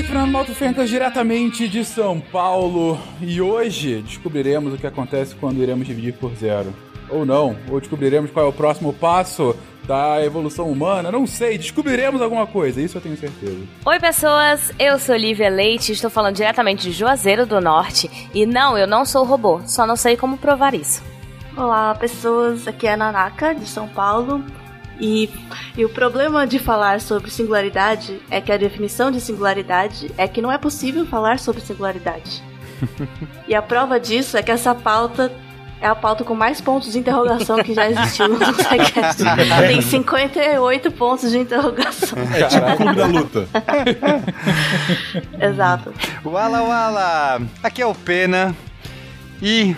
[0.00, 5.62] aqui Fernando Malto Fencas diretamente de São Paulo e hoje descobriremos o que acontece quando
[5.62, 6.74] iremos dividir por zero.
[7.10, 9.54] Ou não, ou descobriremos qual é o próximo passo
[9.86, 13.58] da evolução humana, não sei, descobriremos alguma coisa, isso eu tenho certeza.
[13.84, 18.78] Oi pessoas, eu sou Lívia Leite, estou falando diretamente de Juazeiro do Norte e não,
[18.78, 21.02] eu não sou robô, só não sei como provar isso.
[21.56, 24.42] Olá pessoas, aqui é a Nanaka de São Paulo
[25.00, 25.30] e,
[25.76, 30.42] e o problema de falar sobre singularidade é que a definição de singularidade é que
[30.42, 32.42] não é possível falar sobre singularidade.
[33.48, 35.32] e a prova disso é que essa pauta
[35.80, 39.22] é a pauta com mais pontos de interrogação que já existiu no podcast.
[39.66, 42.18] Tem 58 pontos de interrogação.
[42.34, 43.48] É tipo clube da luta.
[45.40, 45.94] Exato.
[46.22, 47.40] Wala Wala!
[47.62, 48.54] Aqui é o Pena.
[49.40, 49.74] E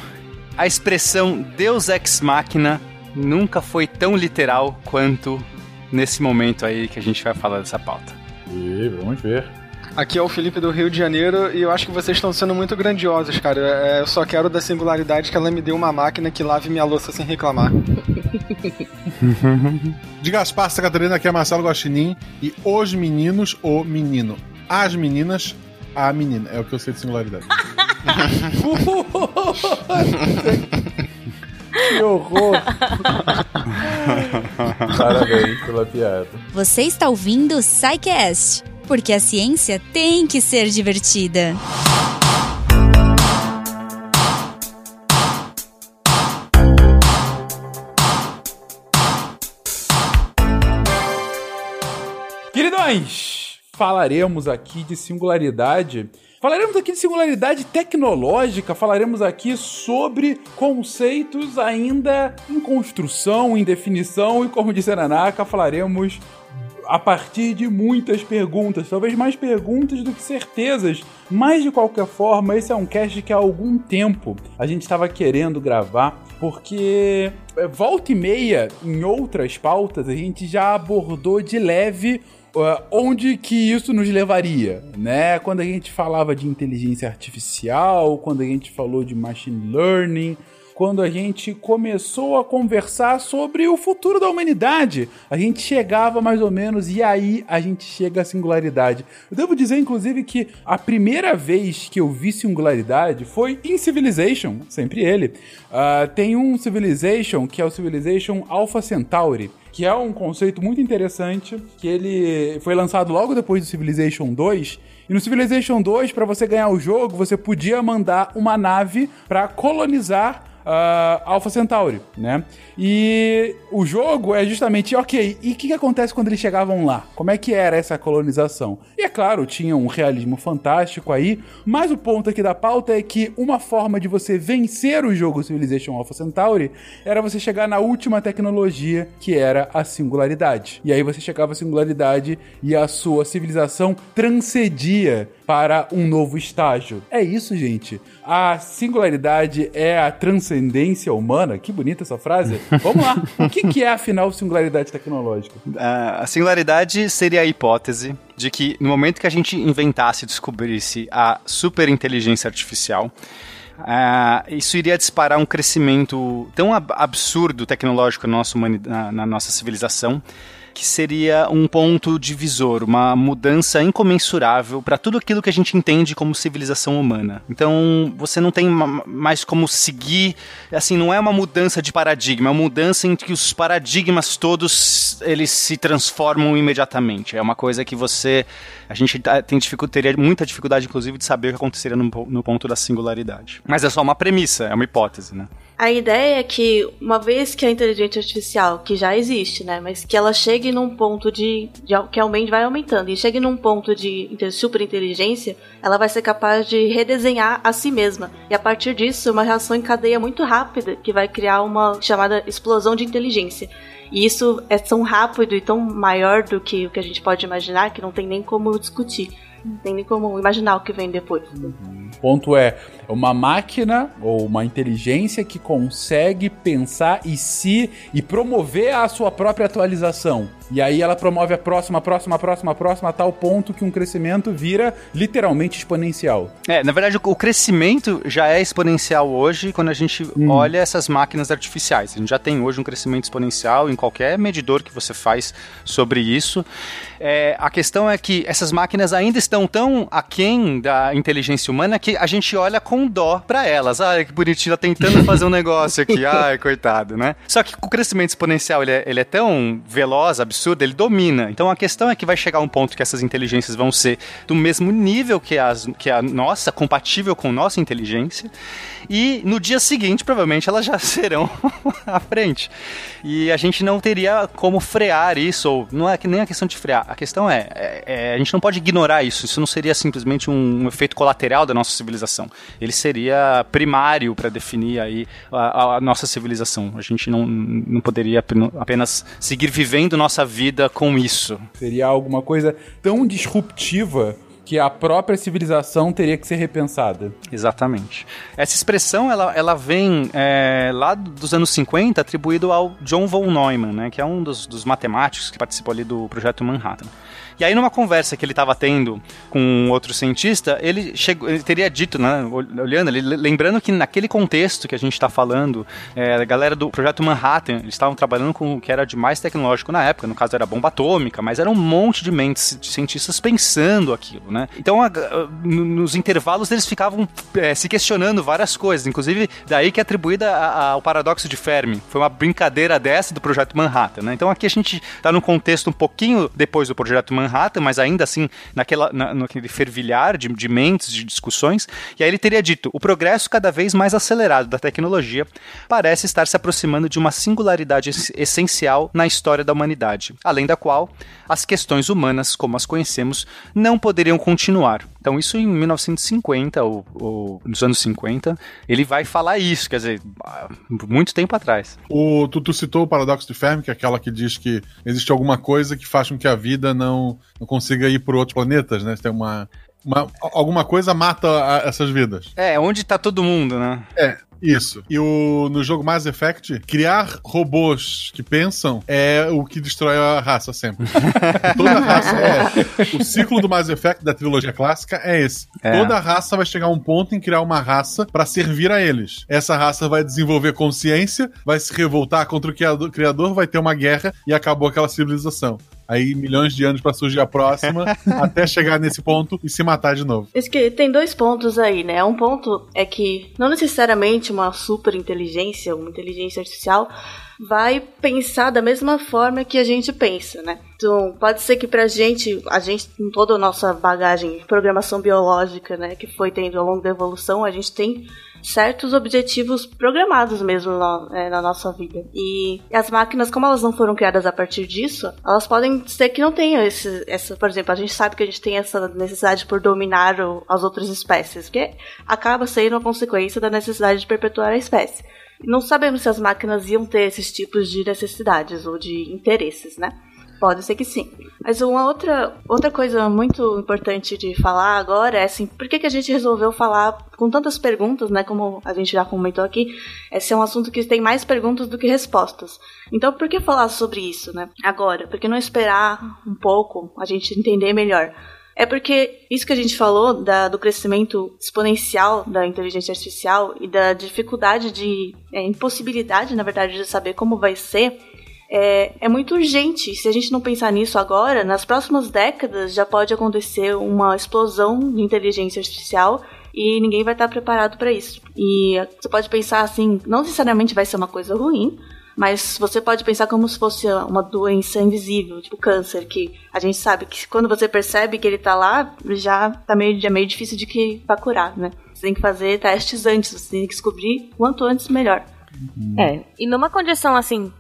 [0.59, 2.81] a expressão Deus Ex Machina
[3.15, 5.43] nunca foi tão literal quanto
[5.91, 8.15] nesse momento aí que a gente vai falar dessa pauta.
[8.51, 9.45] E vamos ver.
[9.95, 12.55] Aqui é o Felipe do Rio de Janeiro e eu acho que vocês estão sendo
[12.55, 13.61] muito grandiosos, cara.
[13.61, 16.85] É, eu só quero da singularidade que ela me deu uma máquina que lave minha
[16.85, 17.71] louça sem reclamar.
[20.23, 24.37] De Gaspar Santa Catarina, aqui é Marcelo Guaxinim e os meninos, o menino.
[24.67, 25.55] As meninas,
[25.95, 26.49] a menina.
[26.51, 27.45] É o que eu sei de singularidade.
[31.73, 32.57] Que horror!
[34.99, 36.29] Parabéns pela piada.
[36.53, 41.57] Você está ouvindo o Psycast, porque a ciência tem que ser divertida.
[52.53, 56.11] Queridões, falaremos aqui de singularidade.
[56.43, 64.49] Falaremos aqui de singularidade tecnológica, falaremos aqui sobre conceitos ainda em construção, em definição, e
[64.49, 66.19] como disse a Nanaka, falaremos
[66.89, 71.05] a partir de muitas perguntas, talvez mais perguntas do que certezas.
[71.31, 75.09] Mas de qualquer forma, esse é um cast que há algum tempo a gente estava
[75.09, 81.61] querendo gravar, porque é, volta e meia em outras pautas a gente já abordou de
[81.61, 82.21] leve
[82.91, 85.39] onde que isso nos levaria, né?
[85.39, 90.37] Quando a gente falava de inteligência artificial, quando a gente falou de machine learning,
[90.75, 95.09] quando a gente começou a conversar sobre o futuro da humanidade.
[95.31, 99.05] A gente chegava mais ou menos e aí a gente chega à singularidade.
[99.31, 104.61] Eu devo dizer, inclusive, que a primeira vez que eu vi singularidade foi em Civilization,
[104.69, 105.35] sempre ele.
[105.71, 110.83] Uh, tem um Civilization que é o Civilization Alpha Centauri que é um conceito muito
[110.83, 114.79] interessante, que ele foi lançado logo depois do Civilization 2.
[115.09, 119.49] E no Civilization 2, para você ganhar o jogo, você podia mandar uma nave para
[119.49, 122.45] colonizar uh, Alpha Centauri, né?
[122.77, 127.05] E o jogo é justamente, ok, e o que, que acontece quando eles chegavam lá?
[127.15, 128.79] Como é que era essa colonização?
[128.97, 133.03] E é claro, tinha um realismo fantástico aí, mas o ponto aqui da pauta é
[133.03, 136.71] que uma forma de você vencer o jogo Civilization Alpha Centauri
[137.05, 140.81] era você chegar na última tecnologia, que era a singularidade.
[140.85, 147.03] E aí você chegava à singularidade e a sua civilização transcedia para um novo estágio.
[147.11, 148.01] É isso, gente.
[148.25, 151.59] A singularidade é a transcendência humana.
[151.59, 152.61] Que bonita essa frase.
[152.83, 153.17] Vamos lá.
[153.39, 155.57] O que, que é, afinal, singularidade tecnológica?
[155.77, 161.09] a singularidade seria a hipótese de que no momento que a gente inventasse e descobrisse
[161.11, 163.11] a superinteligência artificial,
[163.79, 169.51] Uh, isso iria disparar um crescimento tão ab absurdo tecnológico na nossa, na, na nossa
[169.51, 170.23] civilização
[170.73, 176.15] que seria um ponto divisor, uma mudança incomensurável para tudo aquilo que a gente entende
[176.15, 177.43] como civilização humana.
[177.49, 180.35] Então, você não tem mais como seguir,
[180.71, 185.21] assim, não é uma mudança de paradigma, é uma mudança em que os paradigmas todos
[185.23, 187.37] eles se transformam imediatamente.
[187.37, 188.45] É uma coisa que você
[188.93, 189.59] a gente tá, tem
[189.91, 193.63] teria muita dificuldade, inclusive, de saber o que aconteceria no, no ponto da singularidade.
[193.67, 195.49] Mas é só uma premissa, é uma hipótese, né?
[195.79, 200.05] A ideia é que, uma vez que a inteligência artificial, que já existe, né, mas
[200.05, 200.33] que ela
[200.63, 205.57] chegue num ponto de, de que aumente, vai aumentando, e chegue num ponto de superinteligência,
[205.83, 208.31] ela vai ser capaz de redesenhar a si mesma.
[208.49, 212.45] E a partir disso, uma reação em cadeia muito rápida, que vai criar uma chamada
[212.47, 213.69] explosão de inteligência.
[214.13, 217.45] E isso é tão rápido e tão maior do que o que a gente pode
[217.45, 219.31] imaginar que não tem nem como discutir.
[219.65, 221.43] Não tem nem como imaginar o que vem depois.
[221.53, 222.11] Uhum.
[222.17, 222.79] O ponto é
[223.09, 229.67] uma máquina ou uma inteligência que consegue pensar e se e promover a sua própria
[229.67, 233.31] atualização, E aí ela promove a próxima, a próxima, a próxima, a próxima, a tal
[233.31, 236.51] ponto que um crescimento vira literalmente exponencial.
[236.67, 240.49] É, na verdade, o crescimento já é exponencial hoje quando a gente hum.
[240.49, 242.15] olha essas máquinas artificiais.
[242.15, 245.53] A gente já tem hoje um crescimento exponencial em qualquer medidor que você faz
[245.85, 246.65] sobre isso.
[247.21, 252.17] É, a questão é que essas máquinas ainda estão tão aquém da inteligência humana que
[252.17, 254.01] a gente olha com dó para elas.
[254.01, 256.25] Ah, que bonitinho, ela tentando fazer um negócio aqui.
[256.25, 257.37] Ai, coitado, né?
[257.47, 261.51] Só que o crescimento exponencial ele é, ele é tão veloz, absurdo, ele domina.
[261.51, 264.55] Então a questão é que vai chegar um ponto que essas inteligências vão ser do
[264.55, 268.51] mesmo nível que, as, que a nossa, compatível com nossa inteligência.
[269.11, 271.51] E no dia seguinte, provavelmente, elas já serão
[272.07, 272.71] à frente.
[273.25, 276.77] E a gente não teria como frear isso, ou não é nem a questão de
[276.77, 279.45] frear a questão é, é, é, a gente não pode ignorar isso.
[279.45, 282.51] Isso não seria simplesmente um, um efeito colateral da nossa civilização.
[282.81, 286.95] Ele seria primário para definir aí a, a, nossa civilização.
[286.97, 288.45] A gente não, não poderia
[288.79, 291.61] apenas seguir vivendo nossa vida com isso.
[291.75, 297.33] Seria alguma coisa tão disruptiva que a própria civilização teria que ser repensada.
[297.51, 298.27] Exatamente.
[298.57, 303.93] Essa expressão ela, ela vem é, lá dos anos 50 atribuído ao John von Neumann,
[303.93, 307.07] né, que é um dos, dos matemáticos que participou ali do projeto Manhattan.
[307.59, 309.21] E aí, numa conversa que ele estava tendo
[309.51, 314.89] com outro cientista, ele, chegou, ele teria dito, né, olhando, ele, lembrando que naquele contexto
[314.89, 318.77] que a gente está falando, é, a galera do projeto Manhattan, eles estavam trabalhando com
[318.77, 321.71] o que era de mais tecnológico na época, no caso era bomba atômica, mas era
[321.71, 324.69] um monte de mentes de cientistas pensando aquilo, né?
[324.79, 325.11] Então, a, a,
[325.63, 331.03] nos intervalos, eles ficavam é, se questionando várias coisas, inclusive daí que é atribuída ao
[331.03, 332.03] paradoxo de Fermi.
[332.09, 334.35] Foi uma brincadeira dessa do projeto Manhattan, né?
[334.35, 337.99] Então, aqui a gente está num contexto um pouquinho depois do projeto Manhattan, Manhattan, mas
[337.99, 341.87] ainda assim naquela, na, naquele fervilhar de, de mentes, de discussões.
[342.19, 345.47] E aí ele teria dito: o progresso cada vez mais acelerado da tecnologia
[345.89, 351.11] parece estar se aproximando de uma singularidade essencial na história da humanidade, além da qual
[351.49, 355.05] as questões humanas, como as conhecemos, não poderiam continuar.
[355.23, 358.59] Então, isso em 1950 ou, ou, nos anos 50,
[358.89, 360.21] ele vai falar isso, quer dizer,
[361.09, 361.97] muito tempo atrás.
[362.11, 365.31] O, tu, tu citou o paradoxo de Fermi, que é aquela que diz que existe
[365.31, 369.05] alguma coisa que faz com que a vida não, não consiga ir por outros planetas,
[369.05, 369.15] né?
[369.15, 369.71] Tem uma,
[370.05, 372.53] uma, alguma coisa mata a, essas vidas.
[372.57, 374.03] É, onde tá todo mundo, né?
[374.17, 374.39] É.
[374.63, 375.03] Isso.
[375.11, 380.41] E o, no jogo Mass Effect, criar robôs que pensam é o que destrói a
[380.41, 381.07] raça sempre.
[381.77, 383.17] Toda raça é.
[383.17, 385.67] O ciclo do Mass Effect da trilogia clássica é esse.
[385.83, 385.99] É.
[385.99, 389.45] Toda raça vai chegar a um ponto em criar uma raça para servir a eles.
[389.49, 394.33] Essa raça vai desenvolver consciência, vai se revoltar contra o criador, vai ter uma guerra
[394.47, 395.79] e acabou aquela civilização
[396.13, 398.05] aí milhões de anos para surgir a próxima,
[398.41, 400.49] até chegar nesse ponto e se matar de novo.
[400.55, 402.23] Isso que tem dois pontos aí, né?
[402.23, 407.09] Um ponto é que não necessariamente uma super inteligência, uma inteligência artificial
[407.61, 410.81] vai pensar da mesma forma que a gente pensa, né?
[410.97, 415.21] Então, pode ser que pra gente, a gente, com toda a nossa bagagem de programação
[415.21, 418.27] biológica, né, que foi tendo ao longo da evolução, a gente tem
[418.63, 422.25] certos objetivos programados mesmo na, é, na, nossa vida.
[422.33, 426.41] E as máquinas, como elas não foram criadas a partir disso, elas podem ser que
[426.41, 429.67] não tenham esse, essa, por exemplo, a gente sabe que a gente tem essa necessidade
[429.67, 431.95] por dominar o, as outras espécies, que
[432.27, 435.25] acaba sendo uma consequência da necessidade de perpetuar a espécie.
[435.65, 440.11] Não sabemos se as máquinas iam ter esses tipos de necessidades ou de interesses, né?
[440.63, 441.29] Pode ser que sim.
[441.61, 446.07] Mas uma outra, outra coisa muito importante de falar agora é assim, por que, que
[446.07, 448.45] a gente resolveu falar com tantas perguntas, né?
[448.45, 449.89] Como a gente já comentou aqui,
[450.31, 452.79] esse é um assunto que tem mais perguntas do que respostas.
[453.13, 454.71] Então, por que falar sobre isso, né?
[454.85, 458.33] Agora, por que não esperar um pouco a gente entender melhor?
[458.77, 463.89] É porque isso que a gente falou da, do crescimento exponencial da inteligência artificial e
[463.89, 468.17] da dificuldade de é, impossibilidade, na verdade, de saber como vai ser
[468.75, 470.15] é, é muito urgente.
[470.15, 474.99] Se a gente não pensar nisso agora, nas próximas décadas já pode acontecer uma explosão
[475.13, 478.41] de inteligência artificial e ninguém vai estar preparado para isso.
[478.57, 481.99] E você pode pensar assim, não necessariamente vai ser uma coisa ruim,
[482.35, 486.97] mas você pode pensar como se fosse uma doença invisível, tipo câncer, que a gente
[486.97, 490.47] sabe que quando você percebe que ele tá lá, já tá meio, já é meio
[490.47, 491.91] difícil de que vai curar, né?
[492.15, 495.45] Você tem que fazer testes antes, você tem que descobrir quanto antes melhor.
[496.19, 497.71] É, e numa condição assim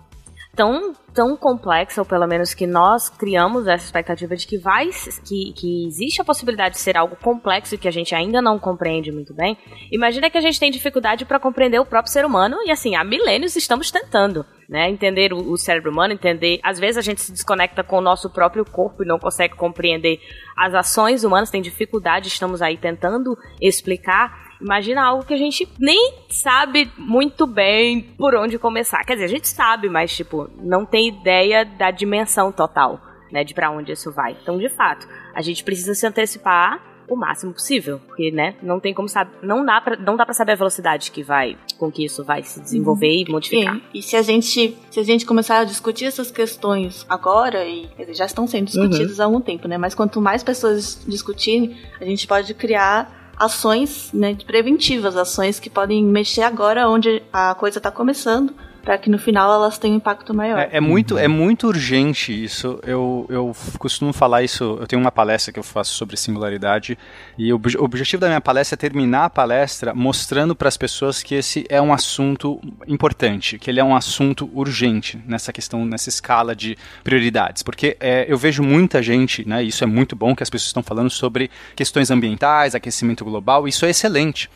[0.54, 4.90] tão, tão complexa, ou pelo menos que nós criamos essa expectativa de que vai
[5.24, 9.10] que, que existe a possibilidade de ser algo complexo que a gente ainda não compreende
[9.10, 9.56] muito bem.
[9.90, 13.04] Imagina que a gente tem dificuldade para compreender o próprio ser humano e assim, há
[13.04, 14.44] milênios estamos tentando.
[14.68, 16.58] Né, entender o, o cérebro humano, entender.
[16.62, 20.18] Às vezes a gente se desconecta com o nosso próprio corpo e não consegue compreender
[20.56, 26.14] as ações humanas, tem dificuldade, estamos aí tentando explicar Imagina algo que a gente nem
[26.30, 29.04] sabe muito bem por onde começar.
[29.04, 33.00] Quer dizer, a gente sabe, mas, tipo, não tem ideia da dimensão total,
[33.30, 34.36] né, de para onde isso vai.
[34.40, 38.94] Então, de fato, a gente precisa se antecipar o máximo possível, porque, né, não tem
[38.94, 42.04] como saber, não dá para não dá para saber a velocidade que vai com que
[42.04, 43.24] isso vai se desenvolver uhum.
[43.26, 43.80] e modificar.
[43.92, 47.88] E, e, se a gente se a gente começar a discutir essas questões agora e
[47.98, 49.22] dizer, já estão sendo discutidas uhum.
[49.22, 49.76] há algum tempo, né?
[49.76, 56.04] Mas quanto mais pessoas discutirem, a gente pode criar ações né, preventivas, ações que podem
[56.04, 60.34] mexer agora onde a coisa está começando para que no final elas tenham um impacto
[60.34, 60.58] maior.
[60.58, 62.78] É, é, muito, é muito urgente isso.
[62.84, 64.78] Eu, eu costumo falar isso.
[64.80, 66.98] Eu tenho uma palestra que eu faço sobre singularidade
[67.38, 71.22] e o, o objetivo da minha palestra é terminar a palestra mostrando para as pessoas
[71.22, 76.08] que esse é um assunto importante, que ele é um assunto urgente nessa questão, nessa
[76.08, 79.62] escala de prioridades, porque é, eu vejo muita gente, né?
[79.62, 83.68] Isso é muito bom que as pessoas estão falando sobre questões ambientais, aquecimento global.
[83.68, 84.50] Isso é excelente.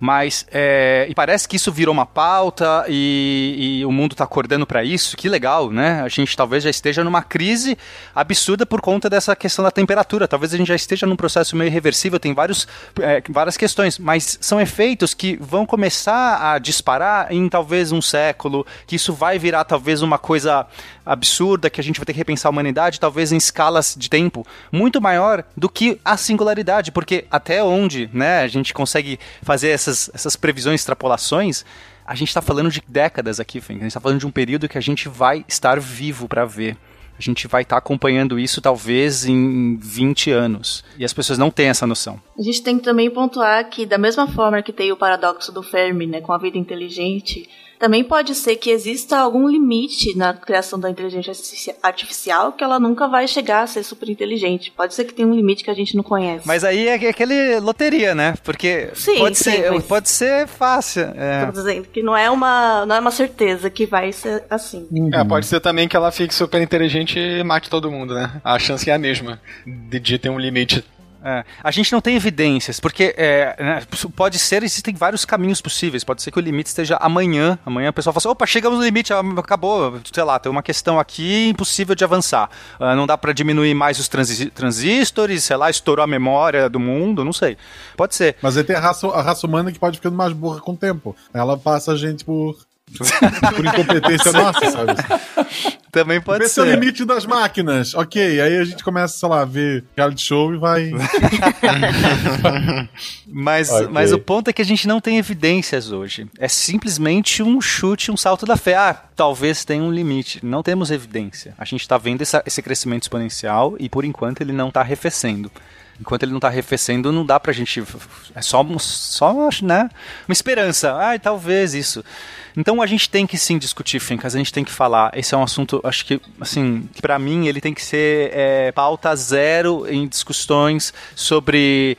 [0.00, 4.66] Mas é, e parece que isso virou uma pauta e, e o mundo está acordando
[4.66, 5.16] para isso.
[5.16, 6.02] Que legal, né?
[6.02, 7.76] A gente talvez já esteja numa crise
[8.14, 10.28] absurda por conta dessa questão da temperatura.
[10.28, 12.18] Talvez a gente já esteja num processo meio irreversível.
[12.18, 12.66] Tem vários,
[13.00, 18.66] é, várias questões, mas são efeitos que vão começar a disparar em talvez um século.
[18.86, 20.66] Que isso vai virar talvez uma coisa
[21.04, 24.46] absurda que a gente vai ter que repensar a humanidade, talvez em escalas de tempo
[24.72, 30.10] muito maior do que a singularidade, porque até onde, né, a gente consegue fazer essas,
[30.14, 31.64] essas previsões, extrapolações,
[32.06, 33.78] a gente está falando de décadas aqui, Fink.
[33.78, 36.76] A gente está falando de um período que a gente vai estar vivo para ver.
[37.16, 40.84] A gente vai estar tá acompanhando isso talvez em 20 anos.
[40.98, 42.20] E as pessoas não têm essa noção.
[42.38, 45.62] A gente tem que também pontuar que, da mesma forma que tem o paradoxo do
[45.62, 47.48] Fermi, né, com a vida inteligente,
[47.84, 53.06] também pode ser que exista algum limite na criação da inteligência artificial que ela nunca
[53.06, 54.72] vai chegar a ser super inteligente.
[54.74, 56.48] Pode ser que tenha um limite que a gente não conhece.
[56.48, 58.36] Mas aí é aquele loteria, né?
[58.42, 59.84] Porque sim, pode, sim, ser, mas...
[59.84, 61.02] pode ser fácil.
[61.14, 61.44] É.
[61.44, 64.88] Tô dizendo que não é, uma, não é uma certeza que vai ser assim.
[64.90, 65.10] Uhum.
[65.12, 68.40] É, pode ser também que ela fique super inteligente e mate todo mundo, né?
[68.42, 70.82] A chance é a mesma de, de ter um limite
[71.24, 71.42] é.
[71.62, 73.82] A gente não tem evidências, porque é, né,
[74.14, 76.04] pode ser, existem vários caminhos possíveis.
[76.04, 77.58] Pode ser que o limite esteja amanhã.
[77.64, 79.98] Amanhã o pessoal fala assim: opa, chegamos no limite, acabou.
[80.12, 82.50] Sei lá, tem uma questão aqui impossível de avançar.
[82.78, 86.78] Uh, não dá para diminuir mais os transi transistores, sei lá, estourou a memória do
[86.78, 87.56] mundo, não sei.
[87.96, 88.36] Pode ser.
[88.42, 90.76] Mas aí tem a raça, a raça humana que pode ficando mais burra com o
[90.76, 91.16] tempo.
[91.32, 92.54] Ela passa a gente por
[93.56, 94.92] por incompetência nossa, sabe?
[95.90, 96.60] Também pode Esse ser.
[96.62, 97.94] Esse é o limite das máquinas.
[97.94, 100.90] Ok, aí a gente começa, sei lá, a ver reality show e vai.
[103.26, 103.88] mas, okay.
[103.88, 106.28] mas o ponto é que a gente não tem evidências hoje.
[106.38, 108.76] É simplesmente um chute, um salto da fé.
[108.76, 110.44] Ah, talvez tenha um limite.
[110.44, 111.54] Não temos evidência.
[111.58, 115.50] A gente está vendo essa, esse crescimento exponencial e por enquanto ele não está arrefecendo
[116.00, 117.82] enquanto ele não está arrefecendo, não dá pra gente.
[118.34, 119.88] É só, só né,
[120.26, 120.92] uma esperança.
[120.92, 122.04] Ah, talvez isso.
[122.56, 125.10] Então a gente tem que sim discutir Fincas, a gente tem que falar.
[125.16, 129.14] Esse é um assunto, acho que, assim, para mim ele tem que ser é, pauta
[129.16, 131.96] zero em discussões sobre.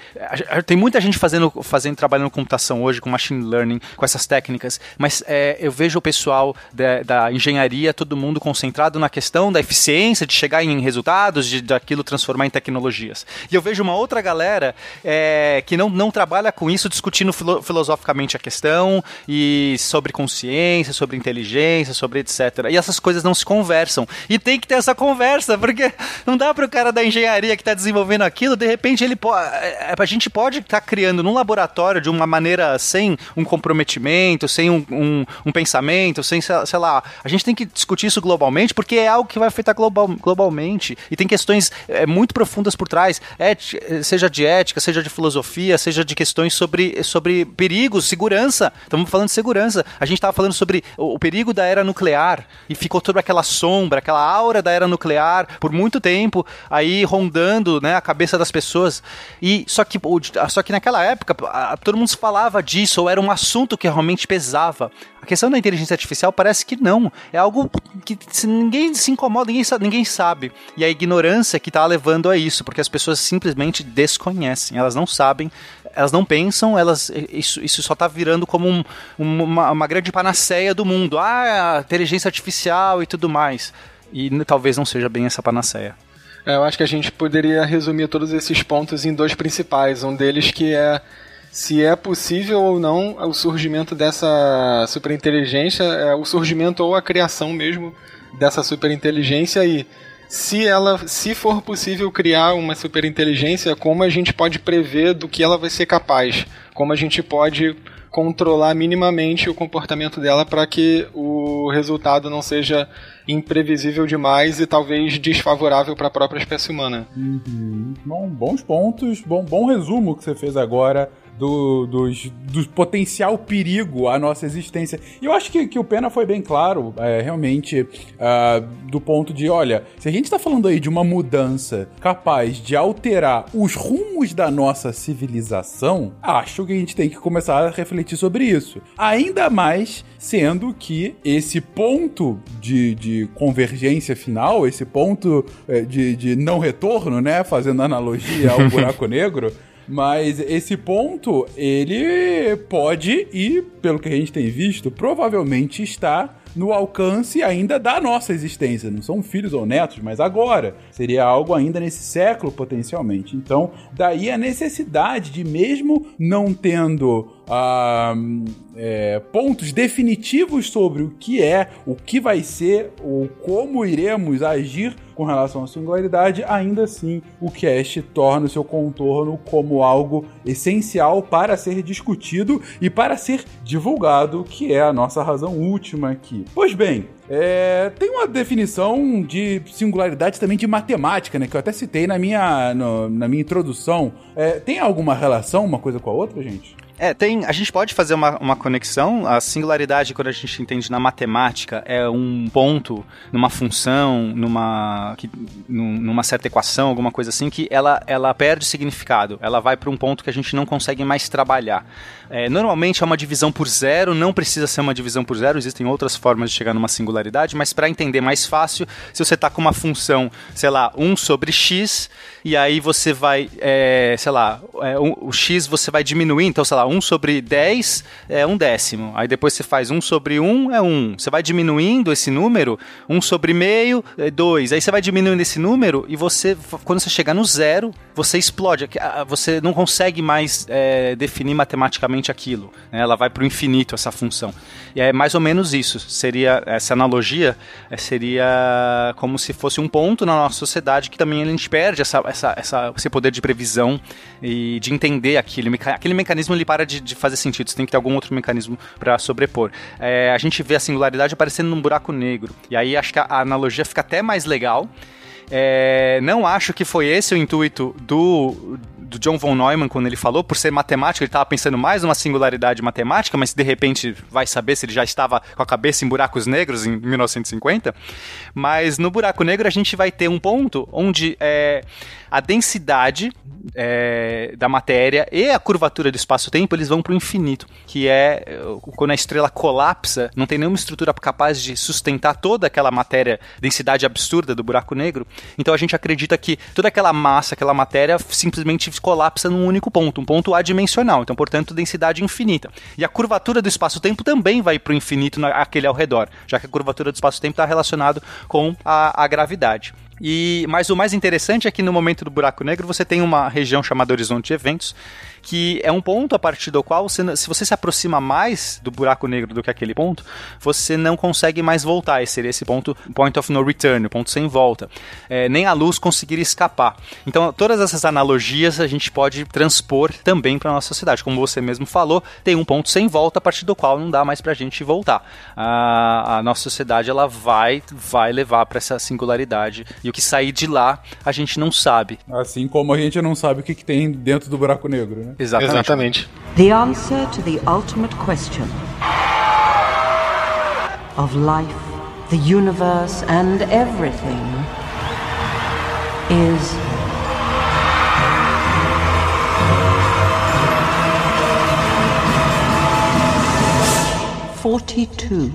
[0.65, 5.23] Tem muita gente fazendo, fazendo trabalhando computação hoje com machine learning, com essas técnicas, mas
[5.27, 10.25] é, eu vejo o pessoal da, da, engenharia, todo mundo concentrado na questão da eficiência,
[10.25, 13.25] de chegar em resultados, de daquilo transformar em tecnologias.
[13.51, 17.61] E eu vejo uma outra galera é, que não, não trabalha com isso, discutindo filo,
[17.61, 22.67] filosoficamente a questão e sobre consciência consciência, sobre inteligência, sobre etc.
[22.69, 24.07] E essas coisas não se conversam.
[24.29, 25.91] E tem que ter essa conversa, porque
[26.25, 29.47] não dá para o cara da engenharia que está desenvolvendo aquilo, de repente ele pode.
[29.55, 33.43] É, é, a gente pode estar tá criando num laboratório de uma maneira sem um
[33.43, 37.03] comprometimento, sem um, um, um, pensamento, sem, sei lá.
[37.23, 40.97] A gente tem que discutir isso globalmente, porque é algo que vai afetar global, globalmente.
[41.09, 43.21] E tem questões é, muito profundas por trás,
[44.03, 48.71] seja de ética, seja de filosofia, seja de questões sobre, sobre perigos, segurança.
[48.83, 49.85] Estamos falando de segurança.
[49.99, 53.99] A gente estava falando sobre o, perigo da era nuclear e ficou toda aquela sombra,
[53.99, 59.01] aquela aura da era nuclear por muito tempo aí rondando né, a cabeça das pessoas.
[59.41, 59.99] E só que,
[60.49, 61.35] só que naquela época
[61.83, 64.91] todo mundo falava disso, ou era um assunto que realmente pesava.
[65.21, 67.11] A questão da inteligência artificial parece que não.
[67.33, 67.69] É algo
[68.05, 68.15] que
[68.45, 70.51] ninguém se incomoda, ninguém ninguém sabe.
[70.75, 75.07] E a ignorância que está levando a isso, porque as pessoas simplesmente desconhecem, elas não
[75.07, 75.51] sabem
[75.95, 78.83] elas não pensam, elas isso, isso só está virando como um,
[79.17, 81.17] uma, uma grande panaceia do mundo.
[81.17, 83.73] Ah, inteligência artificial e tudo mais.
[84.11, 85.95] E talvez não seja bem essa panaceia.
[86.45, 90.03] É, eu acho que a gente poderia resumir todos esses pontos em dois principais.
[90.03, 91.01] Um deles que é
[91.51, 97.53] se é possível ou não o surgimento dessa superinteligência, é, o surgimento ou a criação
[97.53, 97.95] mesmo
[98.37, 99.87] dessa superinteligência e
[100.27, 105.43] se ela, se for possível criar uma superinteligência, como a gente pode prever do que
[105.43, 106.45] ela vai ser capaz?
[106.73, 107.75] Como a gente pode
[108.15, 112.87] controlar minimamente o comportamento dela para que o resultado não seja
[113.27, 117.05] imprevisível demais e talvez desfavorável para a própria espécie humana.
[117.13, 117.93] Uhum.
[118.05, 124.07] Bom, bons pontos, bom, bom resumo que você fez agora do, dos, do potencial perigo
[124.07, 124.99] à nossa existência.
[125.21, 129.33] E eu acho que, que o Pena foi bem claro, é, realmente, uh, do ponto
[129.33, 133.75] de, olha, se a gente está falando aí de uma mudança capaz de alterar os
[133.75, 138.81] rumos da nossa civilização, acho que a gente tem que começar a refletir sobre isso.
[138.97, 146.35] Ainda mais sendo que esse ponto de, de convergência final, esse ponto é, de, de
[146.35, 149.53] não retorno, né, fazendo analogia ao buraco negro,
[149.87, 156.71] mas esse ponto, ele pode e, pelo que a gente tem visto, provavelmente está no
[156.71, 158.89] alcance ainda da nossa existência.
[158.89, 160.75] Não são filhos ou netos, mas agora.
[160.91, 163.35] Seria algo ainda nesse século, potencialmente.
[163.35, 168.15] Então, daí a necessidade de, mesmo não tendo ah,
[168.75, 174.95] é, pontos definitivos sobre o que é, o que vai ser, ou como iremos agir
[175.15, 181.23] com relação à singularidade, ainda assim o cast torna o seu contorno como algo essencial
[181.23, 186.43] para ser discutido e para ser divulgado, que é a nossa razão última aqui.
[186.53, 191.47] Pois bem, é, tem uma definição de singularidade também de matemática, né?
[191.47, 194.11] Que eu até citei na minha, no, na minha introdução.
[194.35, 196.75] É, tem alguma relação uma coisa com a outra, gente?
[196.97, 197.45] É, tem.
[197.45, 199.27] A gente pode fazer uma, uma conexão.
[199.27, 205.29] A singularidade, quando a gente entende na matemática, é um ponto numa função, numa, que,
[205.67, 209.37] numa certa equação, alguma coisa assim, que ela, ela perde significado.
[209.41, 211.85] Ela vai para um ponto que a gente não consegue mais trabalhar.
[212.29, 215.85] É, normalmente é uma divisão por zero, não precisa ser uma divisão por zero, existem
[215.85, 219.61] outras formas de chegar numa singularidade, mas para entender mais fácil, se você está com
[219.61, 222.09] uma função, sei lá, 1 sobre x,
[222.43, 226.77] e aí você vai, é, sei lá, é, o x você vai diminuir, então, sei
[226.77, 229.11] lá, 1 sobre 10 é um décimo.
[229.15, 231.15] Aí depois você faz 1 sobre 1 é 1.
[231.17, 234.73] Você vai diminuindo esse número, 1 sobre meio é 2.
[234.73, 238.89] Aí você vai diminuindo esse número e você, quando você chegar no zero, você explode.
[239.27, 242.71] Você não consegue mais é, definir matematicamente aquilo.
[242.91, 242.99] Né?
[242.99, 244.53] Ela vai para o infinito, essa função.
[244.95, 245.99] E é mais ou menos isso.
[245.99, 247.57] Seria essa analogia
[247.89, 252.01] é, seria como se fosse um ponto na nossa sociedade que também a gente perde
[252.01, 253.99] essa, essa, essa, esse poder de previsão
[254.41, 255.73] e de entender aquilo.
[255.85, 257.69] Aquele mecanismo ele para de, de fazer sentido.
[257.69, 259.71] Você tem que ter algum outro mecanismo para sobrepor.
[259.97, 262.53] É, a gente vê a singularidade aparecendo num buraco negro.
[262.69, 264.89] E aí acho que a, analogia fica até mais legal.
[265.49, 270.15] É, não acho que foi esse o intuito do, do John von Neumann quando ele
[270.15, 274.47] falou, por ser matemático, ele estava pensando mais numa singularidade matemática, mas de repente vai
[274.47, 277.93] saber se ele já estava com a cabeça em buracos negros em 1950.
[278.53, 281.83] Mas no buraco negro a gente vai ter um ponto onde é,
[282.29, 283.31] a densidade
[283.73, 288.59] é, da matéria e a curvatura do espaço-tempo eles vão para o infinito, que é
[288.95, 294.05] quando a estrela colapsa, não tem nenhuma estrutura capaz de sustentar toda aquela matéria, densidade
[294.05, 295.25] absurda do buraco negro.
[295.57, 300.21] Então a gente acredita que toda aquela massa, aquela matéria simplesmente colapsa num único ponto,
[300.21, 301.23] um ponto adimensional.
[301.23, 302.69] Então, portanto, densidade infinita.
[302.97, 306.65] E a curvatura do espaço-tempo também vai para o infinito naquele ao redor, já que
[306.65, 309.93] a curvatura do espaço-tempo está relacionado com a, a gravidade.
[310.21, 313.49] E, mas o mais interessante é que no momento do buraco negro você tem uma
[313.49, 314.95] região chamada horizonte de eventos,
[315.45, 318.89] que é um ponto a partir do qual, você, se você se aproxima mais do
[318.89, 320.25] buraco negro do que aquele ponto,
[320.59, 322.23] você não consegue mais voltar.
[322.23, 324.89] Esse seria esse ponto, point of no return, o ponto sem volta.
[325.29, 326.97] É, nem a luz conseguiria escapar.
[327.27, 331.23] Então, todas essas analogias a gente pode transpor também para a nossa sociedade.
[331.23, 334.25] Como você mesmo falou, tem um ponto sem volta a partir do qual não dá
[334.25, 335.23] mais para a gente voltar.
[335.55, 340.51] A, a nossa sociedade ela vai, vai levar para essa singularidade e o que sair
[340.51, 342.17] de lá a gente não sabe.
[342.31, 345.34] Assim como a gente não sabe o que, que tem dentro do buraco negro, né?
[345.37, 345.79] Exatamente.
[345.79, 346.29] Exatamente.
[346.55, 348.69] The answer to the ultimate question
[351.17, 351.75] of life,
[352.29, 354.65] the universe, and everything
[356.29, 356.75] is.
[364.61, 365.51] Forty-two.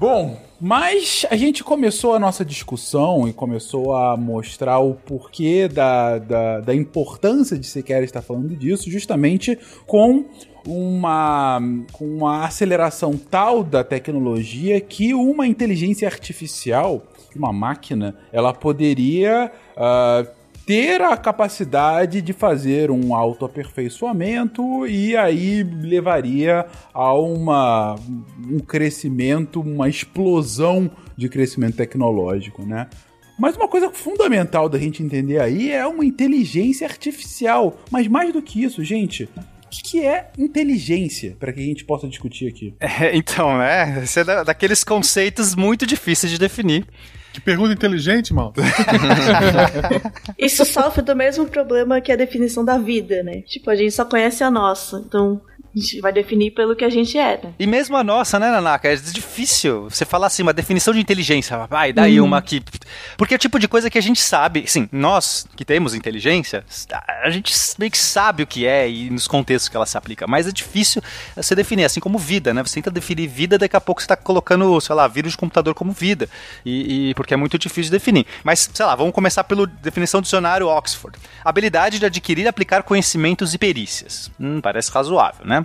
[0.00, 6.18] Bom, mas a gente começou a nossa discussão e começou a mostrar o porquê da,
[6.18, 10.24] da, da importância de sequer estar falando disso, justamente com
[10.66, 11.60] uma,
[12.00, 17.02] uma aceleração tal da tecnologia que uma inteligência artificial,
[17.34, 20.37] uma máquina, ela poderia uh,
[20.68, 27.94] ter a capacidade de fazer um autoaperfeiçoamento e aí levaria a uma,
[28.46, 32.86] um crescimento, uma explosão de crescimento tecnológico, né?
[33.38, 37.78] Mas uma coisa fundamental da gente entender aí é uma inteligência artificial.
[37.90, 42.06] Mas mais do que isso, gente, o que, é inteligência, para que a gente possa
[42.06, 42.74] discutir aqui?
[42.78, 44.02] É, então, né?
[44.02, 46.84] Esse é da- daqueles conceitos muito difíceis de definir.
[47.38, 48.52] Que pergunta inteligente, mal.
[50.36, 53.42] Isso sofre do mesmo problema que a definição da vida, né?
[53.42, 55.00] Tipo, a gente só conhece a nossa.
[55.06, 55.40] Então,
[55.74, 57.52] a gente vai definir pelo que a gente é, né?
[57.58, 58.88] E mesmo a nossa, né, Nanaka?
[58.88, 61.56] É difícil você falar assim, uma definição de inteligência.
[61.66, 62.62] Vai, daí uma aqui.
[63.16, 64.64] Porque é o tipo de coisa que a gente sabe.
[64.66, 66.64] Sim, nós que temos inteligência,
[67.22, 70.26] a gente meio que sabe o que é e nos contextos que ela se aplica.
[70.26, 71.02] Mas é difícil
[71.36, 72.62] você definir, assim como vida, né?
[72.62, 75.74] Você tenta definir vida, daqui a pouco você tá colocando, sei lá, vírus de computador
[75.74, 76.28] como vida.
[76.64, 78.26] E, e- porque é muito difícil de definir.
[78.42, 81.18] Mas, sei lá, vamos começar pela definição do dicionário Oxford.
[81.44, 84.30] Habilidade de adquirir e aplicar conhecimentos e perícias.
[84.40, 85.57] Hum, parece razoável, né?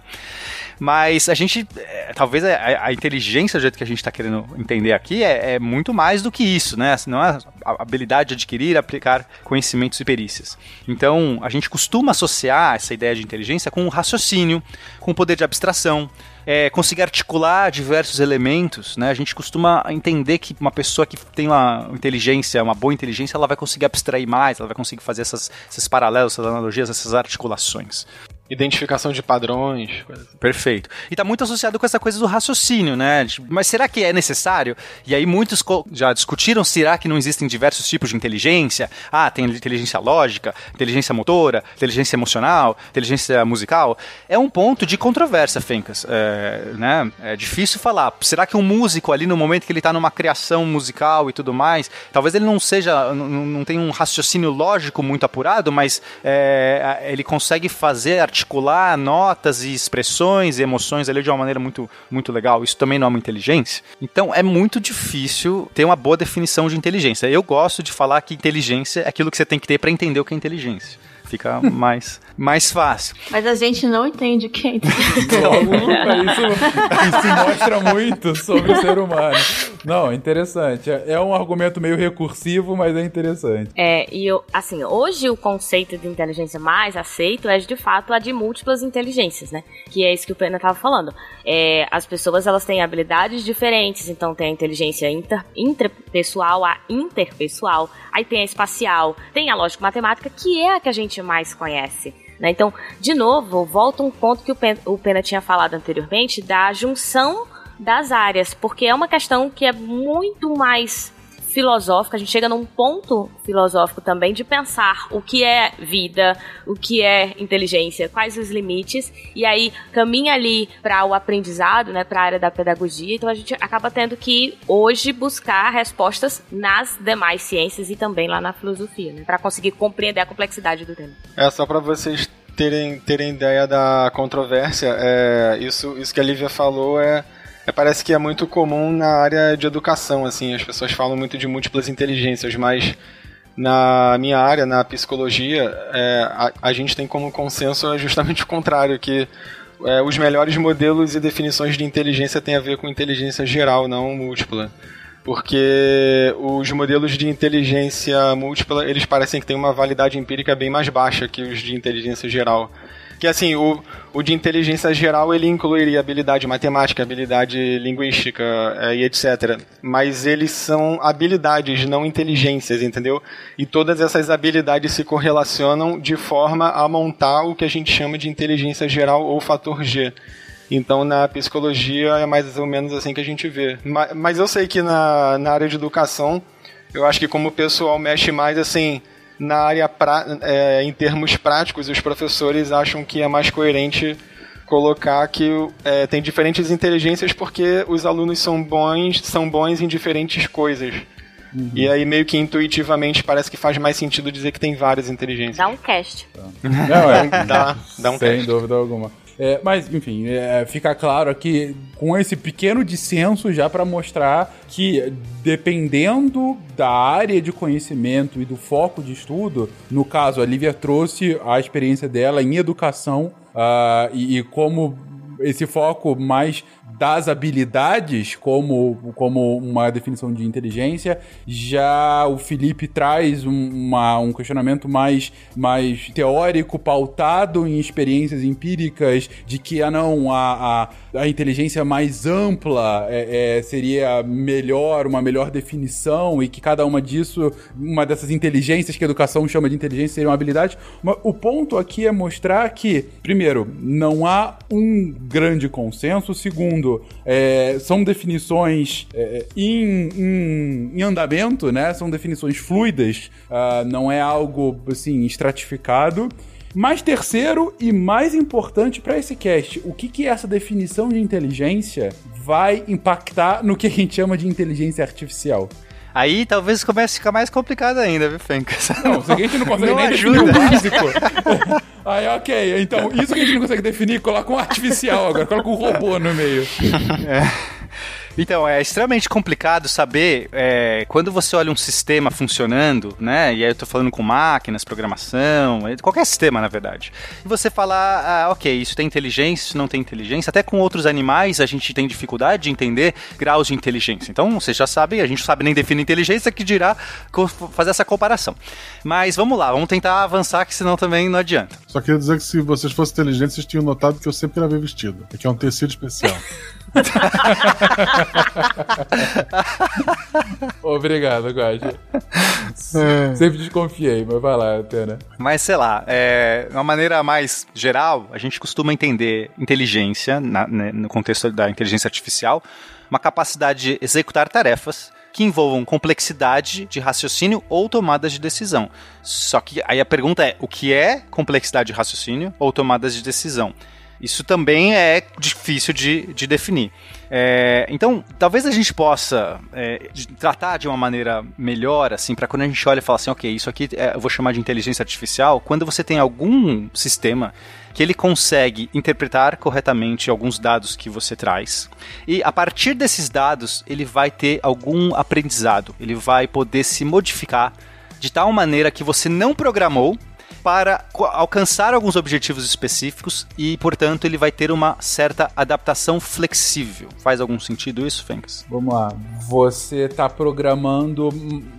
[0.79, 4.45] Mas a gente, é, talvez a, a inteligência, do jeito que a gente está querendo
[4.57, 6.95] entender aqui, é, é muito mais do que isso, né?
[7.07, 10.57] Não é a habilidade de adquirir aplicar conhecimentos e perícias.
[10.87, 14.61] Então, a gente costuma associar essa ideia de inteligência com o raciocínio,
[14.99, 16.09] com o poder de abstração,
[16.45, 19.09] é, conseguir articular diversos elementos, né?
[19.09, 23.47] A gente costuma entender que uma pessoa que tem uma inteligência, uma boa inteligência, ela
[23.47, 28.05] vai conseguir abstrair mais, ela vai conseguir fazer essas, esses paralelos, essas analogias, essas articulações.
[28.49, 29.89] Identificação de padrões.
[30.09, 30.37] assim.
[30.37, 30.89] Perfeito.
[31.09, 33.25] E tá muito associado com essa coisa do raciocínio, né?
[33.25, 34.75] Tipo, Mas será que é necessário?
[35.07, 38.89] E aí muitos já discutiram, será que não existem diversos tipos de inteligência?
[39.11, 43.97] Ah, tem inteligência lógica, inteligência motora, inteligência emocional, inteligência musical.
[44.27, 46.05] É um ponto de controvérsia, Fencas.
[46.07, 47.11] É, né?
[47.21, 48.13] é difícil falar.
[48.21, 51.53] Será que um músico ali no momento que ele tá numa criação musical e tudo
[51.53, 56.99] mais, talvez ele não seja, não, não tenha um raciocínio lógico muito apurado, mas é,
[57.05, 62.31] ele consegue fazer, articular notas e expressões e emoções ali de uma maneira muito, muito
[62.31, 62.63] legal.
[62.63, 63.83] Isso também não é uma inteligência.
[64.01, 67.27] Então é muito difícil ter uma boa definição de inteligência.
[67.27, 70.19] Eu gosto de falar que inteligência é aquilo que você tem que ter para entender
[70.19, 70.99] o que é inteligência.
[71.25, 73.15] Fica mais, mais fácil.
[73.31, 74.73] Mas a gente não entende o que é
[75.39, 76.41] Logo, isso,
[77.07, 79.37] isso mostra muito sobre o ser humano.
[79.85, 80.91] Não, é interessante.
[80.91, 83.71] É é um argumento meio recursivo, mas é interessante.
[83.75, 88.19] É, e eu, assim, hoje o conceito de inteligência mais aceito é de fato a
[88.19, 89.63] de múltiplas inteligências, né?
[89.89, 91.13] Que é isso que o Pena tava falando.
[91.45, 97.89] É, as pessoas elas têm habilidades diferentes, então tem a inteligência inter, interpessoal, a interpessoal,
[98.11, 102.13] aí tem a espacial, tem a lógico-matemática, que é a que a gente mais conhece.
[102.43, 102.51] Né?
[102.51, 106.71] Então, de novo, volta um ponto que o Pen- o Pena tinha falado anteriormente da
[106.73, 107.47] junção
[107.79, 111.11] das áreas, porque é uma questão que é muito mais
[111.53, 116.35] filosófica, a gente chega num ponto filosófico também de pensar o que é vida,
[116.65, 122.03] o que é inteligência, quais os limites, e aí caminha ali para o aprendizado, né,
[122.03, 123.15] para a área da pedagogia.
[123.15, 128.41] Então a gente acaba tendo que hoje buscar respostas nas demais ciências e também lá
[128.41, 131.13] na filosofia, né, para conseguir compreender a complexidade do tema.
[131.37, 134.95] É só para vocês terem, terem ideia da controvérsia.
[134.97, 137.23] É, isso, isso que a Lívia falou é,
[137.65, 140.25] é parece que é muito comum na área de educação.
[140.25, 142.95] Assim, as pessoas falam muito de múltiplas inteligências, mas
[143.55, 148.99] na minha área, na psicologia, é, a, a gente tem como consenso justamente o contrário,
[148.99, 149.27] que
[149.85, 154.15] é, os melhores modelos e definições de inteligência têm a ver com inteligência geral, não
[154.15, 154.71] múltipla.
[155.23, 160.89] Porque os modelos de inteligência múltipla, eles parecem que têm uma validade empírica bem mais
[160.89, 162.69] baixa que os de inteligência geral.
[163.23, 163.81] Que assim, o,
[164.13, 168.43] o de inteligência geral ele incluiria habilidade matemática, habilidade linguística
[168.81, 169.61] é, e etc.
[169.81, 173.23] Mas eles são habilidades, não inteligências, entendeu?
[173.57, 178.17] E todas essas habilidades se correlacionam de forma a montar o que a gente chama
[178.17, 180.11] de inteligência geral ou fator G.
[180.69, 183.77] Então, na psicologia é mais ou menos assim que a gente vê.
[183.85, 186.41] Ma- Mas eu sei que na, na área de educação,
[186.93, 189.01] eu acho que como o pessoal mexe mais assim
[189.39, 194.17] na área pra, é, em termos práticos, os professores acham que é mais coerente
[194.65, 195.49] colocar que
[195.83, 200.93] é, tem diferentes inteligências porque os alunos são bons, são bons em diferentes coisas.
[201.75, 205.57] E aí meio que intuitivamente parece que faz mais sentido dizer que tem várias inteligências.
[205.57, 206.27] Dá um cast.
[206.63, 207.27] Não, é.
[207.45, 208.47] Dá, dá um Sem teste.
[208.47, 209.11] dúvida alguma.
[209.37, 215.11] É, mas, enfim, é, fica claro aqui com esse pequeno dissenso já para mostrar que,
[215.43, 221.39] dependendo da área de conhecimento e do foco de estudo, no caso, a Lívia trouxe
[221.45, 224.97] a experiência dela em educação ah, e, e como
[225.39, 226.63] esse foco mais
[226.97, 231.19] das habilidades como, como uma definição de inteligência.
[231.47, 239.29] Já o Felipe traz um, uma, um questionamento mais, mais teórico, pautado em experiências empíricas,
[239.45, 245.21] de que, ah não, a, a, a inteligência mais ampla é, é, seria melhor, uma
[245.21, 249.75] melhor definição, e que cada uma disso, uma dessas inteligências que a educação chama de
[249.75, 250.77] inteligência, seria uma habilidade.
[251.01, 256.33] Mas o ponto aqui é mostrar que, primeiro, não há um grande consenso.
[256.33, 256.82] Segundo,
[257.25, 261.93] é, são definições é, em, em, em, andamento, né?
[261.93, 266.29] São definições fluidas, uh, não é algo assim estratificado.
[266.75, 272.09] Mas terceiro e mais importante para esse cast, o que, que essa definição de inteligência
[272.43, 275.69] vai impactar no que a gente chama de inteligência artificial?
[276.13, 278.89] Aí talvez comece a ficar mais complicado ainda, viu, Fencas?
[279.03, 280.43] Não, isso aqui a gente não consegue não nem ajuda.
[280.43, 281.83] definir o básico.
[282.05, 282.81] Aí, ok.
[282.81, 286.19] Então, isso que a gente não consegue definir, coloca um artificial agora, coloca um robô
[286.19, 286.67] no meio.
[287.27, 287.72] É.
[288.37, 293.53] Então, é extremamente complicado saber é, quando você olha um sistema funcionando, né?
[293.53, 297.13] E aí eu tô falando com máquinas, programação, é, qualquer sistema, na verdade.
[297.45, 300.49] E você falar, ah, ok, isso tem inteligência, isso não tem inteligência.
[300.49, 304.31] Até com outros animais a gente tem dificuldade de entender graus de inteligência.
[304.31, 306.97] Então, vocês já sabem, a gente não sabe nem definir inteligência, que dirá
[307.73, 308.55] fazer essa comparação.
[309.03, 311.77] Mas vamos lá, vamos tentar avançar, que senão também não adianta.
[311.87, 314.79] Só queria dizer que se vocês fossem inteligentes, vocês tinham notado que eu sempre gravei
[314.79, 315.27] vestido.
[315.31, 316.35] É que é um tecido especial.
[320.81, 321.99] Obrigado, Guaji.
[322.95, 323.35] É.
[323.35, 325.19] Sempre desconfiei, mas vai lá, Pena.
[325.37, 330.91] Mas sei lá, é, uma maneira mais geral, a gente costuma entender inteligência, na, né,
[330.91, 332.61] no contexto da inteligência artificial,
[333.09, 338.89] uma capacidade de executar tarefas que envolvam complexidade de raciocínio ou tomadas de decisão.
[339.23, 343.23] Só que aí a pergunta é: o que é complexidade de raciocínio ou tomadas de
[343.23, 343.73] decisão?
[344.23, 346.93] Isso também é difícil de, de definir.
[347.29, 350.09] É, então, talvez a gente possa é,
[350.39, 353.51] tratar de uma maneira melhor, assim, para quando a gente olha e fala assim, ok,
[353.51, 357.53] isso aqui é, eu vou chamar de inteligência artificial, quando você tem algum sistema
[357.93, 361.89] que ele consegue interpretar corretamente alguns dados que você traz.
[362.25, 367.73] E a partir desses dados, ele vai ter algum aprendizado, ele vai poder se modificar
[368.21, 370.17] de tal maneira que você não programou,
[370.63, 377.09] para alcançar alguns objetivos específicos e, portanto, ele vai ter uma certa adaptação flexível.
[377.19, 378.65] Faz algum sentido isso, Fênix?
[378.69, 379.13] Vamos lá.
[379.49, 381.29] Você está programando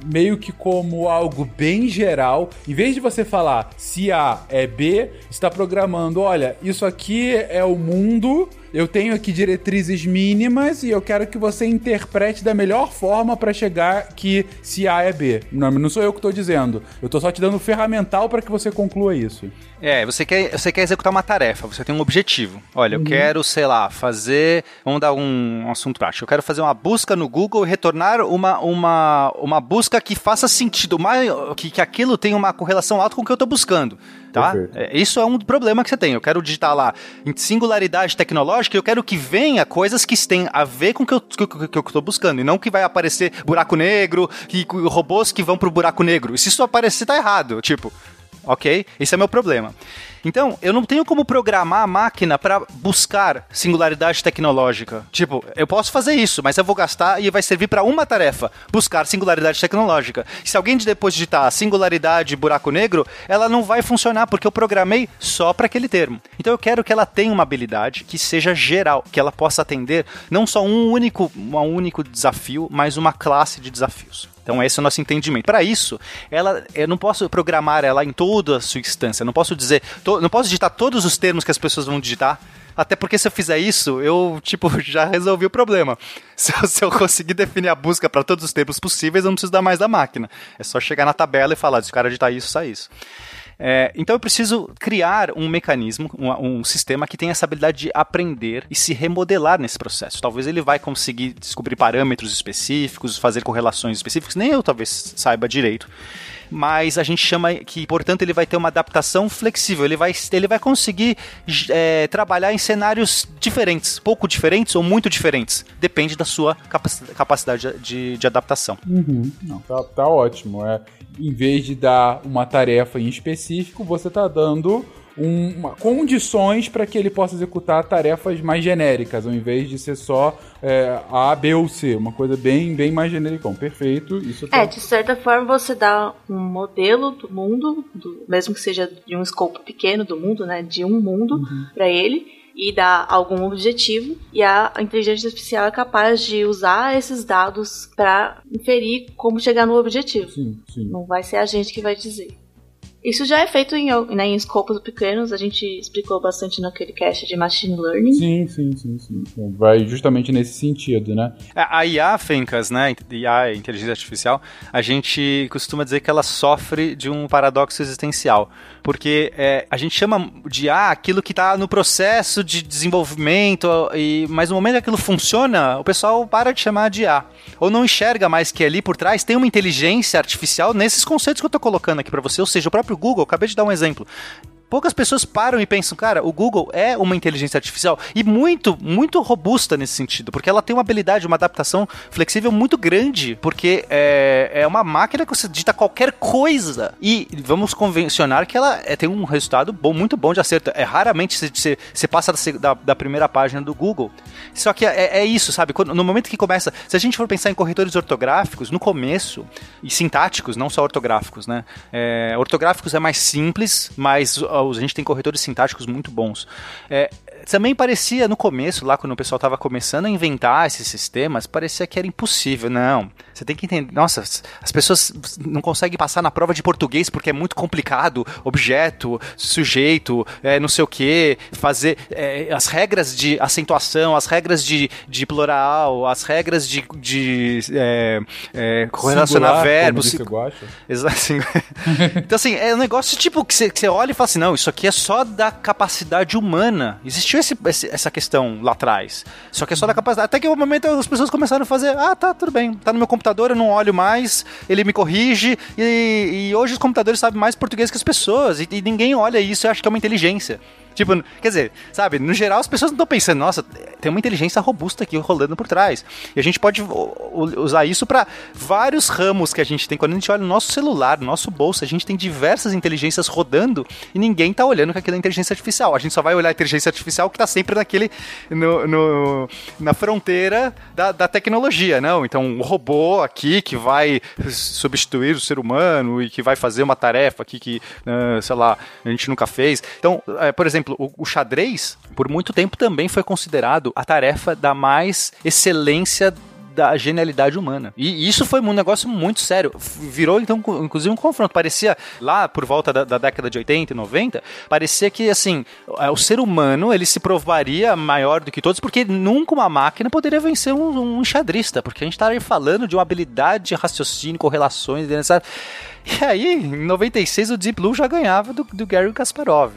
[0.05, 2.51] meio que como algo bem geral.
[2.69, 7.65] Em vez de você falar se A é B, está programando, olha, isso aqui é
[7.65, 12.93] o mundo eu tenho aqui diretrizes mínimas e eu quero que você interprete da melhor
[12.93, 15.43] forma para chegar que se A é B.
[15.53, 16.83] Não, não sou eu que estou dizendo.
[17.01, 19.49] Eu estou só te dando ferramental para que você conclua isso.
[19.87, 22.63] É, você quer, você quer executar uma tarefa, você tem um objetivo.
[22.75, 23.03] Olha, uhum.
[23.03, 24.65] eu quero, sei lá, fazer.
[24.83, 26.25] Vamos dar um, um, assunto prático.
[26.25, 30.49] Eu quero fazer uma busca no Google e retornar uma, uma, uma busca que faça
[30.49, 30.97] sentido,
[31.55, 33.99] que, que aquilo tenha uma correlação alta com o que eu estou buscando.
[34.33, 34.55] Tá?
[34.75, 36.15] É, isso é um problema que você tem.
[36.15, 36.95] Eu quero digitar lá
[37.27, 41.13] em singularidade tecnológica, eu quero que venha coisas que têm a ver com o que
[41.13, 45.43] eu, que, eu estou buscando, e não que vai aparecer buraco negro, que robôs que
[45.43, 46.35] vão pro buraco negro.
[46.35, 47.61] E se isso aparecer, tá errado.
[47.61, 47.93] Tipo,
[48.47, 48.87] ok?
[48.99, 49.75] Esse é meu problema.
[50.25, 55.05] Então, eu não tenho como programar a máquina para buscar singularidade tecnológica.
[55.13, 58.51] Tipo, eu posso fazer isso, mas eu vou gastar e vai servir para uma tarefa:
[58.73, 60.25] buscar singularidade tecnológica.
[60.43, 65.53] Se alguém depois digitar singularidade buraco negro, ela não vai funcionar porque eu programei só
[65.53, 66.21] para aquele termo.
[66.39, 70.07] Então, eu quero que ela tenha uma habilidade que seja geral, que ela possa atender
[70.31, 74.34] não só um único, um único desafio, mas uma classe de desafios.
[74.45, 75.47] Então esse é o nosso entendimento.
[75.47, 75.99] Para isso,
[76.31, 79.25] ela, eu não posso programar ela em toda a sua instância.
[79.25, 82.39] não posso dizer, to, não posso digitar todos os termos que as pessoas vão digitar.
[82.77, 85.97] Até porque se eu fizer isso, eu, tipo, já resolvi o problema.
[86.37, 89.37] Se eu, se eu conseguir definir a busca para todos os termos possíveis, eu não
[89.37, 90.29] preciso dar mais da máquina.
[90.59, 92.91] É só chegar na tabela e falar, se o cara digitar isso, sai isso.
[93.59, 97.91] É, então eu preciso criar um mecanismo, um, um, sistema que tenha essa habilidade de
[97.95, 100.21] aprender e se remodelar nesse processo.
[100.21, 105.89] Talvez ele vai conseguir descobrir parâmetros específicos, fazer correlações específicas, nem eu talvez saiba direito
[106.51, 110.47] mas a gente chama que, portanto, ele vai ter uma adaptação flexível, ele vai, ele
[110.47, 111.17] vai conseguir
[111.69, 116.57] é, trabalhar em cenários diferentes, pouco diferentes ou muito diferentes, depende da sua
[117.17, 118.79] capacidade de, de adaptação.
[118.87, 119.31] Uhum.
[119.43, 120.65] Não, tá, tá ótimo.
[120.65, 120.81] É,
[121.19, 124.85] em vez de dar uma tarefa em específico, você está dando
[125.17, 130.39] uma, condições para que ele possa executar tarefas mais genéricas, ao invés de ser só
[130.61, 133.49] é, A, B ou C, uma coisa bem, bem mais genérica.
[133.51, 134.19] Perfeito.
[134.19, 134.59] Isso tá...
[134.59, 139.17] É, de certa forma você dá um modelo do mundo, do, mesmo que seja de
[139.17, 141.67] um escopo pequeno do mundo, né, de um mundo uhum.
[141.75, 147.25] para ele e dar algum objetivo, e a inteligência artificial é capaz de usar esses
[147.25, 150.31] dados para inferir como chegar no objetivo.
[150.31, 150.85] Sim, sim.
[150.85, 152.37] Não vai ser a gente que vai dizer.
[153.05, 157.27] Isso já é feito em, né, em escopos pequenos, a gente explicou bastante naquele cast
[157.27, 158.15] de Machine Learning.
[158.15, 159.25] Sim, sim, sim, sim.
[159.59, 161.35] Vai justamente nesse sentido, né?
[161.55, 162.97] É, A IA, Fencas, né?
[163.11, 164.41] IA, inteligência artificial,
[164.73, 168.51] a gente costuma dizer que ela sofre de um paradoxo existencial.
[168.85, 174.27] Porque é, a gente chama de IA aquilo que está no processo de desenvolvimento, e,
[174.29, 177.25] mas no momento que aquilo funciona, o pessoal para de chamar de IA.
[177.59, 181.47] Ou não enxerga mais que ali por trás tem uma inteligência artificial nesses conceitos que
[181.47, 182.43] eu estou colocando aqui para você.
[182.43, 184.07] Ou seja, o próprio Google, acabei de dar um exemplo
[184.75, 189.23] poucas pessoas param e pensam, cara, o Google é uma inteligência artificial e muito, muito
[189.23, 194.51] robusta nesse sentido, porque ela tem uma habilidade, uma adaptação flexível muito grande, porque é,
[194.53, 199.09] é uma máquina que você digita qualquer coisa e vamos convencionar que ela é, tem
[199.09, 200.73] um resultado bom, muito bom de acerto.
[200.75, 204.11] É raramente você, você, passa da, da, primeira página do Google.
[204.53, 205.73] Só que é, é isso, sabe?
[205.73, 209.47] Quando- no momento que começa, se a gente for pensar em corretores ortográficos, no começo,
[209.85, 211.65] e sintáticos, não só ortográficos, né?
[211.93, 216.47] É, ortográficos é mais simples, mas ó, a gente tem corretores sintáticos muito bons.
[216.89, 217.11] É,
[217.51, 221.87] também parecia no começo, lá quando o pessoal estava começando a inventar esses sistemas, parecia
[221.87, 222.71] que era impossível.
[222.71, 223.93] Não, você tem que entender.
[223.93, 225.13] Nossa, as pessoas
[225.45, 228.27] não conseguem passar na prova de português porque é muito complicado.
[228.45, 234.65] Objeto, sujeito, é, não sei o que, fazer é, as regras de acentuação, as regras
[234.65, 238.21] de, de plural, as regras de, de é,
[238.53, 240.11] é, correlacionar verbos.
[240.11, 240.19] Como
[240.89, 241.39] disse assim.
[242.17, 244.87] então, assim, é um negócio tipo que você, olha e fala assim: não, isso aqui
[244.87, 247.01] é só da capacidade humana.
[247.39, 249.25] Existiu esse- esse- essa questão lá atrás.
[249.51, 250.27] Só que é só da capacidade.
[250.27, 252.99] Até que o momento as pessoas começaram a fazer: ah, tá, tudo bem, tá no
[252.99, 255.59] meu computador, eu não olho mais, ele me corrige.
[255.77, 258.61] E, e hoje os computadores sabem mais português que as pessoas.
[258.61, 260.61] E, e ninguém olha isso e acha que é uma inteligência.
[260.95, 263.63] Tipo, quer dizer, sabe, no geral as pessoas não estão pensando, nossa,
[264.01, 266.05] tem uma inteligência robusta aqui rolando por trás.
[266.35, 266.83] E a gente pode
[267.57, 269.97] usar isso para vários ramos que a gente tem.
[269.99, 273.27] Quando a gente olha no nosso celular, no nosso bolso, a gente tem diversas inteligências
[273.27, 275.95] rodando e ninguém tá olhando aquilo é inteligência artificial.
[275.95, 278.11] A gente só vai olhar a inteligência artificial que tá sempre naquele.
[278.51, 279.49] no, no-
[279.81, 282.25] na fronteira da, da tecnologia, não?
[282.25, 286.97] Então, o robô aqui que vai substituir o ser humano e que vai fazer uma
[286.97, 289.83] tarefa aqui que, ah, sei lá, a gente nunca fez.
[289.99, 294.55] Então, eh, por exemplo, o, o xadrez, por muito tempo também foi considerado a tarefa
[294.55, 296.35] da mais excelência
[296.75, 297.95] da genialidade humana.
[297.97, 299.71] E isso foi um negócio muito sério.
[299.77, 301.53] Virou, então, inclusive, um confronto.
[301.53, 305.65] Parecia, lá por volta da, da década de 80 e 90, parecia que, assim,
[305.99, 310.11] eh, o ser humano, ele se provaria maior do que todos, porque nunca uma máquina
[310.11, 313.75] poderia vencer um, um enxadrista, porque a gente tá aí falando de uma habilidade de
[313.75, 315.09] raciocínio, correlações?
[315.09, 319.73] E aí, em 96, o Deep Blue já ganhava do, do Gary Kasparov.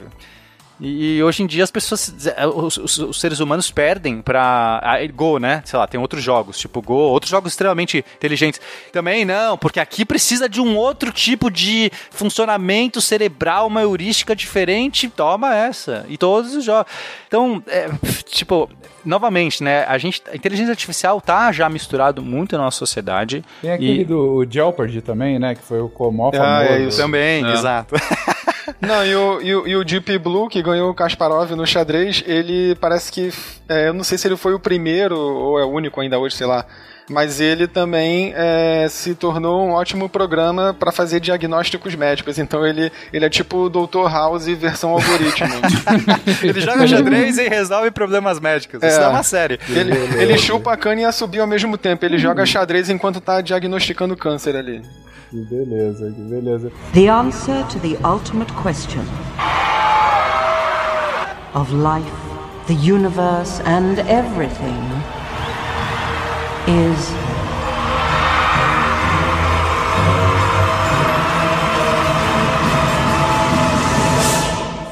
[0.79, 2.13] E, e hoje em dia as pessoas,
[2.55, 5.61] os, os- os seres humanos perdem pra a- Go, né?
[5.65, 8.61] Sei lá, tem outros jogos, tipo Go, outros jogos extremamente inteligentes.
[8.91, 15.09] Também não, porque aqui precisa de um outro tipo de funcionamento cerebral, uma heurística diferente.
[15.09, 16.05] Toma essa.
[16.07, 16.91] E todos os jogos.
[17.27, 17.89] Então, é,
[18.27, 18.69] tipo,
[19.03, 19.83] novamente, né?
[19.87, 23.43] A gente, a inteligência artificial tá já misturado muito na nossa sociedade.
[23.61, 25.55] Tem aquele E- do Jeopardy também, né?
[25.55, 26.87] Que foi o maior Ah, é famoso.
[26.89, 26.97] isso.
[27.01, 27.53] Também, É.
[27.53, 27.95] exato.
[28.81, 32.23] Não, e o, e, o, e o Deep Blue, que ganhou o Kasparov no xadrez,
[32.27, 33.31] ele parece que.
[33.69, 36.35] é, eu não sei se ele foi o primeiro ou é o único ainda hoje,
[36.35, 36.65] sei lá.
[37.09, 42.37] Mas ele também é, se tornou um ótimo programa para fazer diagnósticos médicos.
[42.37, 44.11] Então ele, ele é tipo o Dr.
[44.11, 45.47] House versão algoritmo.
[46.43, 48.83] Ele joga xadrez e resolve problemas médicos.
[48.83, 49.03] Isso É.
[49.05, 49.57] é uma série.
[49.69, 52.03] ele, ele chupa a cana e assobia ao mesmo tempo.
[52.03, 54.81] Ele joga xadrez enquanto tá diagnosticando câncer ali.
[55.31, 56.71] Beleza, que beleza.
[56.93, 59.05] The answer to the ultimate question
[61.53, 62.09] of life,
[62.67, 64.81] the universe, and everything
[66.67, 67.11] is.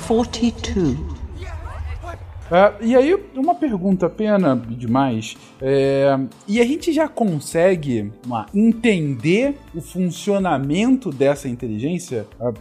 [0.06, 1.15] Forty-two.
[2.52, 5.36] É, e aí, uma pergunta pena demais.
[5.62, 12.28] É, e a gente já consegue uma, entender o funcionamento dessa inteligência?
[12.40, 12.54] Ah,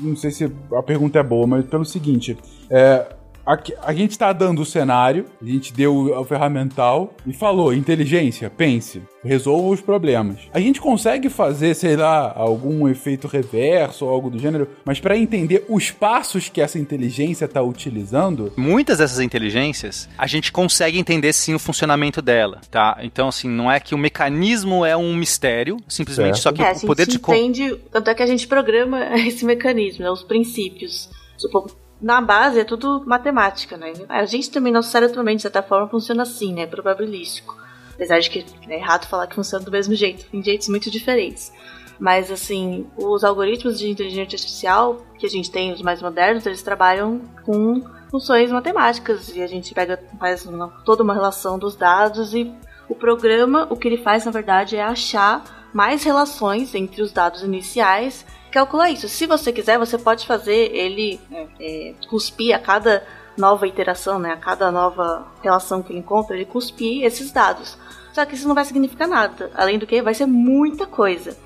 [0.00, 2.36] não sei se a pergunta é boa, mas pelo seguinte:
[2.68, 3.06] é,
[3.44, 8.50] aqui- a, gente está dando o cenário, a gente deu o, ferramental e falou: inteligência,
[8.50, 10.38] pense, resolva os problemas.
[10.52, 15.16] A gente consegue fazer, sei lá, algum efeito reverso ou algo do gênero, mas para
[15.16, 21.32] entender os passos que essa inteligência está utilizando, Muitas dessas inteligências, a gente consegue entender
[21.32, 22.98] sim o funcionamento dela, tá?
[23.02, 26.42] Então, assim, não é que o mecanismo é um mistério, simplesmente Certo.
[26.42, 27.18] só que É, a o gente poder de...
[27.18, 31.08] co- entende, tanto é que a gente programa esse mecanismo, né, os princípios.
[31.36, 31.70] Supo-
[32.00, 33.92] na base é tudo matemática, né?
[34.08, 36.66] A gente também, nosso cérebro também, de certa forma, funciona assim, né?
[36.66, 37.56] Probabilístico.
[37.94, 41.52] Apesar de que é errado falar que funciona do mesmo jeito, em jeitos muito diferentes.
[41.98, 46.62] Mas, assim, os algoritmos de inteligência artificial que a gente tem, os mais modernos, eles
[46.62, 52.32] trabalham com funções matemáticas e a gente pega, faz uma, toda uma relação dos dados
[52.34, 52.50] e
[52.88, 57.42] o programa, o que ele faz, na verdade, é achar mais relações entre os dados
[57.42, 59.08] iniciais calcular isso.
[59.08, 63.02] Se você quiser, você pode fazer ele é, é, cuspir a cada
[63.36, 67.78] nova iteração, né, a cada nova relação que ele encontra, ele cuspir esses dados.
[68.12, 69.50] Só que isso não vai significar nada.
[69.54, 71.36] Além do que, vai ser muita coisa.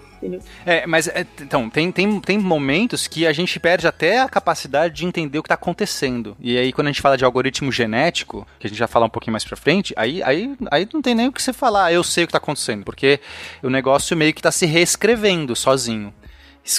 [0.64, 4.94] É, mas é, então, tem, tem, tem momentos que a gente perde até a capacidade
[4.94, 6.36] de entender o que está acontecendo.
[6.40, 9.10] E aí, quando a gente fala de algoritmo genético, que a gente já fala um
[9.10, 12.02] pouquinho mais pra frente, aí, aí, aí não tem nem o que você falar, eu
[12.02, 13.20] sei o que está acontecendo, porque
[13.62, 16.12] o negócio meio que está se reescrevendo sozinho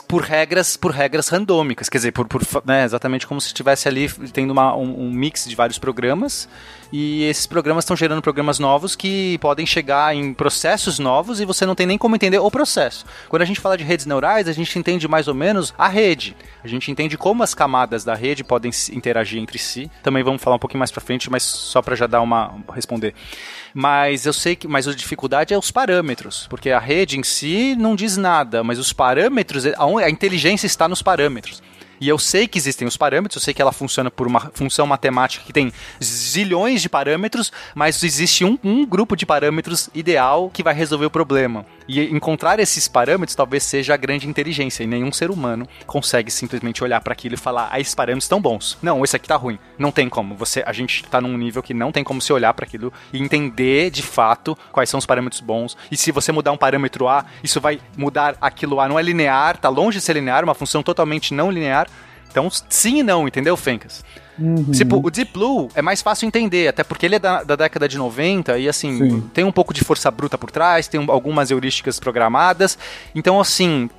[0.08, 4.10] por regras por regras randômicas, quer dizer, por, por né, exatamente como se estivesse ali
[4.34, 6.50] tendo uma, um, um, mix de vários programas
[6.92, 11.66] e esses programas estão gerando programas novos que podem chegar em processos novos e você
[11.66, 13.06] não tem nem como entender o processo.
[13.30, 16.36] Quando a gente fala de redes neurais, a gente entende mais ou menos a rede.
[16.64, 19.92] A gente entende como as camadas da rede podem interagir entre si.
[20.02, 23.14] Também vamos falar um pouquinho mais para frente, mas só para já dar uma responder.
[23.78, 27.76] Mas eu sei que mas a dificuldade é os parâmetros, porque a rede em si
[27.76, 31.62] não diz nada, mas os parâmetros, a inteligência está nos parâmetros.
[32.00, 34.88] E eu sei que existem os parâmetros, eu sei que ela funciona por uma função
[34.88, 40.64] matemática que tem zilhões de parâmetros, mas existe um, um grupo de parâmetros ideal que
[40.64, 41.66] vai resolver o problema.
[41.88, 46.84] E encontrar esses parâmetros talvez seja a grande inteligência, e nenhum ser humano consegue simplesmente
[46.84, 48.78] olhar para aquilo e falar: ah, esses parâmetros estão bons.
[48.82, 49.60] Não, esse aqui tá ruim.
[49.78, 50.36] Não tem como.
[50.36, 53.22] Você, a gente tá num nível que não tem como se olhar para aquilo e
[53.22, 55.78] entender de fato quais são os parâmetros bons.
[55.92, 58.88] E se você mudar um parâmetro A, isso vai mudar aquilo A.
[58.88, 61.88] Não é linear, tá longe de ser linear, uma função totalmente não linear.
[62.30, 64.04] Então, sim e não, entendeu, Fencas?
[64.38, 64.72] Uhum.
[64.72, 67.88] Tipo, o Deep Blue é mais fácil entender, até porque ele é da, da década
[67.88, 69.30] de 90 e assim, Sim.
[69.34, 72.78] tem um pouco de força bruta por trás, tem algumas heurísticas programadas.
[73.14, 73.90] Então, assim,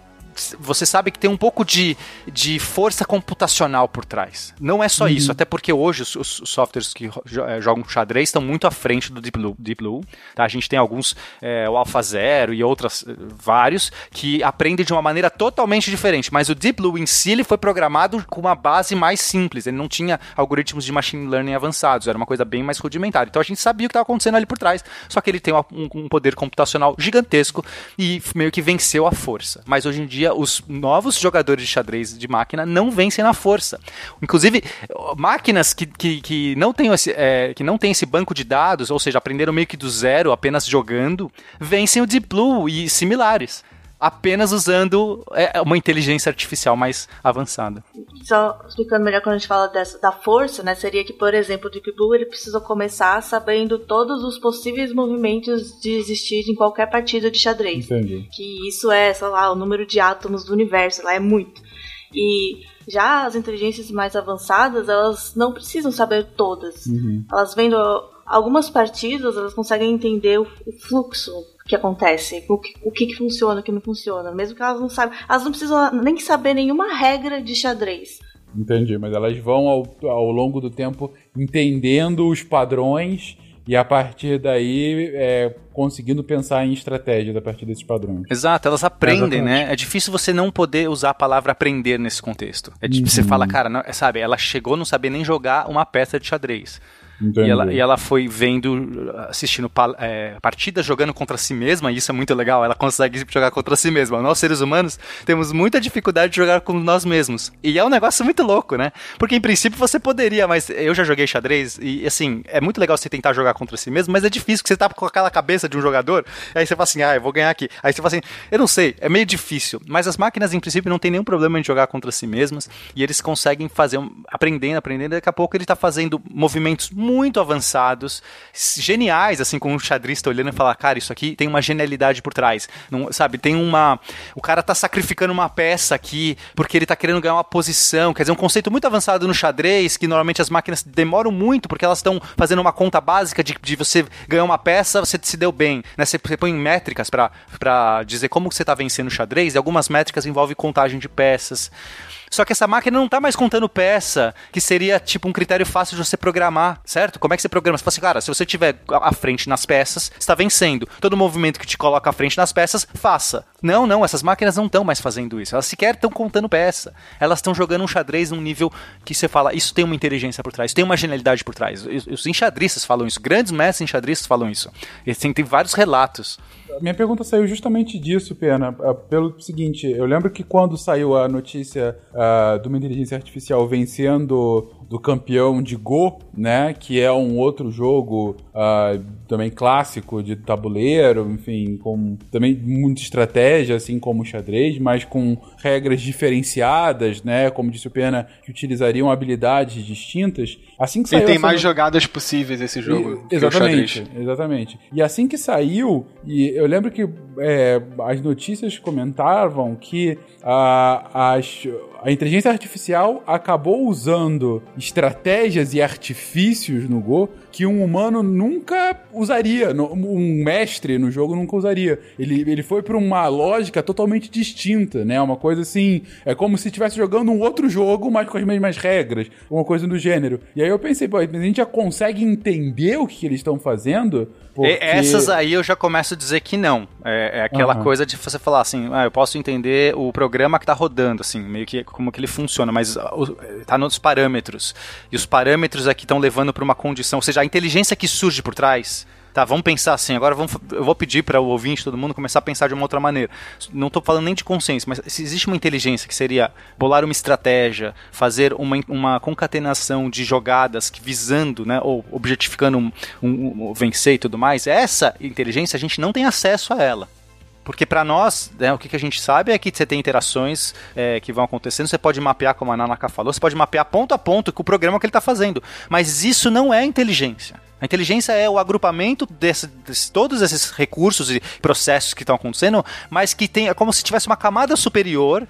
[0.59, 1.97] você sabe que tem um pouco de,
[2.31, 4.55] de força computacional por trás.
[4.61, 5.11] Não é só uhum.
[5.11, 9.13] isso, até porque hoje os, os softwares que eh, jogam xadrez estão muito à frente
[9.13, 9.57] do Deep Blue.
[9.59, 10.03] Deep Blue
[10.35, 10.45] tá?
[10.45, 15.03] A gente tem alguns, é, o AlphaZero e outros, eh, vários, que aprendem de uma
[15.03, 16.33] maneira totalmente diferente.
[16.33, 19.67] Mas o Deep Blue em si ele foi programado com uma base mais simples.
[19.67, 23.27] Ele não tinha algoritmos de machine learning avançados, era uma coisa bem mais rudimentar.
[23.29, 25.55] Então a gente sabia o que estava acontecendo ali por trás, só que ele tem
[25.55, 27.65] um, um poder computacional gigantesco
[27.99, 29.63] e meio que venceu a força.
[29.67, 33.81] Mas hoje em dia os novos jogadores de xadrez de máquina não vencem na força.
[34.23, 34.63] Inclusive,
[35.17, 38.91] máquinas que, que, que, não, têm esse, é, que não têm esse banco de dados,
[38.91, 43.65] ou seja, aprenderam meio que do zero, apenas jogando, vencem o Deep Blue e similares
[43.99, 47.83] apenas usando é, uma inteligência artificial mais avançada.
[48.25, 50.75] Só explicando melhor quando a gente fala dessa, da força, né?
[50.75, 55.81] Seria que, por exemplo, o Deep Blue ele precisa começar sabendo todos os possíveis movimentos
[55.81, 57.87] de existir em qualquer partida de xadrez.
[57.87, 58.29] Entendi.
[58.33, 61.63] Que isso é, sei lá, o número de átomos do universo, lá é muito.
[62.15, 66.87] E já as inteligências mais avançadas, elas não precisam saber todas.
[66.87, 67.25] Uhum.
[67.33, 67.77] Elas vendo
[68.25, 71.33] algumas partidas, elas conseguem entender o, o fluxo
[71.67, 74.81] que acontece, o que, o que, que funciona, o que não funciona, mesmo que elas
[74.81, 78.21] não saibam, elas não precisam nem saber nenhuma regra de xadrez.
[78.57, 83.37] Entendi, mas elas vão ao, ao longo do tempo entendendo os padrões
[83.67, 88.23] e a partir daí é, conseguindo pensar em estratégias a partir desses padrões.
[88.31, 89.73] Exato, elas aprendem, é né?
[89.73, 92.73] É difícil você não poder usar a palavra aprender nesse contexto.
[92.81, 93.11] É tipo, uhum.
[93.11, 96.27] você fala, cara, não, sabe, ela chegou a não saber nem jogar uma peça de
[96.27, 96.81] xadrez.
[97.21, 102.11] E ela, e ela, foi vendo, assistindo é, partidas jogando contra si mesma, e isso
[102.11, 104.21] é muito legal, ela consegue jogar contra si mesma.
[104.21, 107.53] Nós, seres humanos, temos muita dificuldade de jogar com nós mesmos.
[107.63, 108.93] E é um negócio muito louco, né?
[109.19, 112.97] Porque em princípio você poderia, mas eu já joguei xadrez, e assim, é muito legal
[112.97, 115.69] você tentar jogar contra si mesmo, mas é difícil, porque você tá com aquela cabeça
[115.69, 117.69] de um jogador, aí você fala assim, ah, eu vou ganhar aqui.
[117.83, 119.81] Aí você fala assim, eu não sei, é meio difícil.
[119.87, 123.03] Mas as máquinas, em princípio, não tem nenhum problema em jogar contra si mesmas, e
[123.03, 123.99] eles conseguem fazer,
[124.29, 128.23] aprendendo, aprendendo, daqui a pouco ele tá fazendo movimentos muito avançados,
[128.77, 132.35] geniais, assim, com um xadrista olhando e falar, cara, isso aqui tem uma genialidade por
[132.35, 132.69] trás.
[132.91, 133.99] Não, sabe, tem uma.
[134.35, 138.13] O cara tá sacrificando uma peça aqui porque ele tá querendo ganhar uma posição.
[138.13, 141.85] Quer dizer, um conceito muito avançado no xadrez, que normalmente as máquinas demoram muito, porque
[141.85, 145.53] elas estão fazendo uma conta básica de, de você ganhar uma peça, você se deu
[145.53, 145.83] bem.
[145.97, 146.05] Né?
[146.05, 150.27] Você, você põe métricas para dizer como você tá vencendo o xadrez, e algumas métricas
[150.27, 151.71] envolvem contagem de peças.
[152.37, 155.97] Só que essa máquina não tá mais contando peça, que seria tipo um critério fácil
[155.97, 157.19] de você programar, certo?
[157.19, 157.79] Como é que você programa?
[157.79, 160.87] Você fala assim, cara, se você tiver à frente nas peças, está vencendo.
[161.01, 163.43] Todo movimento que te coloca à frente nas peças, faça.
[163.63, 165.55] Não, não, essas máquinas não estão mais fazendo isso.
[165.55, 166.93] Elas sequer estão contando peça.
[167.19, 168.71] Elas estão jogando um xadrez num nível
[169.05, 171.87] que você fala, isso tem uma inteligência por trás, tem uma genialidade por trás.
[171.87, 174.71] Os- enxadristas falam isso, grandes mestres enxadristas falam isso.
[175.19, 176.39] Têm, tem vários relatos.
[176.81, 178.77] Minha pergunta saiu justamente disso, Pena.
[178.83, 183.67] ah, Pelo seguinte, eu lembro que quando saiu a notícia ah, de uma inteligência artificial
[183.67, 186.73] vencendo do campeão de Go, né?
[186.75, 193.56] Que é um outro jogo ah, também clássico de tabuleiro, enfim, com também muita estratégia,
[193.71, 197.51] assim como o xadrez, mas com regras diferenciadas, né?
[197.51, 200.59] Como disse o Pena, que utilizariam habilidades distintas.
[200.79, 203.27] Assim que E saiu tem essa mais no- jogadas possíveis esse jogo.
[203.31, 204.79] e- Exatamente, exatamente.
[204.93, 211.67] E assim que saiu, e eu lembro que é, as notícias comentavam que a, as-
[212.07, 219.73] a inteligência artificial acabou usando estratégias e artifícios no Go que um humano nunca usaria,
[219.73, 221.99] um mestre no jogo nunca usaria.
[222.17, 225.21] Ele, ele foi para uma lógica totalmente distinta, né?
[225.21, 228.77] Uma coisa assim, é como se estivesse jogando um outro jogo, mas com as mesmas
[228.77, 230.39] regras, uma coisa do gênero.
[230.55, 234.29] E aí eu pensei, pô, a gente já consegue entender o que, eles estão fazendo?
[234.59, 236.87] E Essas aí eu já começo a dizer que não.
[237.05, 237.83] É, é aquela Aham.
[237.83, 241.41] coisa de você falar assim, ah, eu posso entender o programa que tá rodando, assim,
[241.41, 243.27] meio que como que ele funciona, mas ah, o-
[243.65, 244.75] tá nos parâmetros.
[245.11, 248.43] E os parâmetros aqui estão levando para uma condição, ou seja, a inteligência que surge
[248.43, 249.07] por trás.
[249.35, 252.39] Tá, vamos pensar assim, agora vamos, eu vou pedir para o ouvinte, todo mundo, começar
[252.39, 253.31] a pensar de uma outra maneira.
[253.71, 257.13] Não estou falando nem de consciência, mas se existe uma inteligência que seria bolar uma
[257.13, 262.91] estratégia, fazer uma, uma concatenação de jogadas que visando, né, ou objetificando um,
[263.23, 267.07] um- um- vencer e tudo mais, essa inteligência a gente não tem acesso a ela.
[267.67, 270.73] Porque para nós, né, o que, que a gente sabe é que você tem interações
[270.95, 274.15] é, que vão acontecendo, você pode mapear, como a Nanaka falou, você pode mapear ponto
[274.15, 275.61] a ponto com o programa que ele está fazendo.
[275.89, 277.61] Mas isso não é inteligência.
[277.81, 279.69] A inteligência é o agrupamento desse-
[280.13, 284.29] todos esses recursos e processos que estão acontecendo, mas que tem, é como se tivesse
[284.29, 285.47] uma camada superior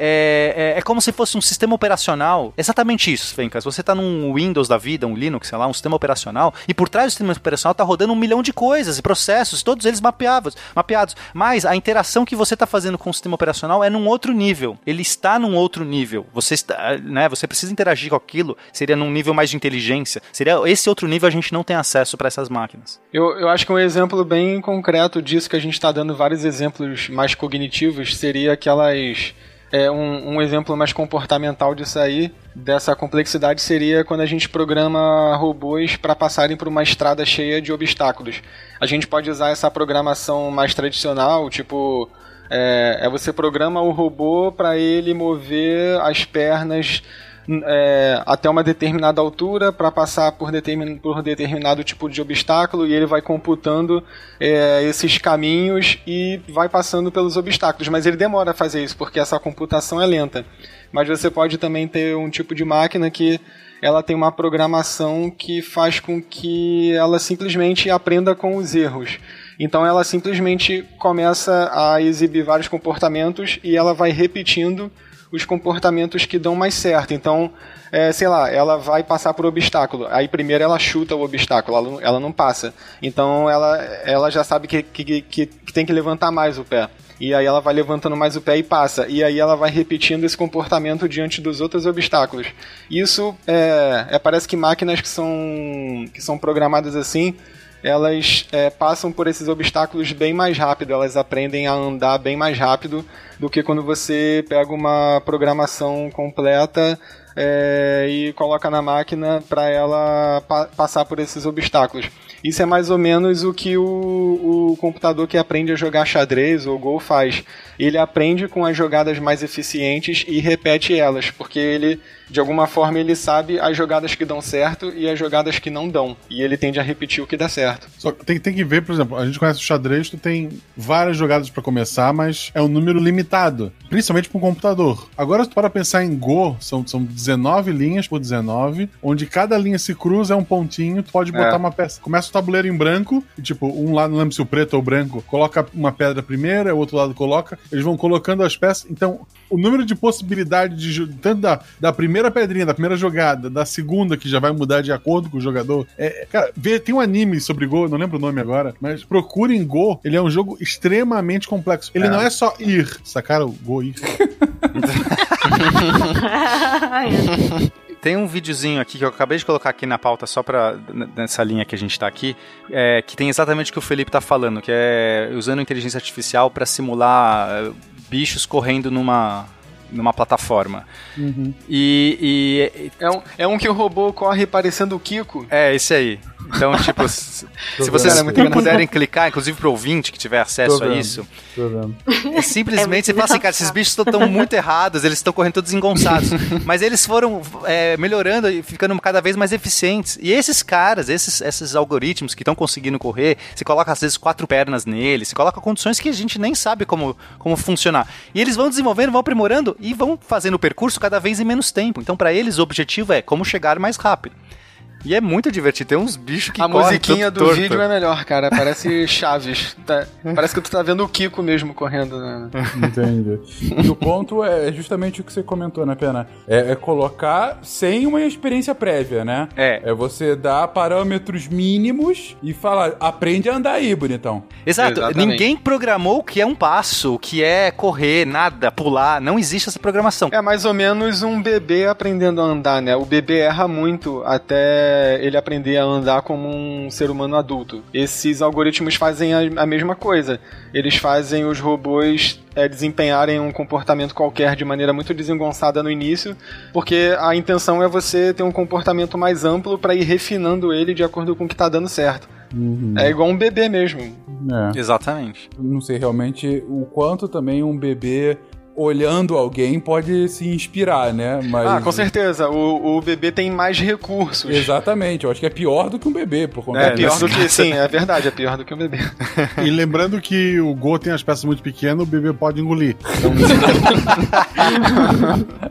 [0.00, 2.54] é, é, é como se fosse um sistema operacional.
[2.56, 3.64] Exatamente isso, Fencas.
[3.64, 6.88] Você está num Windows da vida, um Linux, sei lá, um sistema operacional, e por
[6.88, 10.56] trás do sistema operacional está rodando um milhão de coisas e processos, todos eles mapeados,
[10.74, 11.14] mapeados.
[11.34, 14.78] Mas a interação que você está fazendo com o sistema operacional é num outro nível.
[14.86, 16.26] Ele está num outro nível.
[16.32, 20.22] Você, está, né, você precisa interagir com aquilo, seria num nível mais de inteligência.
[20.32, 23.00] Seria esse outro nível a gente não tem acesso para essas máquinas.
[23.12, 26.44] Eu, eu acho que um exemplo bem concreto disso, que a gente está dando vários
[26.44, 29.34] exemplos mais cognitivos, seria aquelas.
[29.72, 35.36] É, um, um exemplo mais comportamental disso aí, dessa complexidade, seria quando a gente programa
[35.36, 38.42] robôs para passarem por uma estrada cheia de obstáculos.
[38.80, 42.10] A gente pode usar essa programação mais tradicional, tipo.
[42.52, 47.00] É, é você programa o robô para ele mover as pernas
[47.48, 52.92] é, até uma determinada altura para passar por, determin, por determinado tipo de obstáculo e
[52.92, 54.02] ele vai computando
[54.38, 57.88] é, esses caminhos e vai passando pelos obstáculos.
[57.88, 60.44] Mas ele demora a fazer isso porque essa computação é lenta.
[60.92, 63.40] Mas você pode também ter um tipo de máquina que
[63.82, 69.18] ela tem uma programação que faz com que ela simplesmente aprenda com os erros.
[69.58, 74.90] Então ela simplesmente começa a exibir vários comportamentos e ela vai repetindo
[75.32, 77.14] os comportamentos que dão mais certo.
[77.14, 77.50] Então,
[77.92, 80.06] é, sei lá, ela vai passar por obstáculo.
[80.10, 82.74] Aí primeiro ela chuta o obstáculo, ela, não- ela não passa.
[83.02, 86.88] Então ela, ela já sabe que, que, que, que tem que levantar mais o pé.
[87.20, 89.06] E aí ela vai levantando mais o pé e passa.
[89.06, 92.46] E aí ela vai repetindo esse comportamento diante dos outros obstáculos.
[92.90, 95.28] Isso é, é parece que máquinas que são,
[96.14, 97.34] que são programadas assim
[97.82, 102.58] elas é, passam por esses obstáculos bem mais rápido, elas aprendem a andar bem mais
[102.58, 103.04] rápido
[103.38, 106.98] do que quando você pega uma programação completa
[107.36, 112.06] é, e coloca na máquina para ela pa passar por esses obstáculos.
[112.42, 116.66] Isso é mais ou menos o que o, o computador que aprende a jogar xadrez
[116.66, 117.42] ou Go faz.
[117.78, 122.98] Ele aprende com as jogadas mais eficientes e repete elas, porque ele, de alguma forma,
[122.98, 126.14] ele sabe as jogadas que dão certo e as jogadas que não dão.
[126.28, 127.88] E ele tende a repetir o que dá certo.
[127.98, 130.50] Só que tem, tem que ver, por exemplo, a gente conhece o xadrez, tu tem
[130.76, 135.08] várias jogadas pra começar, mas é um número limitado, principalmente para um computador.
[135.16, 139.56] Agora, se tu para pensar em Go, são, são 19 linhas por 19, onde cada
[139.56, 141.56] linha se cruza é um pontinho, tu pode botar É.
[141.56, 142.00] uma peça.
[142.00, 144.80] Começa o tabuleiro em branco, e tipo, um lado, não lembro se o preto ou
[144.80, 148.86] o branco, coloca uma pedra primeiro, o outro lado coloca, eles vão colocando as peças.
[148.90, 153.64] Então, o número de possibilidade de tanto da, da primeira pedrinha, da primeira jogada, da
[153.66, 155.86] segunda, que já vai mudar de acordo com o jogador.
[155.98, 159.64] É, cara, vê, tem um anime sobre Go, não lembro o nome agora, mas procurem
[159.66, 161.90] Go, ele é um jogo extremamente complexo.
[161.94, 162.10] Ele É.
[162.10, 163.50] não é só ir, sacaram?
[163.62, 163.94] Go ir.
[168.00, 170.76] Tem um videozinho aqui que eu acabei de colocar aqui na pauta só pra,
[171.14, 172.34] nessa linha que a gente tá aqui,
[172.70, 176.50] é, que tem exatamente o que o Felipe tá falando, que é usando inteligência artificial
[176.50, 177.70] pra simular é,
[178.08, 179.46] bichos correndo numa,
[179.92, 180.86] numa plataforma.
[181.68, 185.46] E, e- É um, é um que o robô corre parecendo o Kiko.
[185.50, 186.18] é esse aí.
[186.54, 187.46] Então, tipo, se,
[187.90, 191.96] vocês é puderem clicar, inclusive pro ouvinte que tiver acesso Tô a isso, Tô vendo.
[192.34, 195.72] É simplesmente você fala assim, cara, esses bichos estão muito errados, eles estão correndo todos
[195.72, 196.30] engonçados.
[196.64, 200.18] Mas eles foram é, melhorando e ficando cada vez mais eficientes.
[200.20, 204.46] E esses caras, esses, esses algoritmos que estão conseguindo correr, você coloca às vezes quatro
[204.46, 208.08] pernas neles, você coloca condições que a gente nem sabe como, como funcionar.
[208.34, 211.70] E eles vão desenvolvendo, vão aprimorando e vão fazendo o percurso cada vez em menos
[211.70, 212.00] tempo.
[212.00, 214.34] Então, para eles, o objetivo é como chegar mais rápido.
[215.04, 215.88] E é muito divertido.
[215.88, 217.54] Tem uns bichos que a correm musiquinha do torto.
[217.56, 218.50] vídeo é melhor, cara.
[218.50, 219.76] Parece Chaves.
[219.86, 222.18] Tá- parece que tu tá vendo o Kiko mesmo correndo.
[222.18, 222.50] Né?
[222.76, 223.40] Entendi.
[223.84, 226.28] E o ponto é justamente o que você comentou, né, Pena?
[226.46, 229.48] É, é colocar sem uma experiência prévia, né?
[229.56, 229.80] É.
[229.84, 234.42] É você dar parâmetros mínimos e falar, aprende a andar aí, bonitão.
[234.66, 235.00] Exato.
[235.00, 235.26] Exatamente.
[235.26, 239.20] Ninguém programou o que é um passo, o que é correr, nada, pular.
[239.20, 240.28] Não existe essa programação.
[240.32, 242.94] É mais ou menos um bebê aprendendo a andar, né?
[242.96, 244.89] O bebê erra muito até
[245.20, 247.82] ele aprender a andar como um ser humano adulto.
[247.92, 250.40] Esses algoritmos fazem a, a mesma coisa.
[250.72, 256.36] Eles fazem os robôs é, desempenharem um comportamento qualquer de maneira muito desengonçada no início,
[256.72, 261.02] porque a intenção é você ter um comportamento mais amplo para ir refinando ele de
[261.02, 262.28] acordo com o que tá dando certo.
[262.98, 264.00] É igual um bebê mesmo.
[264.00, 264.78] É.
[264.78, 265.48] Exatamente.
[265.58, 268.36] Não sei realmente o quanto também um bebê
[268.80, 271.40] olhando alguém pode se inspirar, né?
[271.44, 271.66] Mas...
[271.66, 272.48] Ah, com certeza.
[272.48, 274.50] O, o bebê tem mais recursos.
[274.50, 277.18] Exatamente, eu acho que é pior do que um bebê, por conta É É, pior
[277.18, 278.98] do que, sim, é verdade, é pior do que um bebê.
[279.62, 282.96] E lembrando que o Go tem as peças muito pequenas, o bebê pode engolir.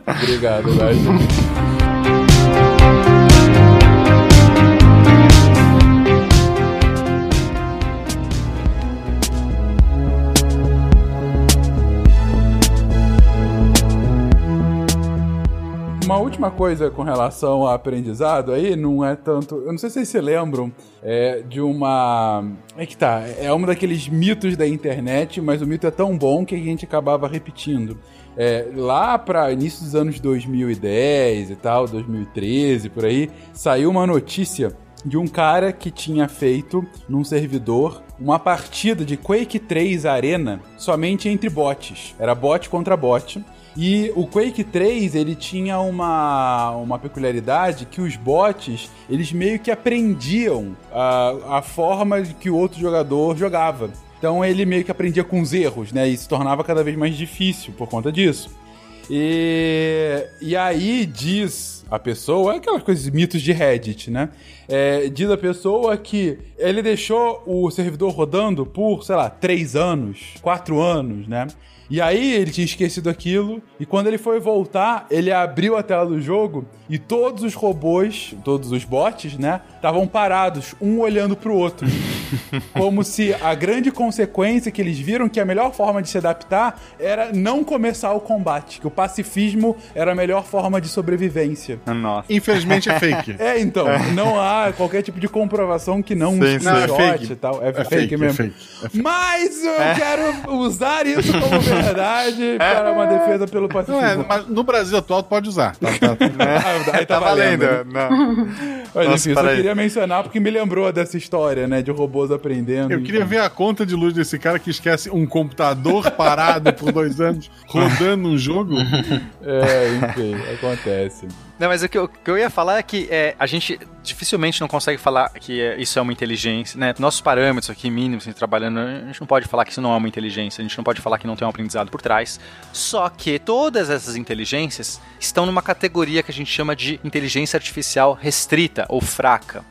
[0.06, 1.69] Obrigado, Lázaro.
[16.20, 19.56] Última coisa com relação ao aprendizado aí, não é tanto.
[19.56, 22.44] Eu não sei se vocês se lembram é, de uma.
[22.78, 26.46] É que tá, é um daqueles mitos da internet, mas o mito é tão bom
[26.46, 27.98] que a gente acabava repetindo.
[28.38, 34.76] É, lá para início dos anos 2010 e tal, 2013 por aí, saiu uma notícia
[35.06, 41.30] de um cara que tinha feito num servidor uma partida de Quake 3 Arena somente
[41.30, 42.14] entre bots.
[42.20, 43.44] Era bot contra bot.
[43.82, 49.72] E o Quake 3, ele tinha uma, uma peculiaridade que os bots, eles meio que
[49.72, 53.90] aprendiam a, a forma que o outro jogador jogava.
[54.18, 56.10] Então ele meio que aprendia com os erros, né?
[56.10, 58.54] E se tornava cada vez mais difícil por conta disso.
[59.10, 64.28] E, e aí diz a pessoa, aquelas coisas, mitos de Reddit, né?
[64.68, 70.34] É, diz a pessoa que ele deixou o servidor rodando por, sei lá, três anos,
[70.42, 71.48] quatro anos, né?
[71.90, 76.06] E aí ele tinha esquecido aquilo, e quando ele foi voltar, ele abriu a tela
[76.06, 81.54] do jogo e todos os robôs, todos os bots, né, estavam parados, um olhando pro
[81.54, 81.88] outro.
[82.74, 86.80] Como se a grande consequência que eles viram que a melhor forma de se adaptar
[87.00, 91.80] era não começar o combate, que o pacifismo era a melhor forma de sobrevivência.
[91.86, 92.32] Nossa.
[92.32, 93.38] Infelizmente é fake.
[93.40, 96.60] É, então, não há qualquer tipo de comprovação que não Sim.
[96.64, 97.32] Não, é fake.
[97.32, 97.64] e tal.
[97.64, 98.34] É, É fake, fake, é mesmo.
[98.34, 99.02] fake.
[99.02, 104.22] Mas eu quero usar isso como verdade para uma defesa pelo Não pacifismo.
[104.22, 105.76] é, mas no Brasil atual tu pode usar.
[105.78, 106.26] Tá, tá, tá.
[106.94, 107.62] Ah, aí tá, valendo.
[107.66, 107.84] né?
[107.86, 108.48] Não.
[108.94, 109.56] Mas Nossa, enfim, eu só aí.
[109.58, 111.82] queria mencionar porque me lembrou dessa história, né?
[111.84, 112.92] De robôs aprendendo.
[112.92, 116.92] Eu queria ver a conta de luz desse cara que esquece um computador parado por
[116.92, 118.74] dois anos rodando um jogo.
[119.44, 121.28] É, enfim, acontece.
[121.60, 124.62] Não, mas o que eu, que eu ia falar é que é, a gente dificilmente
[124.62, 126.96] não consegue falar que é, isso é uma inteligência, né?
[126.98, 129.98] Nossos parâmetros aqui mínimos, assim, trabalhando, a gente não pode falar que isso não é
[129.98, 132.40] uma inteligência, a gente não pode falar que não tem um aprendizado por trás.
[132.72, 138.14] Só que todas essas inteligências estão numa categoria que a gente chama de inteligência artificial
[138.14, 139.66] restrita ou fraca.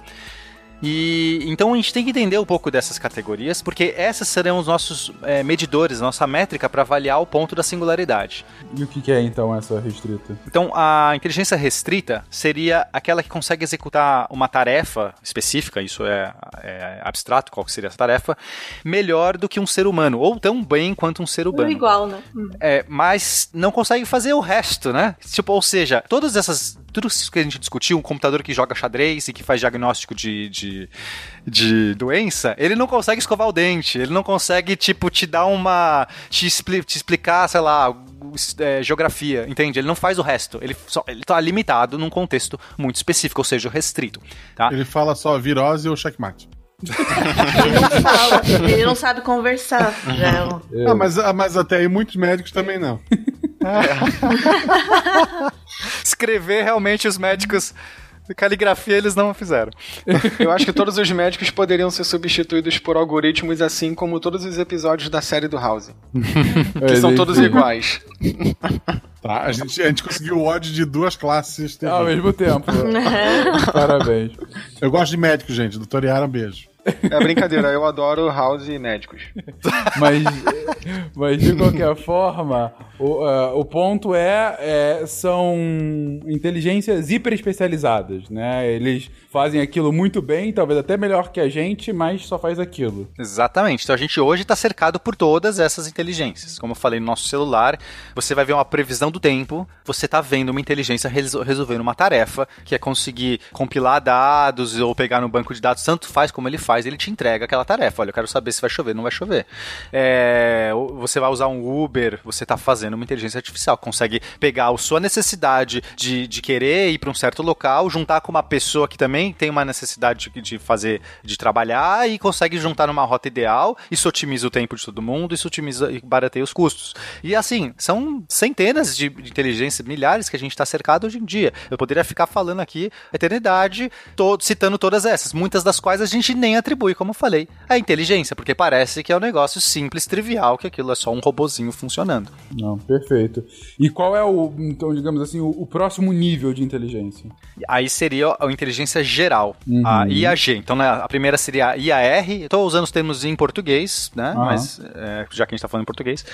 [0.82, 4.66] E então a gente tem que entender um pouco dessas categorias, porque essas serão os
[4.66, 8.44] nossos é, medidores, nossa métrica para avaliar o ponto da singularidade.
[8.76, 10.38] E o que é então essa restrita?
[10.46, 17.00] Então, a inteligência restrita seria aquela que consegue executar uma tarefa específica, isso é, é
[17.02, 18.36] abstrato, qual que seria essa tarefa,
[18.84, 21.70] melhor do que um ser humano, ou tão bem quanto um ser humano.
[21.70, 22.22] igual, né?
[22.60, 25.16] É, mas não consegue fazer o resto, né?
[25.26, 26.78] Tipo, ou seja, todas essas.
[26.92, 30.14] Tudo isso que a gente discutiu, um computador que joga xadrez e que faz diagnóstico
[30.14, 30.88] de, de,
[31.46, 36.08] de doença, ele não consegue escovar o dente, ele não consegue, tipo, te dar uma.
[36.30, 37.94] te, expli- te explicar, sei lá,
[38.58, 39.78] é, geografia, entende?
[39.78, 40.58] Ele não faz o resto.
[40.62, 44.20] Ele, só, ele tá limitado num contexto muito específico, ou seja, restrito.
[44.56, 44.70] Tá?
[44.72, 46.48] Ele fala só virose ou checkmate.
[46.80, 49.92] Ele não fala, ele não sabe conversar.
[50.06, 50.44] É
[50.86, 53.00] um- Ah, mas, ah, mas até aí muitos médicos também não.
[56.02, 57.74] Escrever realmente os médicos.
[58.36, 59.70] Caligrafia eles não fizeram.
[60.38, 64.58] Eu acho que todos os médicos poderiam ser substituídos por algoritmos, assim como todos os
[64.58, 65.90] episódios da série do House.
[66.86, 68.00] Que são todos iguais.
[69.20, 71.76] Tá, a gente, a gente conseguiu o ódio de duas classes.
[71.82, 72.66] Ao mesmo tempo.
[73.72, 74.30] Parabéns.
[74.80, 75.76] Eu gosto de médicos, gente.
[75.76, 76.68] Doutor Yara, um beijo.
[77.02, 79.20] É brincadeira, eu adoro House e médicos.
[79.96, 80.22] Mas,
[81.16, 85.56] mas de qualquer forma, o, ah, o ponto é, é, são
[86.26, 88.70] inteligências hiper especializadas, né?
[88.70, 93.08] Eles fazem aquilo muito bem, talvez até melhor que a gente, mas só faz aquilo.
[93.18, 93.84] Exatamente.
[93.84, 96.58] Então a gente hoje está cercado por todas essas inteligências.
[96.58, 97.78] Como eu falei no nosso celular,
[98.14, 101.94] você vai ver uma previsão do tempo, você está vendo uma inteligência resol- resolvendo uma
[101.94, 106.48] tarefa, que é conseguir compilar dados ou pegar no banco de dados, tanto faz como
[106.48, 108.02] ele faz, ele te entrega aquela tarefa.
[108.02, 109.46] Olha, eu quero saber se vai chover, não vai chover.
[109.92, 114.78] É, você vai usar um Uber, você está fazendo uma inteligência artificial, consegue pegar a
[114.78, 118.98] sua necessidade de, de querer ir para um certo local, juntar com uma pessoa que
[118.98, 123.76] também tem uma necessidade de, de fazer, de trabalhar e consegue juntar numa rota ideal.
[123.90, 126.94] Isso otimiza o tempo de todo mundo, isso otimiza e barateia os custos.
[127.22, 131.52] E assim, são centenas de inteligências, milhares que a gente está cercado hoje em dia.
[131.70, 136.34] Eu poderia ficar falando aqui eternidade, to- citando todas essas, muitas das quais a gente
[136.34, 140.58] nem atribui, como eu falei, a inteligência, porque parece que é um negócio simples, trivial,
[140.58, 142.30] que aquilo é só um robozinho funcionando.
[142.56, 143.44] Não, perfeito.
[143.78, 147.30] E qual é o, então, digamos assim, o, o próximo nível de inteligência?
[147.68, 150.56] Aí seria a inteligência geral, a IAG.
[150.56, 152.30] Então, né, a primeira seria a IAR.
[152.30, 154.30] Estou usando os termos em português, né?
[154.30, 154.44] Aham.
[154.44, 156.24] Mas é, já que a gente está falando em português.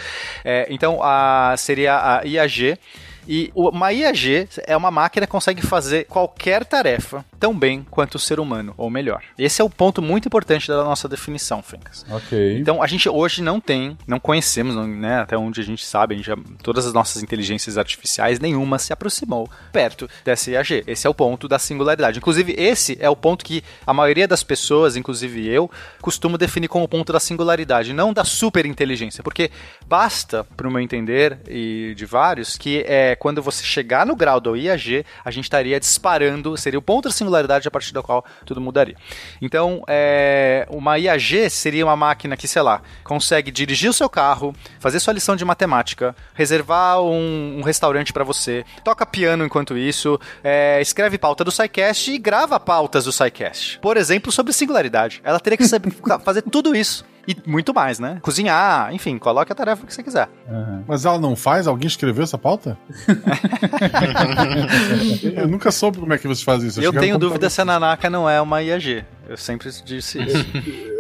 [0.45, 2.79] É, então, a, seria a IAG.
[3.27, 8.15] E o- uma IAG é uma máquina que consegue fazer qualquer tarefa tão bem quanto
[8.15, 9.23] o ser humano, ou melhor.
[9.39, 12.05] Esse é o ponto muito importante da nossa definição, Fencas.
[12.11, 12.59] Ok.
[12.59, 16.17] Então, a gente hoje não tem, não conhecemos, né, até onde a gente sabe, a
[16.17, 20.85] gente já- todas as nossas inteligências artificiais, nenhuma se aproximou perto dessa IAG.
[20.87, 22.19] Esse é o ponto da singularidade.
[22.19, 25.71] Inclusive, esse é o ponto que a maioria das pessoas, inclusive eu,
[26.01, 29.51] costumo definir como o ponto da singularidade, não da superinteligência, porque
[29.87, 34.41] basta, para o meu entender, e de vários, que é quando você chegar no grau
[34.41, 38.25] do IAG, a gente estaria disparando, seria o ponto da singularidade a partir do qual
[38.45, 38.97] tudo mudaria.
[39.41, 44.55] Então, é, uma IAG seria uma máquina que, sei lá, consegue dirigir o seu carro,
[44.79, 50.19] fazer sua lição de matemática, reservar um, um restaurante para você, toca piano enquanto isso,
[50.43, 53.79] é, escreve pauta do SciCast e grava pautas do SciCast.
[53.81, 55.21] Por exemplo, sobre singularidade.
[55.25, 55.91] Ela teria que saber
[56.25, 57.05] fazer tudo isso.
[57.27, 58.19] E muito mais, né?
[58.23, 60.29] Cozinhar, enfim, coloque a tarefa que você quiser.
[60.87, 61.67] Mas ela não faz?
[61.67, 62.77] Alguém escreveu essa pauta?
[65.37, 66.81] eu nunca soube como é que vocês fazem isso.
[66.81, 69.05] Eu cheguei tenho dúvida se a Nanaka não é uma IAG.
[69.29, 70.47] Eu sempre disse isso.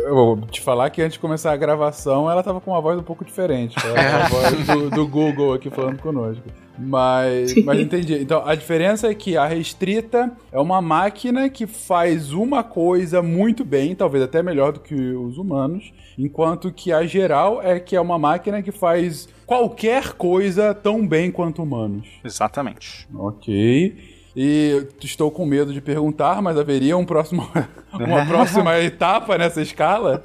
[0.04, 2.98] Eu vou te falar que antes de começar a gravação, ela tava com uma voz
[2.98, 3.76] um pouco diferente.
[3.78, 6.42] A voz do, do Google aqui falando conosco.
[6.78, 8.14] Mas, mas entendi.
[8.14, 13.64] Então, a diferença é que a restrita é uma máquina que faz uma coisa muito
[13.64, 18.00] bem, talvez até melhor do que os humanos, enquanto que a geral é que é
[18.00, 22.08] uma máquina que faz qualquer coisa tão bem quanto humanos.
[22.24, 23.06] Exatamente.
[23.14, 24.13] Ok.
[24.36, 27.48] E estou com medo de perguntar, mas haveria um próximo,
[27.92, 30.24] uma próxima etapa nessa escala?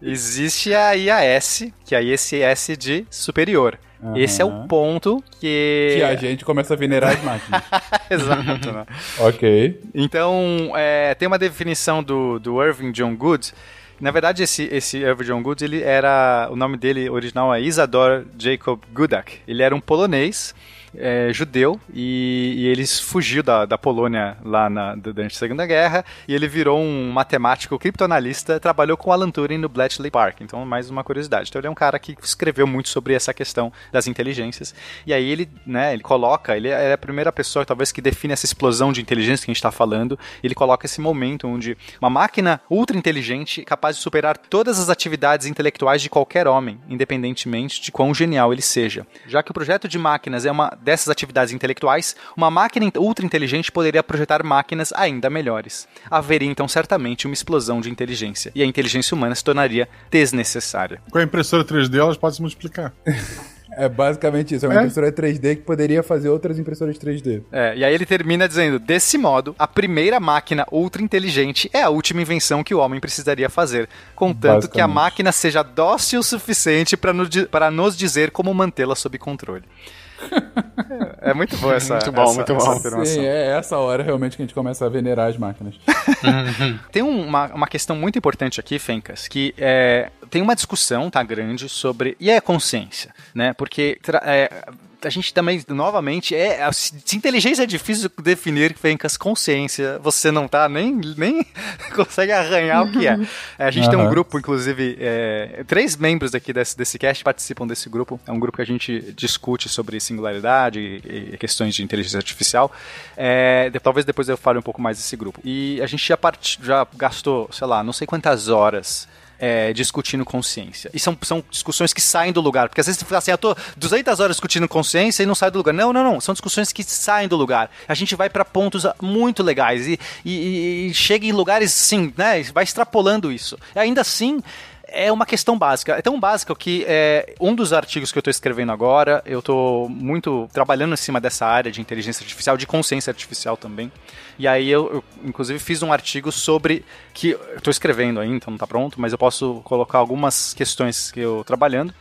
[0.00, 3.78] Existe a IAS, que é a ISS de superior.
[4.16, 5.94] Esse é o ponto que.
[5.96, 7.62] Que a gente começa a venerar as máquinas.
[8.10, 8.84] Exato, né?
[9.20, 9.80] ok.
[9.94, 13.52] Então, é, tem uma definição do, do Irving John Good.
[14.00, 16.48] Na verdade, esse, esse Irving John Good, ele era.
[16.50, 19.38] O nome dele original é Isador Jacob Gudak.
[19.46, 20.52] Ele era um polonês.
[20.94, 26.04] É, judeu e, e ele fugiu da, da Polônia lá na, durante a Segunda Guerra
[26.26, 30.40] e ele virou um matemático criptoanalista, trabalhou com Alan Turing no Bletchley Park.
[30.40, 31.48] Então, mais uma curiosidade.
[31.48, 34.74] Então, ele é um cara que escreveu muito sobre essa questão das inteligências.
[35.06, 38.46] E aí ele, né, ele coloca, ele é a primeira pessoa, talvez, que define essa
[38.46, 40.18] explosão de inteligência que a gente está falando.
[40.42, 45.46] Ele coloca esse momento onde uma máquina ultra inteligente capaz de superar todas as atividades
[45.46, 49.06] intelectuais de qualquer homem, independentemente de quão genial ele seja.
[49.26, 53.70] Já que o projeto de máquinas é uma dessas atividades intelectuais, uma máquina ultra inteligente
[53.72, 55.86] poderia projetar máquinas ainda melhores.
[56.10, 61.00] Haveria então certamente uma explosão de inteligência, e a inteligência humana se tornaria desnecessária.
[61.10, 62.92] Com a impressora 3D, elas podem se multiplicar.
[63.74, 64.66] É basicamente isso.
[64.66, 64.78] É uma É.
[64.80, 67.42] impressora 3D que poderia fazer outras impressoras 3D.
[67.50, 71.88] É, e aí ele termina dizendo: desse modo, a primeira máquina ultra inteligente é a
[71.88, 76.98] última invenção que o homem precisaria fazer, contanto que a máquina seja dócil o suficiente
[76.98, 79.64] para nos dizer como mantê-la sob controle.
[81.20, 81.94] É, é muito boa essa.
[81.94, 82.72] Muito bom, essa- muito bom.
[83.02, 83.04] essa.
[83.06, 85.74] Sim, é essa hora realmente que a gente começa a venerar as máquinas.
[86.92, 91.22] Tem um- uma, uma questão muito importante aqui, Fencas, que é, tem uma discussão, tá,
[91.22, 92.16] grande, sobre.
[92.18, 93.52] E é consciência, né?
[93.52, 94.64] Porque é,
[95.04, 96.66] a gente também, novamente, é.
[96.72, 101.44] Se inteligência é difícil definir, Fencas, consciência, você não tá nem, nem
[101.94, 103.18] consegue arranhar o que é.
[103.58, 107.66] É, A gente tem um grupo, inclusive, é, três membros aqui desse, desse cast participam
[107.66, 108.18] desse grupo.
[108.26, 112.72] É um grupo que a gente discute sobre singularidade e, e questões de inteligência artificial.
[113.16, 115.40] É, de- talvez depois eu fale um pouco mais desse grupo.
[115.44, 119.06] E a gente já, part- já gastou, sei lá, não sei quantas horas
[119.44, 120.88] é, discutindo consciência.
[120.94, 122.68] E são, são discussões que saem do lugar.
[122.68, 125.50] Porque às vezes você fala assim, eu tô 200 horas discutindo consciência e não sai
[125.50, 125.74] do lugar.
[125.74, 126.20] Não, não, não.
[126.20, 127.68] São discussões que saem do lugar.
[127.88, 132.14] A gente vai para pontos ah, muito legais e, e- e chega em lugares, sim,
[132.16, 132.40] né?
[132.54, 133.58] Vai extrapolando isso.
[133.74, 134.40] E ainda assim,
[134.92, 135.94] é uma questão básica.
[135.94, 139.88] É tão básica que é, um dos artigos que eu estou escrevendo agora, eu estou
[139.88, 143.90] muito trabalhando em cima dessa área de inteligência artificial, de consciência artificial também.
[144.38, 148.56] E aí eu, eu, inclusive, fiz um artigo sobre que estou escrevendo ainda, então não
[148.56, 151.94] está pronto, mas eu posso colocar algumas questões que eu trabalhando.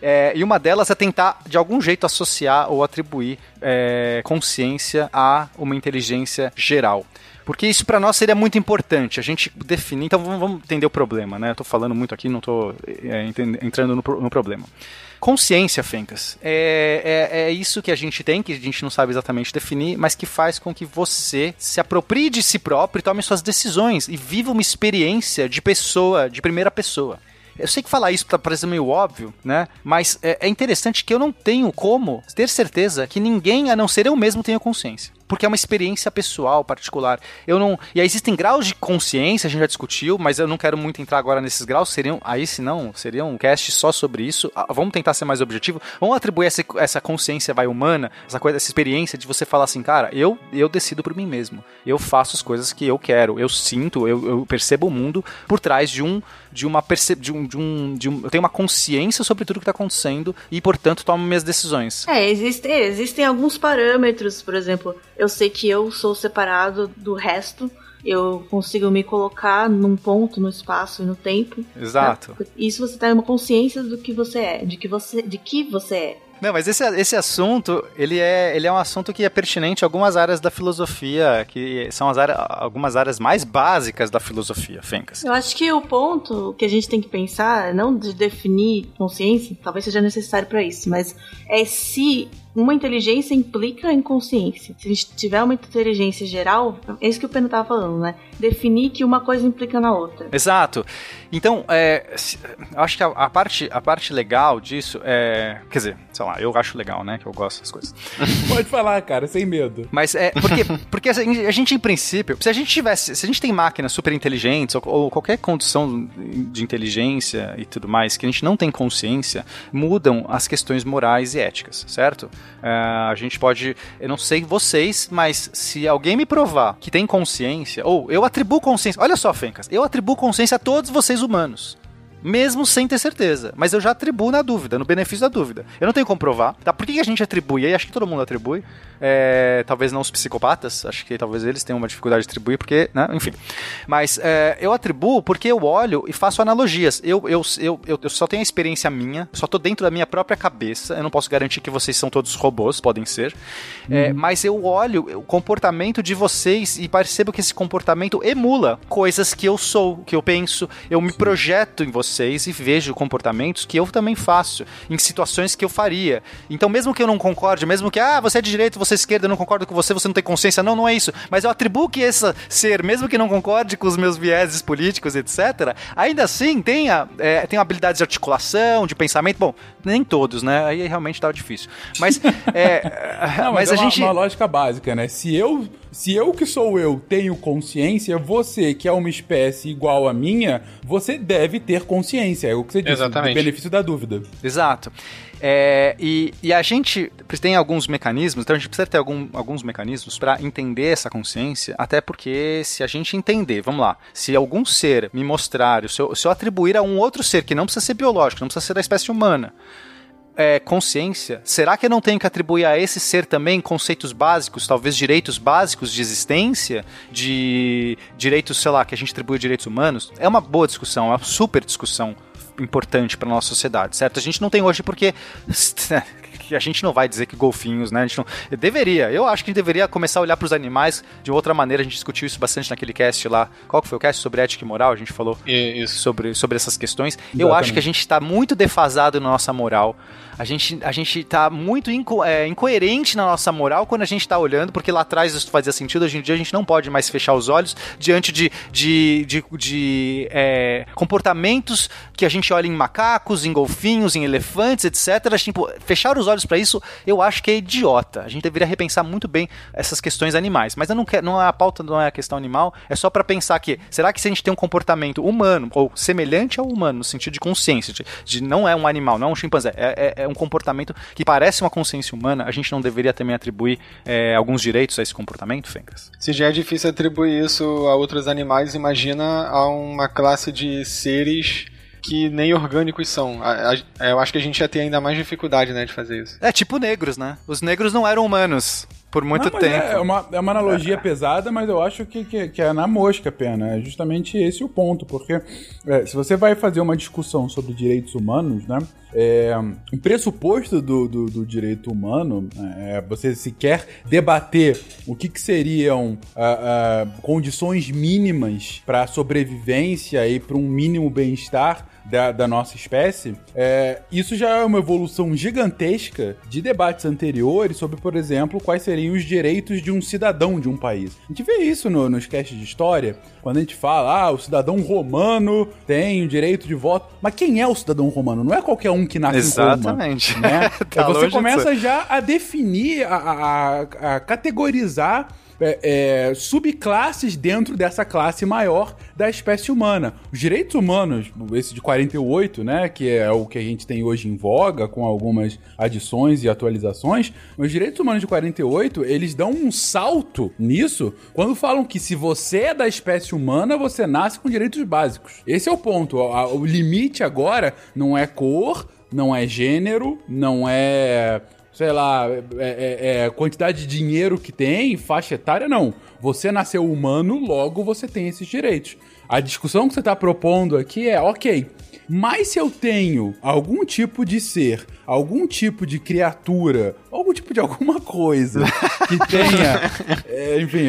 [0.00, 5.48] É, e uma delas é tentar, de algum jeito, associar ou atribuir é, consciência a
[5.56, 7.04] uma inteligência geral.
[7.48, 10.04] Porque isso para nós seria muito importante, a gente definir.
[10.04, 11.52] Então vamos, entender o problema, né?
[11.52, 13.26] Eu tô falando muito aqui, não tô é,
[13.62, 14.66] entrando no, no problema.
[15.18, 19.12] Consciência, Fencas, é, é, é isso que a gente tem, que a gente não sabe
[19.12, 23.40] exatamente definir, mas que faz com que você se aproprie de si próprio tome suas
[23.40, 27.18] decisões e viva uma experiência de pessoa, de primeira pessoa.
[27.58, 29.68] Eu sei que falar isso tá parecendo meio óbvio, né?
[29.82, 33.88] Mas é, é interessante que eu não tenho como ter certeza que ninguém, a não
[33.88, 35.16] ser eu mesmo, tenha consciência.
[35.28, 37.20] Porque é uma experiência pessoal, particular.
[37.46, 37.78] Eu não.
[37.94, 41.00] E aí existem graus de consciência, a gente já discutiu, mas eu não quero muito
[41.00, 41.90] entrar agora nesses graus.
[41.90, 42.18] Seriam.
[42.24, 44.50] Aí, se não, seria um cast só sobre isso.
[44.54, 45.80] Ah, Vamos tentar ser mais objetivo.
[46.00, 49.82] Vamos atribuir essa, essa consciência vai humana, essa coisa, essa experiência de você falar assim,
[49.82, 51.62] cara, eu, eu decido por mim mesmo.
[51.84, 53.38] Eu faço as coisas que eu quero.
[53.38, 56.22] Eu sinto, eu, eu percebo o mundo por trás de um.
[56.50, 57.14] De uma perce...
[57.14, 58.20] de um, de um, de um.
[58.24, 62.06] Eu tenho uma consciência sobre tudo que está acontecendo e, portanto, tomo minhas decisões.
[62.08, 67.70] É, existem, existem alguns parâmetros, por exemplo, eu sei que eu sou separado do resto,
[68.04, 71.64] eu consigo me colocar num ponto no espaço e no tempo.
[71.78, 72.36] Exato.
[72.56, 75.96] Isso você tem uma consciência do que você é, de que você, de que você
[75.96, 76.18] é.
[76.40, 79.86] Não, mas esse, esse assunto, ele é, ele é um assunto que é pertinente a
[79.86, 85.24] algumas áreas da filosofia, que são as áreas, algumas áreas mais básicas da filosofia, Fencas.
[85.24, 89.56] Eu acho que o ponto que a gente tem que pensar, não de definir consciência,
[89.62, 91.16] talvez seja necessário para isso, mas
[91.48, 92.28] é se
[92.58, 94.74] uma inteligência implica em consciência.
[94.76, 98.16] Se a gente tiver uma inteligência geral, é isso que o Peno tava falando, né?
[98.38, 100.28] Definir que uma coisa implica na outra.
[100.32, 100.84] Exato.
[101.30, 102.16] Então, é,
[102.74, 105.60] acho que a, a parte, a parte legal disso é.
[105.70, 107.18] Quer dizer, sei lá, eu acho legal, né?
[107.18, 107.94] Que eu gosto das coisas.
[108.48, 109.88] Pode falar, cara, sem medo.
[109.92, 110.32] Mas é.
[110.32, 113.14] Porque, porque a gente, em princípio, se a gente tivesse.
[113.14, 116.08] Se a gente tem máquinas super inteligentes ou, ou qualquer condição
[116.50, 121.34] de inteligência e tudo mais, que a gente não tem consciência, mudam as questões morais
[121.34, 122.28] e éticas, certo?
[122.62, 122.68] É,
[123.10, 123.76] a gente pode.
[124.00, 128.60] Eu não sei vocês, mas se alguém me provar que tem consciência, ou eu atribuo
[128.60, 129.00] consciência.
[129.00, 131.76] Olha só, Fencas, eu atribuo consciência a todos vocês humanos.
[132.22, 133.52] Mesmo sem ter certeza.
[133.56, 135.64] Mas eu já atribuo na dúvida, no benefício da dúvida.
[135.80, 136.54] Eu não tenho como provar.
[136.64, 136.72] Tá?
[136.72, 137.62] Por que a gente atribui?
[137.62, 138.64] E acho que todo mundo atribui.
[139.00, 140.84] É, talvez não os psicopatas.
[140.84, 143.08] Acho que talvez eles tenham uma dificuldade de atribuir, porque, né?
[143.12, 143.32] Enfim.
[143.86, 147.00] Mas é, eu atribuo porque eu olho e faço analogias.
[147.04, 150.06] Eu, eu, eu, eu, eu só tenho a experiência minha, só tô dentro da minha
[150.06, 150.94] própria cabeça.
[150.94, 153.34] Eu não posso garantir que vocês são todos robôs, podem ser.
[153.88, 159.34] É, mas eu olho o comportamento de vocês e percebo que esse comportamento emula coisas
[159.34, 160.68] que eu sou, que eu penso.
[160.90, 162.07] Eu me projeto em vocês
[162.46, 166.22] e vejo comportamentos que eu também faço, em situações que eu faria.
[166.48, 168.96] Então, mesmo que eu não concorde, mesmo que, ah, você é de direita, você é
[168.96, 170.62] esquerda, eu não concordo com você, você não tem consciência.
[170.62, 171.12] Não, não é isso.
[171.30, 175.14] Mas eu atribuo que esse ser, mesmo que não concorde com os meus vieses políticos,
[175.14, 179.38] etc., ainda assim tenha, é, tenha habilidades de articulação, de pensamento.
[179.38, 179.54] Bom,
[179.84, 180.64] nem todos, né?
[180.64, 181.68] Aí realmente tava difícil.
[181.98, 182.20] Mas,
[182.54, 182.82] é,
[183.38, 184.02] Não, mas, mas, é a uma, gente.
[184.02, 185.08] uma lógica básica, né?
[185.08, 190.08] Se eu, se eu que sou eu tenho consciência, você que é uma espécie igual
[190.08, 192.48] à minha, você deve ter consciência.
[192.48, 193.34] É o que você disse, Exatamente.
[193.34, 194.22] do benefício da dúvida.
[194.42, 194.92] Exato.
[195.40, 199.62] É, e, e a gente tem alguns mecanismos, então a gente precisa ter algum- alguns
[199.62, 204.64] mecanismos para entender essa consciência, até porque se a gente entender, vamos lá, se algum
[204.64, 207.86] ser me mostrar, se eu, se eu atribuir a um outro ser que não precisa
[207.86, 209.54] ser biológico, não precisa ser da espécie humana,
[210.38, 214.68] é, consciência, será que eu não tenho que atribuir a esse ser também conceitos básicos,
[214.68, 220.12] talvez direitos básicos de existência, de direitos, sei lá, que a gente atribui direitos humanos?
[220.16, 222.14] É uma boa discussão, é uma super discussão
[222.62, 224.20] importante para nossa sociedade, certo?
[224.20, 225.16] A gente não tem hoje porque que
[226.54, 228.02] a gente não vai dizer que golfinhos, né?
[228.02, 228.26] A gente não,
[228.58, 231.54] deveria, eu acho que a gente deveria começar a olhar para os animais de outra
[231.54, 231.82] maneira.
[231.82, 233.48] A gente discutiu isso bastante naquele cast lá.
[233.66, 234.92] Qual que foi o cast sobre ética e moral?
[234.92, 235.98] A gente falou Isso.
[235.98, 237.18] sobre, sobre essas questões.
[237.38, 239.96] Eu acho que a gente está muito defasado na nossa moral.
[240.38, 244.26] A gente, a gente tá muito inco é, incoerente na nossa moral quando a gente
[244.26, 246.88] tá olhando, porque lá atrás isso fazia sentido, hoje em dia a gente não pode
[246.88, 252.68] mais fechar os olhos diante de, de, de, de é, comportamentos que a gente olha
[252.68, 255.36] em macacos, em golfinhos, em elefantes, etc.
[255.38, 258.22] Tipo, fechar os olhos para isso, eu acho que é idiota.
[258.22, 260.76] A gente deveria repensar muito bem essas questões animais.
[260.76, 263.10] Mas eu não quero, não é a pauta, não é a questão animal, é só
[263.10, 266.66] para pensar que, será que se a gente tem um comportamento humano, ou semelhante ao
[266.66, 269.72] humano, no sentido de consciência, de, de não é um animal, não é um chimpanzé,
[269.76, 273.34] é, é, é um comportamento que parece uma consciência humana, a gente não deveria também
[273.34, 276.10] atribuir é, alguns direitos a esse comportamento, Fencas?
[276.18, 281.66] Se já é difícil atribuir isso a outros animais, imagina a uma classe de seres
[282.02, 283.40] que nem orgânicos são.
[283.42, 283.74] A-
[284.08, 286.36] eu acho que a gente ia ter ainda mais dificuldade, né, de fazer isso.
[286.40, 287.36] É tipo negros, né?
[287.46, 289.86] Os negros não eram humanos por muito Não, mas tempo.
[289.86, 293.32] É uma, é uma analogia pesada, mas eu acho que, que, que é na mosca
[293.32, 293.76] pena.
[293.76, 295.40] É justamente esse o ponto, porque
[295.86, 298.78] é, se você vai fazer uma discussão sobre direitos humanos, né?
[299.14, 299.54] É,
[299.90, 302.46] o pressuposto do, do, do direito humano
[302.76, 310.28] é você se quer debater o que, que seriam ah, ah, condições mínimas para sobrevivência
[310.28, 315.34] e para um mínimo bem-estar da, da nossa espécie, é, isso já é uma evolução
[315.36, 320.68] gigantesca de debates anteriores sobre, por exemplo, quais seriam os direitos de um cidadão de
[320.68, 321.16] um país.
[321.24, 324.38] A gente vê isso no, nos casts de história, quando a gente fala, ah, o
[324.38, 327.14] cidadão romano tem o direito de voto.
[327.20, 328.42] Mas quem é o cidadão romano?
[328.42, 330.32] Não é qualquer um que nasce Exatamente.
[330.32, 330.48] em Roma.
[330.48, 330.70] Né?
[330.90, 333.16] Tá você começa já a definir, a-
[334.02, 335.28] a- a categorizar
[335.60, 340.14] é, é, subclasses dentro dessa classe maior da espécie humana.
[340.32, 344.28] Os direitos humanos, esse de 48, né, que é o que a gente tem hoje
[344.28, 349.70] em voga, com algumas adições e atualizações, os direitos humanos de 48, eles dão um
[349.72, 354.82] salto nisso quando falam que se você é da espécie humana, você nasce com direitos
[354.84, 355.42] básicos.
[355.46, 356.18] Esse é o ponto.
[356.18, 361.40] O limite agora não é cor, não é gênero, não é
[361.78, 365.94] sei lá, é, é- é quantidade de dinheiro que tem, faixa etária, não.
[366.20, 368.96] Você nasceu humano, logo você tem esses direitos.
[369.28, 371.66] A discussão que você está propondo aqui é, ok,
[372.08, 377.60] mas se eu tenho algum tipo de ser, algum tipo de criatura, algum tipo de
[377.60, 378.64] alguma coisa
[379.06, 379.80] que tenha,
[380.26, 380.80] é, enfim,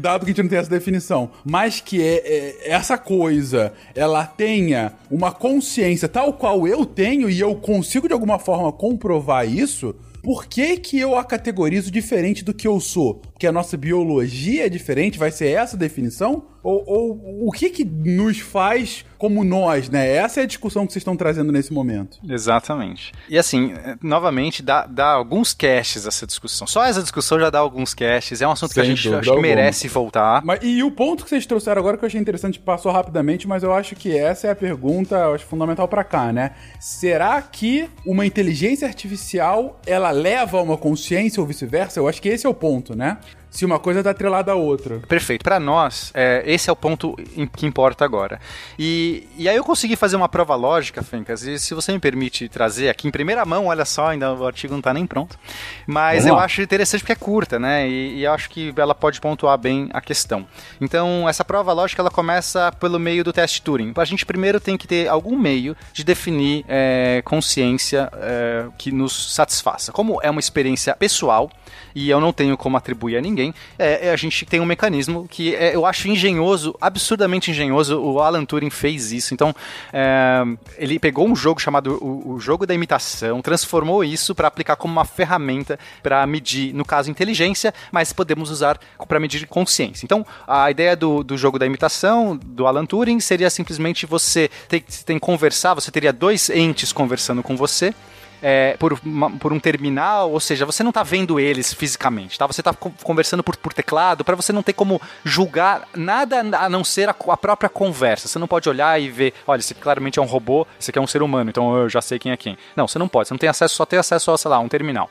[0.00, 4.26] dado que a gente não tem essa definição, mas que é, é- essa coisa, ela
[4.26, 9.94] tenha uma consciência tal qual eu tenho e eu consigo de alguma forma comprovar isso,
[10.24, 13.16] por que, que eu a categorizo diferente do que eu sou?
[13.16, 15.18] Porque a nossa biologia é diferente?
[15.18, 16.46] Vai ser essa a definição?
[16.64, 20.16] Ou, ou o que que nos faz como nós, né?
[20.16, 22.18] Essa é a discussão que vocês estão trazendo nesse momento.
[22.28, 23.12] Exatamente.
[23.28, 26.66] E assim, eh, novamente, dá, dá alguns casts essa discussão.
[26.66, 28.40] Só essa discussão já dá alguns casts.
[28.40, 30.42] É um assunto que a Sem gente acho que merece voltar.
[30.44, 33.62] Mas, e o ponto que vocês trouxeram agora que eu achei interessante, passou rapidamente, mas
[33.62, 36.52] eu acho que essa é a pergunta, eu acho fundamental pra cá, né?
[36.80, 42.00] Será que uma inteligência artificial, ela leva a uma consciência ou vice-versa?
[42.00, 43.18] Eu acho que esse é o ponto, né?
[43.54, 44.98] Se uma coisa tá atrelada à outra.
[45.06, 45.44] Perfeito.
[45.44, 48.40] Para nós, é, esse é o ponto em- que importa agora.
[48.76, 52.48] E, e aí eu consegui fazer uma prova lógica, Fencas, e se você me permite
[52.48, 55.38] trazer aqui em primeira mão, olha só, ainda o artigo não tá nem pronto.
[55.86, 57.88] Mas eu acho interessante porque é curta, né?
[57.88, 60.44] E, e eu acho que ela pode pontuar bem a questão.
[60.80, 63.92] Então, essa prova lógica, ela começa pelo meio do teste Turing.
[63.96, 69.32] A gente primeiro tem que ter algum meio de definir é, consciência é, que nos
[69.32, 69.92] satisfaça.
[69.92, 71.48] Como é uma experiência pessoal,
[71.94, 73.43] e eu não tenho como atribuir a ninguém,
[73.78, 78.00] é, é, a gente tem um mecanismo que é, eu acho engenhoso, absurdamente engenhoso.
[78.00, 79.34] O Alan Turing fez isso.
[79.34, 79.54] Então,
[79.92, 80.44] é,
[80.78, 84.92] ele pegou um jogo chamado o, o jogo da imitação, transformou isso para aplicar como
[84.92, 88.78] uma ferramenta para medir, no caso, inteligência, mas podemos usar
[89.08, 90.04] para medir consciência.
[90.04, 94.80] Então, a ideia do, do jogo da imitação do Alan Turing seria simplesmente você tem
[94.80, 97.94] que conversar, você teria dois entes conversando com você
[98.46, 102.46] é, por, uma- por um terminal, ou seja, você não está vendo eles fisicamente, tá?
[102.46, 106.84] Você está conversando por, por teclado, para você não ter como julgar nada a não
[106.84, 108.28] ser a, a própria conversa.
[108.28, 111.02] Você não pode olhar e ver, olha, esse claramente é um robô, esse aqui é
[111.02, 112.58] um ser humano, então eu já sei quem é quem.
[112.76, 114.68] Não, você não pode, você não tem acesso, só tem acesso a, sei lá, um
[114.68, 115.08] terminal.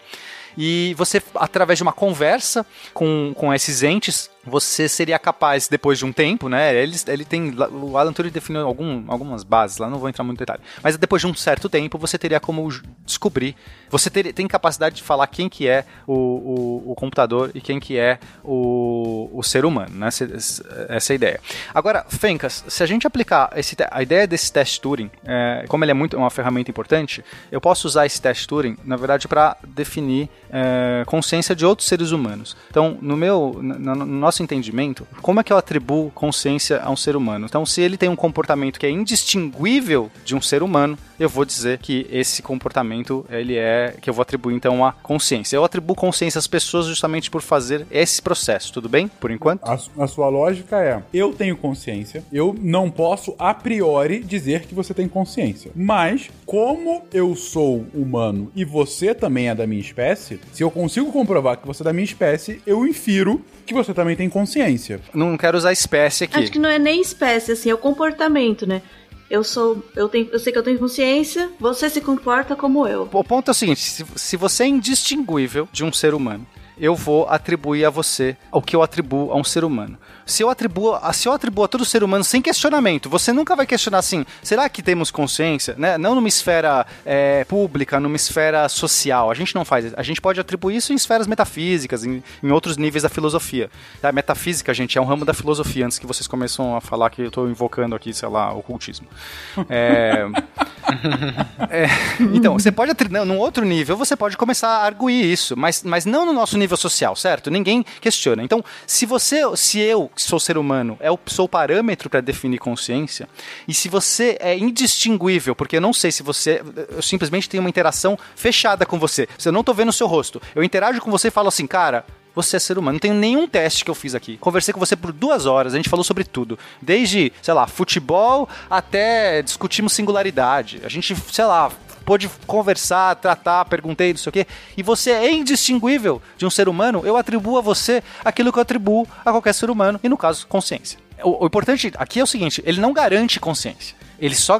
[0.56, 2.64] E você, através de uma conversa
[2.94, 6.76] com, com esses entes, você seria capaz, depois de um tempo, né?
[6.76, 7.54] Ele, ele tem.
[7.72, 10.62] O Alan Turing definiu algum, algumas bases lá, não vou entrar muito em detalhe.
[10.82, 12.68] Mas depois de um certo tempo, você teria como
[13.06, 13.56] descobrir.
[13.90, 17.80] Você ter, tem capacidade de falar quem que é o, o, o computador e quem
[17.80, 20.08] que é o, o ser humano, né?
[20.08, 20.28] Essa,
[20.90, 21.40] essa é ideia.
[21.74, 25.92] Agora, Fencas, se a gente aplicar esse, a ideia desse teste Turing, é, como ele
[25.92, 30.30] é muito uma ferramenta importante, eu posso usar esse teste Turing, na verdade, para definir
[30.50, 32.58] é, consciência de outros seres humanos.
[32.70, 36.96] Então, no meu, no, no nosso entendimento, como é que eu atribuo consciência a um
[36.96, 37.46] ser humano?
[37.46, 41.46] Então, se ele tem um comportamento que é indistinguível de um ser humano, eu vou
[41.46, 45.56] dizer que esse comportamento ele é que eu vou atribuir então a consciência.
[45.56, 49.08] Eu atribuo consciência às pessoas justamente por fazer esse processo, tudo bem?
[49.08, 49.64] Por enquanto?
[49.64, 54.76] A, a sua lógica é: eu tenho consciência, eu não posso a priori dizer que
[54.76, 55.72] você tem consciência.
[55.76, 61.12] Mas, como eu sou humano e você também é da minha espécie, se eu consigo
[61.12, 65.00] comprovar que você é da minha espécie, eu infiro que você também tem consciência.
[65.14, 66.38] Não quero usar espécie aqui.
[66.38, 68.82] Acho que não é nem espécie, assim, é o comportamento, né?
[69.34, 69.84] Eu sou.
[69.96, 73.10] Eu, tenho, eu sei que eu tenho consciência, você se comporta como eu.
[73.12, 76.46] O ponto é o seguinte: se, se você é indistinguível de um ser humano,
[76.78, 80.50] eu vou atribuir a você o que eu atribuo a um ser humano se eu
[80.50, 84.26] atribuo, se eu atribuo a todo ser humano sem questionamento, você nunca vai questionar assim,
[84.42, 85.76] será que temos consciência?
[85.78, 85.98] Né?
[85.98, 89.30] Não numa esfera é, pública, numa esfera social.
[89.30, 89.94] A gente não faz.
[89.96, 93.70] A gente pode atribuir isso em esferas metafísicas, em, em outros níveis da filosofia.
[94.02, 97.22] A metafísica, gente, é um ramo da filosofia, antes que vocês começam a falar que
[97.22, 99.08] eu estou invocando aqui, sei lá, ocultismo.
[99.70, 100.26] É,
[101.70, 101.88] é,
[102.34, 106.06] então, você pode, não, num outro nível, você pode começar a arguir isso, mas, mas
[106.06, 107.50] não no nosso nível social, certo?
[107.50, 108.44] Ninguém questiona.
[108.44, 113.28] Então, se você, se eu sou ser humano, é o sou parâmetro para definir consciência.
[113.68, 116.62] E se você é indistinguível, porque eu não sei se você.
[116.90, 119.28] Eu simplesmente tenho uma interação fechada com você.
[119.38, 121.68] Se eu não tô vendo o seu rosto, eu interajo com você e falo assim,
[121.68, 122.06] cara,
[122.36, 122.94] você é ser humano.
[122.94, 124.38] Não tem nenhum teste que eu fiz aqui.
[124.38, 126.58] Conversei com você por duas horas, a gente falou sobre tudo.
[126.82, 130.82] Desde, sei lá, futebol até discutimos singularidade.
[130.84, 131.72] A gente, sei lá,
[132.06, 134.48] pôde conversar, tratar, perguntei, não sei o quê,
[134.78, 138.62] e você é indistinguível de um ser humano, eu atribuo a você aquilo que eu
[138.62, 141.00] atribuo a qualquer ser humano, e no caso, consciência.
[141.24, 143.96] O, o importante aqui é o seguinte: ele não garante consciência.
[144.20, 144.60] Ele só,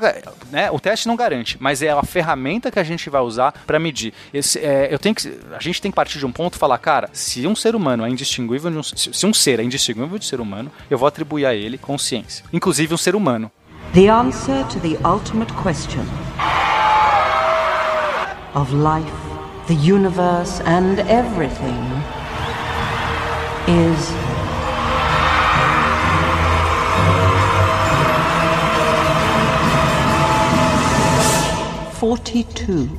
[0.52, 3.80] né, o teste não garante, mas é a ferramenta que a gente vai usar para
[3.80, 4.14] medir.
[4.34, 6.78] Esse, é, eu tenho que, a gente tem que partir de um ponto e falar,
[6.80, 10.26] cara, se um ser humano é indistinguível, de um, se um ser é indistinguível de
[10.26, 13.50] ser humano, eu vou atribuir a ele consciência, inclusive um ser humano.
[13.94, 16.04] The answer to the ultimate question
[18.56, 19.12] of life,
[19.68, 21.84] the universe, and everything
[23.68, 24.14] is.
[32.00, 32.90] Forty-two.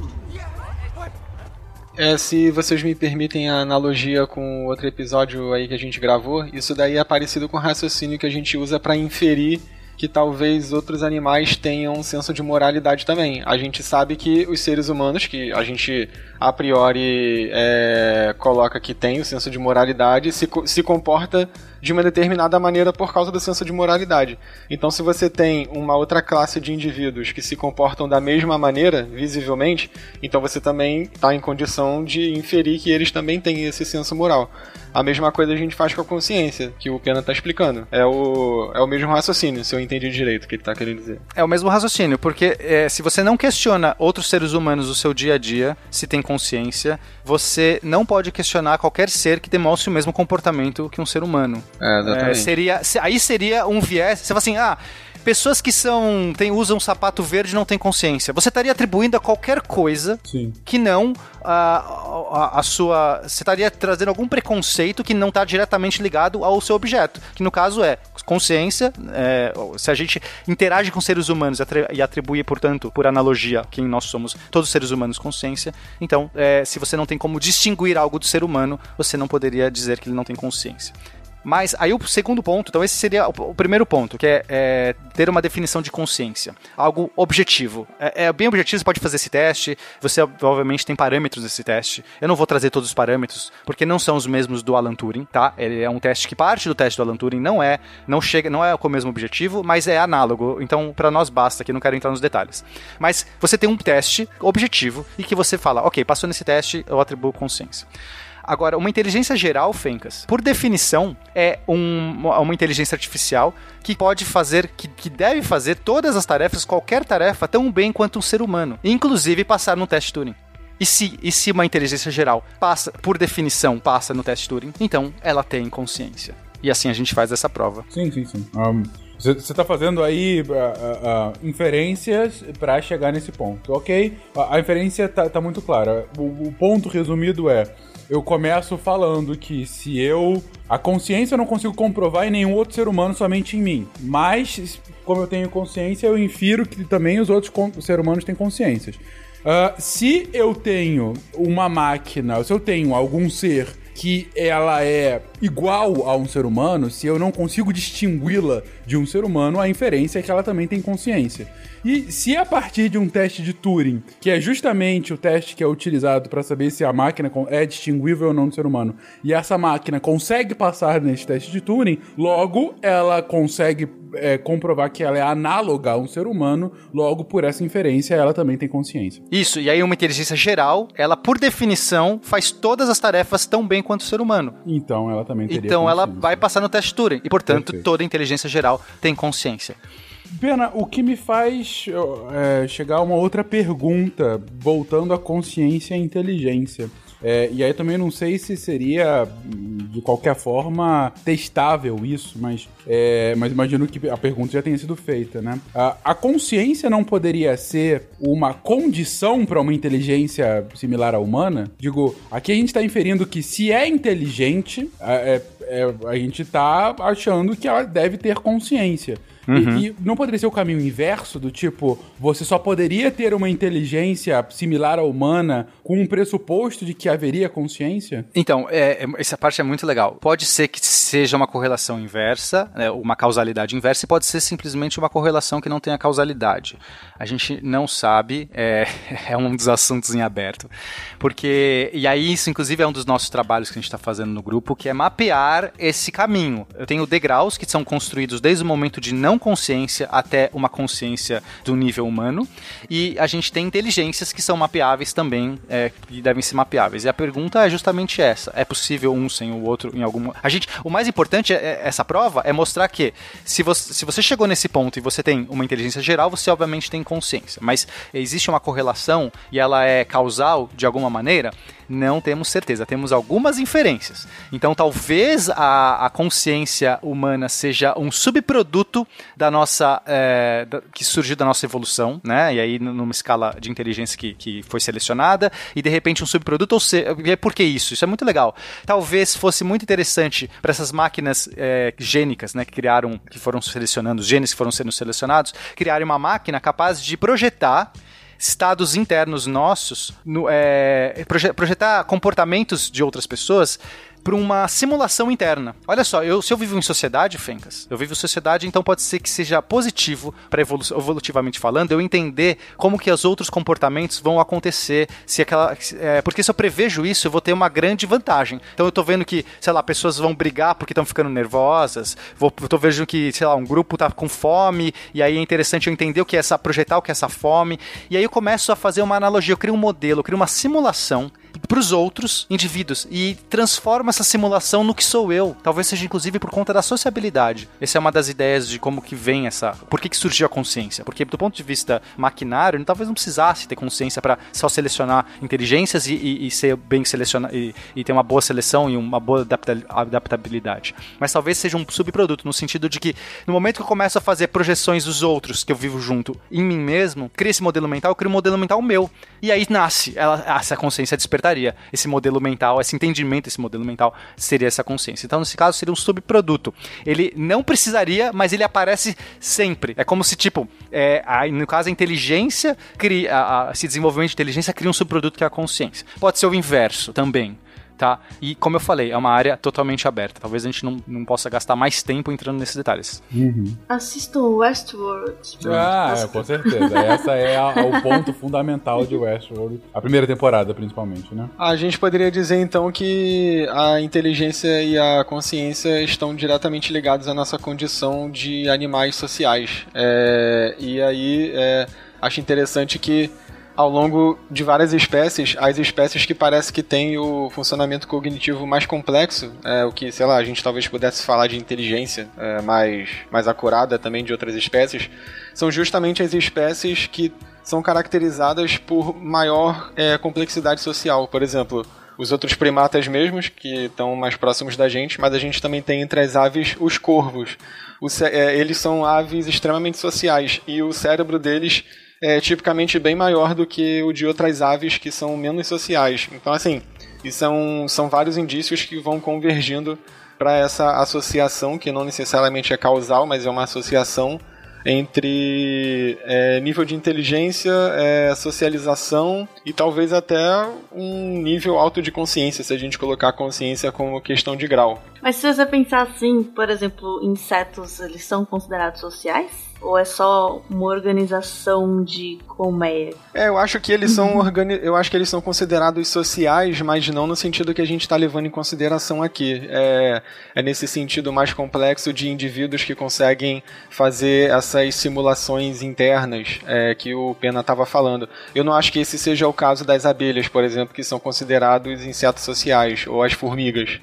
[1.97, 6.45] É, se vocês me permitem a analogia com outro episódio aí que a gente gravou,
[6.47, 9.61] isso daí é parecido com o raciocínio que a gente usa para inferir
[9.97, 13.43] que talvez outros animais tenham um senso de moralidade também.
[13.47, 18.93] A gente sabe que os seres humanos, que a gente a priori é, coloca que
[18.93, 21.49] tem o senso de moralidade, se, se comporta
[21.85, 24.39] de uma determinada maneira por causa do senso de moralidade.
[24.71, 29.03] Então, se você tem uma outra classe de indivíduos que se comportam da mesma maneira,
[29.03, 29.91] visivelmente,
[30.23, 34.51] então você também está em condição de inferir que eles também têm esse senso moral.
[34.95, 37.87] A mesma coisa a gente faz com a consciência, que o Pena está explicando.
[37.91, 40.99] É o, é o mesmo raciocínio, se eu entendi direito o que ele está querendo
[40.99, 41.21] dizer.
[41.35, 45.13] É o mesmo raciocínio, porque é, se você não questiona outros seres humanos do seu
[45.13, 49.93] dia a dia, se tem consciência, você não pode questionar qualquer ser que demonstre o
[49.93, 51.63] mesmo comportamento que um ser humano.
[51.81, 52.31] É.
[52.31, 54.21] É, seria, aí seria um viés.
[54.21, 54.79] Você fala assim, ah,
[55.25, 58.33] pessoas que são tem, usam sapato verde não têm consciência.
[58.35, 60.53] Você estaria atribuindo a qualquer coisa Sim.
[60.65, 61.77] que não a,
[62.31, 63.23] a, a, sua.
[63.23, 67.21] Você estaria trazendo algum preconceito que não está diretamente ligado ao seu objeto.
[67.35, 68.93] Que no caso é consciência.
[69.13, 71.59] É, se a gente interage com seres humanos
[71.93, 75.75] e atribui, portanto, por analogia, quem nós somos, todos seres humanos, consciência.
[76.01, 79.71] Então, é, se você não tem como distinguir algo do ser humano, você não poderia
[79.71, 80.95] dizer que ele não tem consciência.
[81.45, 85.29] Mas aí o segundo ponto, então esse seria o, primeiro ponto, que é, é ter
[85.29, 86.55] uma definição de consciência.
[86.77, 87.87] Algo objetivo.
[88.01, 92.05] É, é, bem objetivo, você pode fazer esse teste, você obviamente tem parâmetros desse teste.
[92.21, 95.27] Eu não vou trazer todos os parâmetros, porque não são os mesmos do Alan Turing,
[95.31, 95.53] tá?
[95.59, 98.49] Ele é um teste que parte do teste do Alan Turing, não é, não chega,
[98.49, 100.59] não é com o mesmo objetivo, mas é análogo.
[100.61, 102.65] Então, para nós basta, que não quero entrar nos detalhes.
[102.99, 107.01] Mas você tem um teste objetivo e que você fala, ok, passou nesse teste, eu
[107.01, 107.87] atribuo consciência.
[108.47, 114.69] Agora, uma inteligência geral, Fencas, por definição, é um, uma inteligência artificial que pode fazer,
[114.77, 118.79] que, que deve fazer todas as tarefas, qualquer tarefa, tão bem quanto um ser humano,
[118.85, 120.35] inclusive passar no teste Turing.
[120.79, 125.13] E se, e se uma inteligência geral passa, por definição, passa no teste Turing, então
[125.23, 126.35] ela tem consciência.
[126.63, 127.85] E assim a gente faz essa prova.
[127.91, 128.47] Sim, sim, sim.
[128.57, 128.83] Um,
[129.19, 134.19] você está fazendo aí uh, uh, uh, inferências para chegar nesse ponto, ok?
[134.37, 136.07] A, a inferência tá, tá, muito clara.
[136.19, 137.65] O, o ponto resumido é:
[138.09, 140.43] eu começo falando que se eu.
[140.69, 143.89] A consciência eu não consigo comprovar em nenhum outro ser humano, somente em mim.
[144.01, 147.53] Mas, como eu tenho consciência, eu infiro que também os outros
[147.85, 148.97] seres humanos têm consciências.
[148.97, 156.09] Uh, se eu tenho uma máquina, se eu tenho algum ser que ela é igual
[156.09, 160.19] a um ser humano, se eu não consigo distingui-la de um ser humano, a inferência
[160.19, 161.47] é que ela também tem consciência.
[161.85, 165.63] E se a partir de um teste de Turing, que é justamente o teste que
[165.63, 169.35] é utilizado para saber se a máquina é distinguível ou não do ser humano, e
[169.35, 175.19] essa máquina consegue passar nesse teste de Turing, logo ela consegue é, comprovar que ela
[175.19, 179.23] é análoga a um ser humano, logo por essa inferência ela também tem consciência.
[179.31, 183.83] Isso, e aí uma inteligência geral, ela por definição faz todas as tarefas tão bem
[183.83, 184.55] quanto o ser humano.
[184.67, 187.85] Então ela também teria Então ela vai passar no teste Turing, e portanto Perfeito.
[187.85, 189.77] toda inteligência geral tem consciência.
[190.41, 191.87] Pena, o que me faz
[192.33, 196.91] é, chegar a uma outra pergunta, voltando à consciência e inteligência.
[197.23, 203.35] É, e aí também não sei se seria, de qualquer forma, testável isso, mas, é,
[203.37, 205.59] mas imagino que a pergunta já tenha sido feita, né?
[205.75, 211.71] A, a consciência não poderia ser uma condição para uma inteligência similar à humana?
[211.79, 216.95] Digo, aqui a gente está inferindo que se é inteligente, é, é, a gente está
[216.99, 219.17] achando que ela deve ter consciência.
[219.47, 219.79] Uhum.
[219.79, 223.49] E, e, não poderia ser o caminho inverso do tipo, você só poderia ter uma
[223.49, 228.25] inteligência similar à humana com um pressuposto de que haveria consciência?
[228.35, 230.17] Então, é, é, essa parte é muito legal.
[230.21, 234.99] Pode ser que seja uma correlação inversa, né, uma causalidade inversa, e pode ser simplesmente
[234.99, 236.79] uma correlação que não tenha causalidade.
[237.19, 238.87] A gente não sabe, é,
[239.29, 240.69] é um dos assuntos em aberto.
[241.19, 244.31] Porque, e aí isso inclusive é um dos nossos trabalhos que a gente está fazendo
[244.31, 246.67] no grupo, que é mapear esse caminho.
[246.75, 251.43] Eu tenho degraus que são construídos desde o momento de não consciência até uma consciência
[251.65, 252.47] do nível humano,
[252.89, 257.05] e a gente tem inteligências que são mapeáveis também, é, que devem ser mapeáveis.
[257.05, 260.35] E a pergunta é justamente essa: é possível um sem o outro em alguma.
[260.43, 263.13] A gente, o mais importante é, é essa prova é mostrar que
[263.45, 266.91] se você, se você chegou nesse ponto e você tem uma inteligência geral, você obviamente
[266.91, 271.53] tem consciência, mas existe uma correlação e ela é causal de alguma maneira,
[271.89, 274.27] não temos certeza, temos algumas inferências.
[274.53, 279.07] Então, talvez a, a consciência humana seja um subproduto
[279.37, 282.55] da nossa é, da, que surgiu da nossa evolução, né?
[282.55, 286.75] E aí numa escala de inteligência que, que foi selecionada e de repente um subproduto.
[286.75, 287.95] Ou seja, por que isso?
[287.95, 288.55] Isso é muito legal.
[288.87, 292.65] Talvez fosse muito interessante para essas máquinas é, gênicas, né?
[292.65, 297.03] Que criaram, que foram selecionando os genes que foram sendo selecionados, criarem uma máquina capaz
[297.03, 297.93] de projetar
[298.49, 301.25] estados internos nossos, no, é,
[301.57, 303.79] projetar comportamentos de outras pessoas
[304.25, 305.77] para uma simulação interna.
[305.87, 309.03] Olha só, eu, se eu vivo em sociedade, Fencas, eu vivo em sociedade, então pode
[309.03, 314.19] ser que seja positivo, para evolu evolutivamente falando, eu entender como que os outros comportamentos
[314.19, 318.07] vão acontecer, se aquela, é, porque se eu prevejo isso, eu vou ter uma grande
[318.07, 318.61] vantagem.
[318.73, 322.53] Então eu tô vendo que, sei lá, pessoas vão brigar porque estão ficando nervosas, vou,
[322.63, 325.89] eu tô vendo que, sei lá, um grupo tá com fome, e aí é interessante
[325.89, 327.79] eu entender o que é essa, projetar o que é essa fome,
[328.09, 330.47] e aí eu começo a fazer uma analogia, eu crio um modelo, eu crio uma
[330.47, 331.31] simulação
[331.67, 335.57] para os outros indivíduos e transforma essa simulação no que sou eu.
[335.63, 337.69] Talvez seja inclusive por conta da sociabilidade.
[337.81, 339.73] Essa é uma das ideias de como que vem essa.
[339.89, 341.05] Por que, que surgiu a consciência?
[341.05, 346.07] Porque do ponto de vista maquinário, talvez não precisasse ter consciência para só selecionar inteligências
[346.07, 349.47] e, e, e ser bem selecionado e, e, ter uma boa seleção e uma boa
[349.89, 350.95] adaptabilidade.
[351.19, 353.15] Mas talvez seja um subproduto no sentido de que
[353.47, 356.63] no momento que eu começo a fazer projeções dos outros que eu vivo junto em
[356.63, 359.11] mim mesmo, cria esse modelo mental, eu crio um modelo mental meu.
[359.43, 364.15] E aí nasce ela, essa consciência despertar esse modelo mental, esse entendimento esse modelo mental
[364.37, 365.27] seria essa consciência.
[365.27, 366.73] Então, nesse caso, seria um subproduto.
[367.05, 369.95] Ele não precisaria, mas ele aparece sempre.
[369.97, 374.31] É como se, tipo, é, a, no caso, a inteligência cria, a, a, esse desenvolvimento
[374.31, 376.07] de inteligência cria um subproduto que é a consciência.
[376.19, 377.59] Pode ser o inverso também
[377.97, 378.19] tá?
[378.41, 380.41] E como eu falei, é uma área totalmente aberta.
[380.41, 383.23] Talvez a gente não, não possa gastar mais tempo entrando nesses detalhes.
[383.33, 383.77] Uhum.
[383.89, 385.35] Assistam Westworld.
[385.67, 386.99] Ah, é, com certeza.
[386.99, 389.81] Essa é a, o ponto fundamental de Westworld.
[389.93, 391.49] A primeira temporada, principalmente, né?
[391.59, 397.35] A gente poderia dizer então que a inteligência e a consciência estão diretamente ligados à
[397.35, 399.87] nossa condição de animais sociais.
[399.95, 401.87] É, e aí é,
[402.21, 403.31] acho interessante que
[403.77, 408.87] ao longo de várias espécies, as espécies que parece que têm o funcionamento cognitivo mais
[408.87, 413.09] complexo, é, o que, sei lá, a gente talvez pudesse falar de inteligência é, mais,
[413.31, 415.11] mais acurada também de outras espécies,
[415.53, 417.33] são justamente as espécies que
[417.65, 421.27] são caracterizadas por maior é, complexidade social.
[421.27, 421.85] Por exemplo,
[422.17, 426.01] os outros primatas mesmos, que estão mais próximos da gente, mas a gente também tem
[426.01, 427.57] entre as aves os corvos.
[428.01, 431.85] O é, eles são aves extremamente sociais e o cérebro deles
[432.25, 436.27] é tipicamente bem maior do que o de outras aves que são menos sociais.
[436.33, 436.81] Então, assim,
[437.23, 439.99] e são, são vários indícios que vão convergindo
[440.39, 444.41] para essa associação, que não necessariamente é causal, mas é uma associação
[444.87, 452.65] entre é, nível de inteligência, é, socialização e talvez até um nível alto de consciência,
[452.65, 455.03] se a gente colocar a consciência como questão de grau.
[455.23, 459.74] Mas se você pensar assim, por exemplo, insetos, eles são considerados sociais?
[459.85, 463.15] Ou é só uma organização de colmeia?
[463.35, 467.07] É, eu acho que eles são organi eu acho que eles são considerados sociais, mas
[467.09, 469.63] não no sentido que a gente está levando em consideração aqui.
[469.69, 470.23] É,
[470.55, 477.15] é nesse sentido mais complexo de indivíduos que conseguem fazer essas simulações internas é, que
[477.15, 478.29] o Pena estava falando.
[478.55, 482.05] Eu não acho que esse seja o caso das abelhas, por exemplo, que são considerados
[482.05, 484.01] insetos sociais, ou as formigas.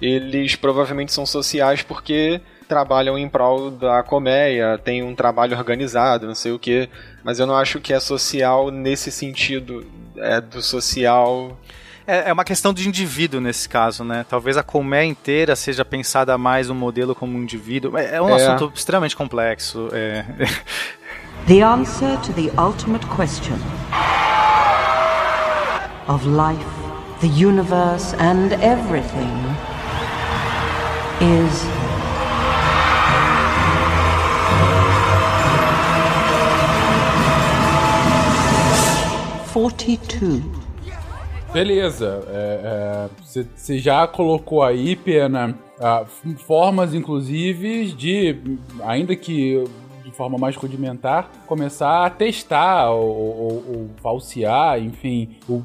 [0.00, 6.34] Eles provavelmente são sociais porque trabalham em prol da colmeia, têm um trabalho organizado, não
[6.34, 6.88] sei o que,
[7.22, 9.86] mas eu não acho que é social nesse sentido
[10.16, 11.58] é, do social.
[12.06, 14.26] É, é uma questão de indivíduo nesse caso, né?
[14.28, 17.96] Talvez a colmeia inteira seja pensada mais um modelo como um indivíduo.
[17.96, 18.34] É, é um É.
[18.34, 19.88] assunto extremamente complexo.
[19.92, 20.24] é.
[21.46, 23.56] The answer to the ultimate question
[26.08, 26.64] of life,
[27.20, 29.32] the universe, and everything
[31.20, 31.64] is
[39.68, 40.42] forty-two.
[41.52, 42.22] Beleza.
[42.28, 43.08] é,
[43.56, 45.56] Você já colocou aí, Pena,
[46.02, 49.64] f- formas, inclusive, de, ainda que
[50.04, 55.62] de forma mais rudimentar, começar a testar ou, ou- ou falsear, enfim, o-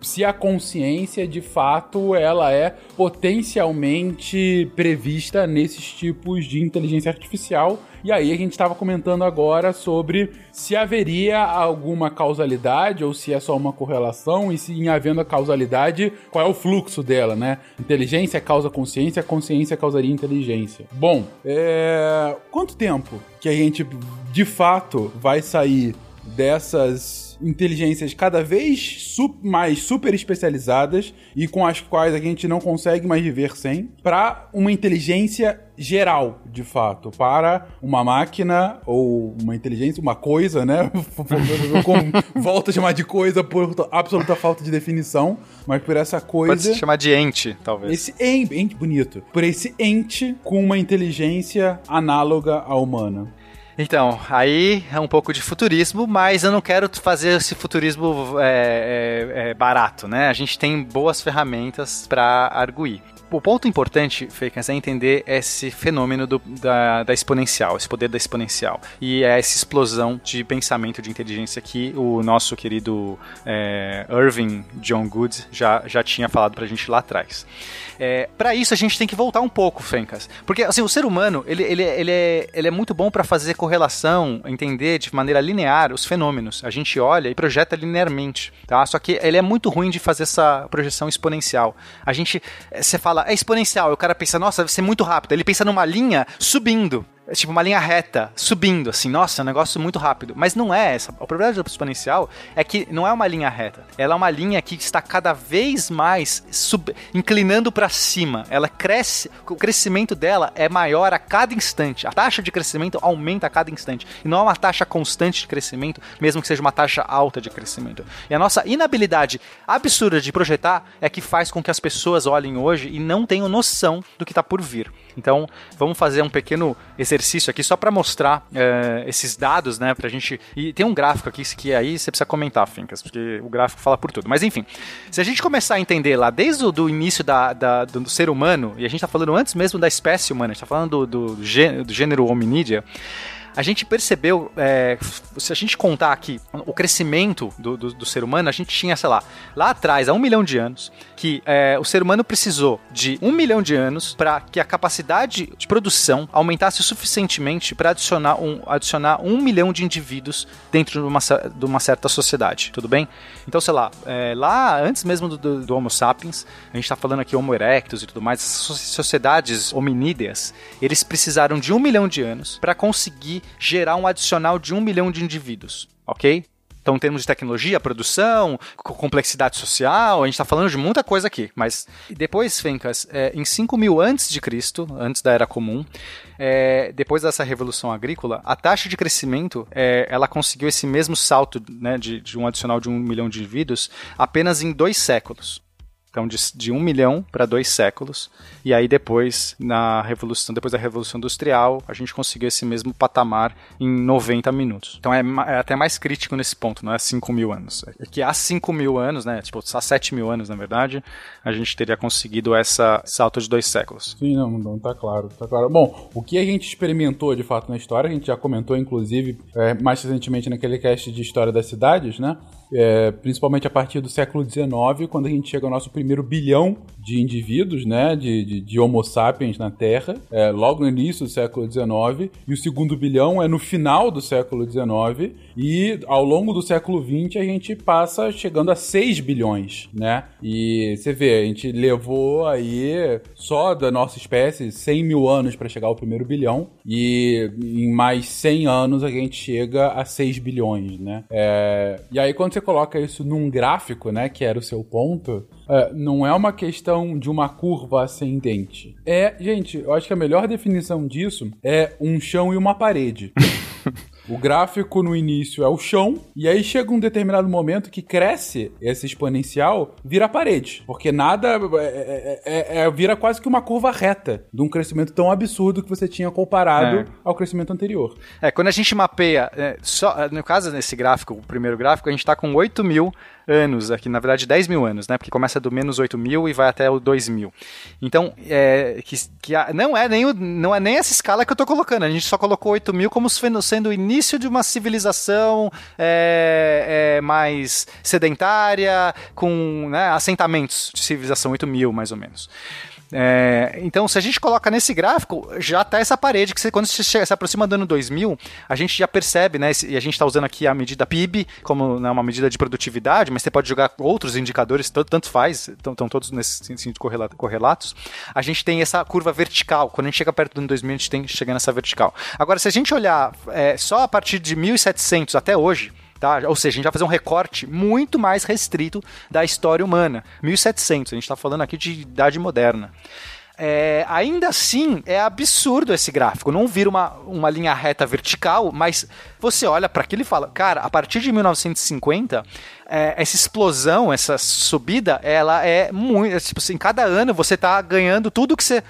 [0.00, 7.78] se a consciência de fato ela é potencialmente prevista nesses tipos de inteligência artificial.
[8.04, 13.40] E aí a gente estava comentando agora sobre se haveria alguma causalidade ou se é
[13.40, 17.58] só uma correlação e se em havendo a causalidade, qual é o fluxo dela, né?
[17.78, 20.86] Inteligência causa consciência, consciência causaria inteligência.
[20.92, 22.36] Bom, é...
[22.52, 23.84] quanto tempo que a gente
[24.32, 25.94] de fato vai sair
[26.36, 32.60] dessas inteligências cada vez su- mais super especializadas e com as quais a gente não
[32.60, 39.54] consegue mais viver sem, para uma inteligência geral, de fato, para uma máquina ou uma
[39.54, 40.90] inteligência, uma coisa, né?
[41.84, 46.52] Com, volto a chamar de coisa por absoluta falta de definição, mas por essa coisa.
[46.54, 47.92] Pode se chamar de ente, talvez.
[47.92, 49.22] Esse ente, ente bonito.
[49.32, 53.32] Por esse ente com uma inteligência análoga à humana.
[53.80, 59.32] Então, aí é um pouco de futurismo, mas eu não quero fazer esse futurismo é,
[59.36, 60.28] é, é, barato, né?
[60.28, 63.00] A gente tem boas ferramentas para arguir.
[63.30, 68.16] O ponto importante, Feicas, é entender esse fenômeno do- da, da exponencial, esse poder da
[68.16, 68.80] exponencial.
[69.00, 75.06] E é essa explosão de pensamento de inteligência que o nosso querido é, Irving John
[75.06, 77.46] Good já, já tinha falado pra gente lá atrás.
[77.98, 80.28] É, para isso a gente tem que voltar um pouco, Fencas.
[80.46, 83.54] Porque assim, o ser humano, ele, ele, ele, é, ele é muito bom para fazer
[83.54, 86.62] correlação, entender de maneira linear os fenômenos.
[86.64, 88.84] A gente olha e projeta linearmente, tá?
[88.86, 91.76] Só que ele é muito ruim de fazer essa projeção exponencial.
[92.04, 95.04] A gente, eh, você fala, é exponencial, e o cara pensa, nossa, deve ser muito
[95.04, 95.32] rápido.
[95.32, 97.04] Ele pensa numa linha subindo.
[97.30, 100.32] É tipo uma linha reta, subindo, assim, nossa, é um negócio muito rápido.
[100.34, 101.14] Mas não é essa.
[101.20, 103.86] O problema da exponencial é que não é uma linha reta.
[103.98, 108.46] Ela é uma linha que está cada vez mais sub- inclinando para cima.
[108.48, 112.06] Ela cresce, o crescimento dela é maior a cada instante.
[112.06, 114.06] A taxa de crescimento aumenta a cada instante.
[114.24, 117.50] E não é uma taxa constante de crescimento, mesmo que seja uma taxa alta de
[117.50, 118.06] crescimento.
[118.30, 122.56] E a nossa inabilidade absurda de projetar é que faz com que as pessoas olhem
[122.56, 124.90] hoje e não tenham noção do que está por vir.
[125.18, 125.46] Então,
[125.76, 130.40] vamos fazer um pequeno exercício aqui só para mostrar eh, esses dados, né, pra gente...
[130.56, 133.98] E tem um gráfico aqui que aí você precisa comentar, Fincas, porque o gráfico fala
[133.98, 134.28] por tudo.
[134.28, 134.64] Mas enfim,
[135.10, 138.08] se a gente começar a entender lá desde o do início da, da- do, do
[138.10, 140.66] ser humano, e a gente tá falando antes mesmo da espécie humana, a gente tá
[140.66, 141.36] falando do, do,
[141.84, 142.84] do gênero hominídea,
[143.56, 144.98] a gente percebeu, é,
[145.36, 148.96] se a gente contar aqui o crescimento do, do, do ser humano, a gente tinha,
[148.96, 149.22] sei lá,
[149.56, 153.32] lá atrás, há um milhão de anos, que é, o ser humano precisou de um
[153.32, 159.20] milhão de anos para que a capacidade de produção aumentasse suficientemente para adicionar um, adicionar
[159.22, 161.18] um milhão de indivíduos dentro de uma,
[161.54, 163.08] de uma certa sociedade, tudo bem?
[163.46, 167.20] Então, sei lá, é, lá antes mesmo do, do- Homo sapiens, a gente está falando
[167.20, 170.52] aqui Homo erectus e tudo mais, sociedades hominídeas,
[170.82, 175.10] eles precisaram de um milhão de anos para conseguir gerar um adicional de um milhão
[175.10, 176.44] de indivíduos, ok?
[176.88, 181.26] Então, em termos de tecnologia, produção, complexidade social, a gente está falando de muita coisa
[181.26, 181.50] aqui.
[181.54, 185.84] Mas depois, Fencas, é, em 5 mil antes de Cristo, antes da Era Comum,
[186.38, 191.62] é, depois dessa revolução agrícola, a taxa de crescimento, é, ela conseguiu esse mesmo salto
[191.68, 195.60] né, de, de um adicional de um milhão de indivíduos apenas em dois séculos.
[196.18, 198.28] Então, de, de um milhão para dois séculos.
[198.64, 203.56] E aí, depois, na revolução, depois da Revolução Industrial, a gente conseguiu esse mesmo patamar
[203.78, 204.96] em 90 minutos.
[204.98, 207.84] Então, é, é até mais crítico nesse ponto, não é 5 mil anos.
[208.00, 209.40] É que há 5 mil anos, né?
[209.42, 211.04] Tipo, há 7 mil anos, na verdade,
[211.44, 214.16] a gente teria conseguido essa salto de dois séculos.
[214.18, 215.70] Sim, não, não tá claro, tá claro.
[215.70, 219.38] Bom, o que a gente experimentou de fato na história, a gente já comentou, inclusive,
[219.54, 222.36] é, mais recentemente naquele cast de História das Cidades, né?
[222.72, 226.76] É, principalmente a partir do século XIX, quando a gente chega ao nosso primeiro bilhão
[226.98, 231.30] de indivíduos, né, de, de, de Homo sapiens na Terra, é, logo no início do
[231.30, 236.52] século XIX, e o segundo bilhão é no final do século XIX, e ao longo
[236.52, 240.24] do século XX a gente passa chegando a 6 bilhões, né?
[240.42, 245.68] E você vê, a gente levou aí só da nossa espécie 100 mil anos para
[245.68, 250.98] chegar ao primeiro bilhão, e em mais 100 anos a gente chega a 6 bilhões,
[250.98, 251.24] né?
[251.30, 255.46] É, e aí quando você coloca isso num gráfico, né, que era o seu ponto,
[255.68, 258.94] é, não é uma questão de uma curva ascendente.
[259.04, 263.32] É, gente, eu acho que a melhor definição disso é um chão e uma parede.
[264.28, 268.70] O gráfico no início é o chão, e aí chega um determinado momento que cresce
[268.80, 270.82] esse exponencial, vira parede.
[270.86, 275.30] Porque nada é, é, é, vira quase que uma curva reta de um crescimento tão
[275.30, 278.16] absurdo que você tinha comparado ao crescimento anterior.
[278.42, 279.50] É, quando a gente mapeia,
[279.80, 283.12] só, no caso desse gráfico, o primeiro gráfico, a gente está com 8 mil
[283.48, 285.16] anos aqui, na verdade 10 mil anos, né?
[285.16, 287.52] Porque começa do menos 8 mil e vai até o 2 mil.
[288.00, 291.50] Então, é, que, que a, não, é nem o, não é nem essa escala que
[291.50, 294.46] eu estou colocando, a gente só colocou 8 mil como sendo, sendo o início de
[294.46, 302.18] uma civilização é, é, mais sedentária, com né, assentamentos de civilização 8 mil, mais ou
[302.18, 302.50] menos.
[303.12, 306.86] É, então, se a gente coloca nesse gráfico, já está essa parede que você, quando
[306.86, 309.70] você se aproxima do ano 2000, a gente já percebe, né?
[309.86, 313.30] E a gente está usando aqui a medida PIB como né, uma medida de produtividade,
[313.30, 316.98] mas você pode jogar outros indicadores, tanto, tanto faz, estão todos nesse sentido
[317.36, 317.96] correlatos.
[318.34, 319.90] A gente tem essa curva vertical.
[319.90, 322.14] Quando a gente chega perto do ano 2000, a gente tem chegando nessa vertical.
[322.38, 326.42] Agora, se a gente olhar é, só a partir de 1700 até hoje, Tá?
[326.48, 330.24] Ou seja, a gente vai fazer um recorte muito mais restrito da história humana.
[330.42, 332.92] 1700, a gente está falando aqui de idade moderna.
[333.60, 336.52] É, ainda assim, é absurdo esse gráfico.
[336.52, 339.04] Não vira uma, uma linha reta vertical, mas
[339.40, 342.44] você olha para aquilo e fala, cara, a partir de 1950,
[342.88, 346.36] é, essa explosão, essa subida, ela é muito.
[346.36, 348.84] É, tipo assim, cada ano você está ganhando tudo que você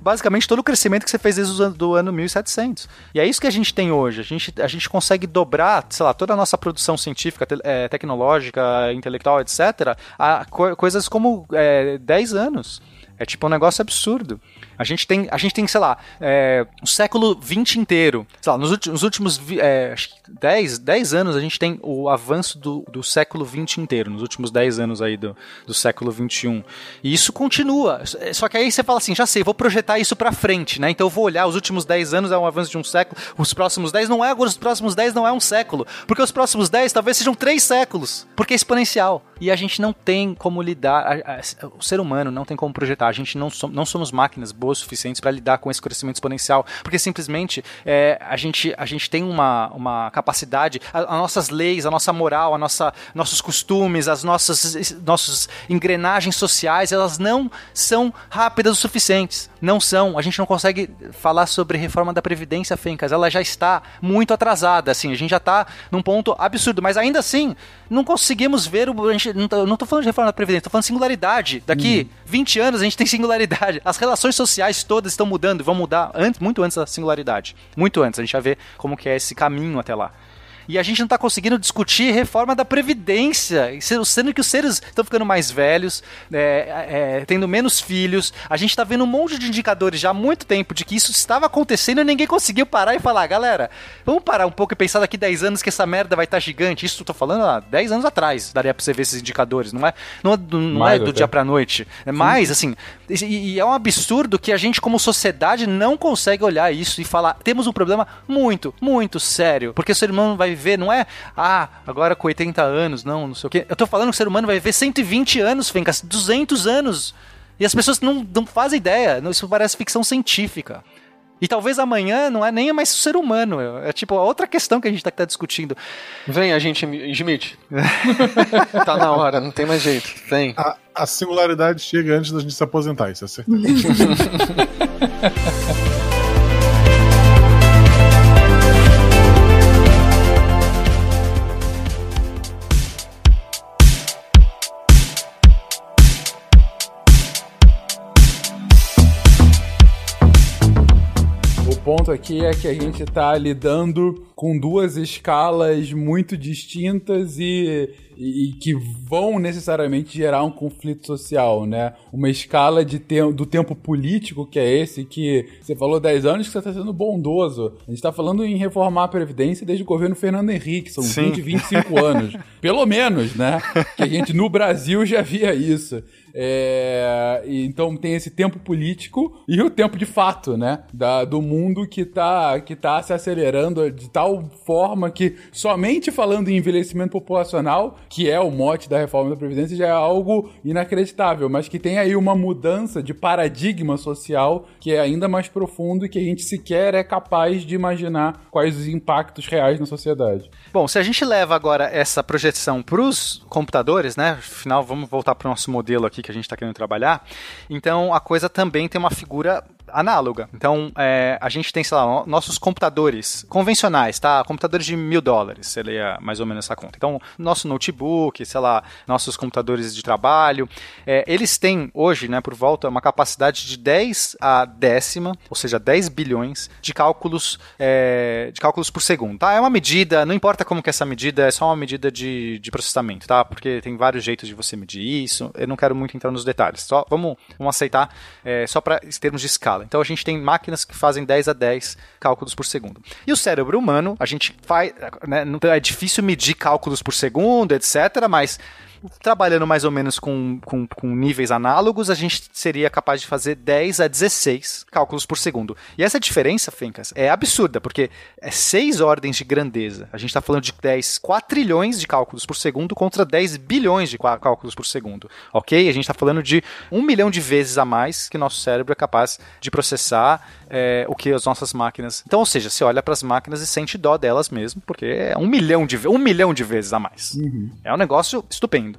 [0.00, 2.88] basicamente todo o crescimento que você fez desde o do ano 1700.
[3.14, 4.20] E é isso que a gente tem hoje.
[4.20, 7.88] A gente, a gente consegue dobrar, sei lá, toda a nossa produção científica, te, é,
[7.88, 12.82] tecnológica, intelectual, etc., a co coisas como é, 10 anos.
[13.18, 14.40] É tipo um negócio absurdo.
[14.78, 18.26] A gente tem, a gente tem sei lá, é, o século XX inteiro.
[18.40, 19.94] Sei lá, nos últimos, nos últimos é,
[20.40, 24.50] 10, 10 anos a gente tem o avanço do, do século XX inteiro, nos últimos
[24.50, 25.36] 10 anos aí do,
[25.66, 26.64] do século XXI.
[27.02, 28.02] E isso continua.
[28.32, 30.90] Só que aí você fala assim, já sei, vou projetar isso pra frente, né?
[30.90, 33.52] Então eu vou olhar, os últimos 10 anos é um avanço de um século, os
[33.52, 35.86] próximos 10 não é agora, os próximos 10 não é um século.
[36.06, 38.26] Porque os próximos 10 talvez sejam 3 séculos.
[38.36, 39.24] Porque é exponencial.
[39.40, 42.72] E a gente não tem como lidar, a, a, o ser humano não tem como
[42.72, 43.08] projetar.
[43.08, 46.66] A gente não, não somos máquinas boas boas suficientes para lidar com esse crescimento exponencial,
[46.82, 51.90] porque simplesmente é, a, gente, a gente tem uma, uma capacidade, as nossas leis, a
[51.90, 58.72] nossa moral, a nossa, nossos costumes, as nossas nossas engrenagens sociais, elas não são rápidas
[58.72, 59.48] o suficientes.
[59.60, 60.18] Não são.
[60.18, 63.10] A gente não consegue falar sobre reforma da Previdência, Fencas.
[63.10, 65.10] Ela já está muito atrasada, assim.
[65.10, 66.80] A gente já está num ponto absurdo.
[66.80, 67.56] Mas ainda assim,
[67.90, 69.08] não conseguimos ver o.
[69.08, 71.62] A gente, não, estou falando de reforma da Previdência, estou falando de singularidade.
[71.66, 72.14] Daqui hum.
[72.24, 73.80] 20 anos a gente tem singularidade.
[73.84, 77.54] As relações sociais todas estão mudando e vão mudar antes, muito antes da singularidade.
[77.76, 78.18] Muito antes.
[78.18, 80.12] A gente já vê como que é esse caminho até lá
[80.68, 85.02] e a gente não está conseguindo discutir reforma da Previdência, sendo que os seres estão
[85.02, 88.34] ficando mais velhos, é, é, tendo menos filhos.
[88.50, 91.10] A gente está vendo um monte de indicadores já há muito tempo de que isso
[91.10, 93.70] estava acontecendo e ninguém conseguiu parar e falar, galera,
[94.04, 96.40] vamos parar um pouco e pensar daqui 10 anos que essa merda vai estar tá
[96.40, 96.84] gigante.
[96.84, 99.86] Isso eu tô falando há 10 anos atrás, daria para você ver esses indicadores, não
[99.86, 101.88] é, não é do, não é do dia para noite.
[102.04, 102.76] É mais, assim,
[103.08, 107.04] e, e é um absurdo que a gente como sociedade não consegue olhar isso e
[107.04, 111.06] falar, temos um problema muito, muito sério, porque o ser humano vai viver, não é,
[111.36, 113.66] ah, agora com 80 anos, não, não sei o quê.
[113.68, 117.14] Eu tô falando que o ser humano vai viver 120 anos, Fencas, 200 anos.
[117.58, 119.22] E as pessoas não, não fazem ideia.
[119.30, 120.84] Isso parece ficção científica.
[121.40, 123.60] E talvez amanhã não é nem mais ser humano.
[123.84, 125.76] É tipo a outra questão que a gente tá, tá discutindo.
[126.26, 127.56] Vem, agente Smith.
[128.84, 130.08] tá na hora, não tem mais jeito.
[130.28, 130.52] Vem.
[130.56, 133.50] A, a singularidade chega antes da gente se aposentar, isso é certo.
[151.88, 158.50] ponto aqui é que a gente tá lidando com duas escalas muito distintas e, e,
[158.50, 161.94] e que vão necessariamente gerar um conflito social, né?
[162.12, 166.46] Uma escala de te do tempo político, que é esse, que você falou 10 anos
[166.46, 167.72] que você tá sendo bondoso.
[167.86, 171.30] A gente tá falando em reformar a Previdência desde o governo Fernando Henrique, são Sim.
[171.30, 172.36] 20, 25 anos.
[172.60, 173.62] Pelo menos, né?
[173.96, 176.02] Que a gente no Brasil já via isso.
[176.34, 180.84] É, então tem esse tempo político e o tempo de fato, né?
[180.92, 186.48] Da, do mundo que tá, que tá se acelerando de tal forma que somente falando
[186.48, 191.48] em envelhecimento populacional, que é o mote da reforma da Previdência, já é algo inacreditável,
[191.48, 196.08] mas que tem aí uma mudança de paradigma social que é ainda mais profundo e
[196.08, 200.50] que a gente sequer é capaz de imaginar quais os impactos reais na sociedade.
[200.72, 204.30] Bom, se a gente leva agora essa projeção para os computadores, né?
[204.30, 207.26] Afinal, vamos voltar para o nosso modelo aqui que a gente está querendo trabalhar.
[207.68, 210.48] Então, a coisa também tem uma figura análoga.
[210.54, 214.42] Então, é, a gente tem, sei lá, no- nossos computadores convencionais, tá?
[214.44, 216.96] Computadores de mil dólares, seria mais ou menos essa conta.
[216.96, 220.68] Então, nosso notebook, sei lá, nossos computadores de trabalho,
[221.06, 225.78] é, eles têm hoje, né, por volta, uma capacidade de 10 a décima, ou seja,
[225.78, 229.52] 10 bilhões de cálculos, é, de cálculos por segundo, tá?
[229.52, 232.58] É uma medida, não importa como que é essa medida, é só uma medida de,
[232.58, 233.44] de processamento, tá?
[233.44, 236.82] Porque tem vários jeitos de você medir isso, eu não quero muito entrar nos detalhes,
[236.82, 239.77] só vamos, vamos aceitar é, só para termos de escala.
[239.82, 243.00] Então a gente tem máquinas que fazem 10 a 10 cálculos por segundo.
[243.26, 244.92] E o cérebro humano, a gente faz,
[245.26, 245.44] né,
[245.74, 248.58] é difícil medir cálculos por segundo, etc, mas
[249.22, 253.54] trabalhando mais ou menos com, com, com níveis análogos, a gente seria capaz de fazer
[253.54, 255.76] 10 a 16 cálculos por segundo.
[255.96, 258.10] E essa diferença, Fencas, é absurda, porque
[258.40, 260.08] é 6 ordens de grandeza.
[260.12, 264.18] A gente está falando de 10 quatrilhões de cálculos por segundo contra 10 bilhões de
[264.18, 265.30] cálculos por segundo.
[265.52, 265.88] Ok?
[265.88, 268.96] A gente está falando de um milhão de vezes a mais que nosso cérebro é
[268.96, 272.22] capaz de processar é, o que as nossas máquinas.
[272.26, 275.36] Então, ou seja, você olha para as máquinas e sente dó delas mesmo, porque é
[275.36, 277.36] um milhão de, um milhão de vezes a mais.
[277.84, 278.98] É um negócio estupendo.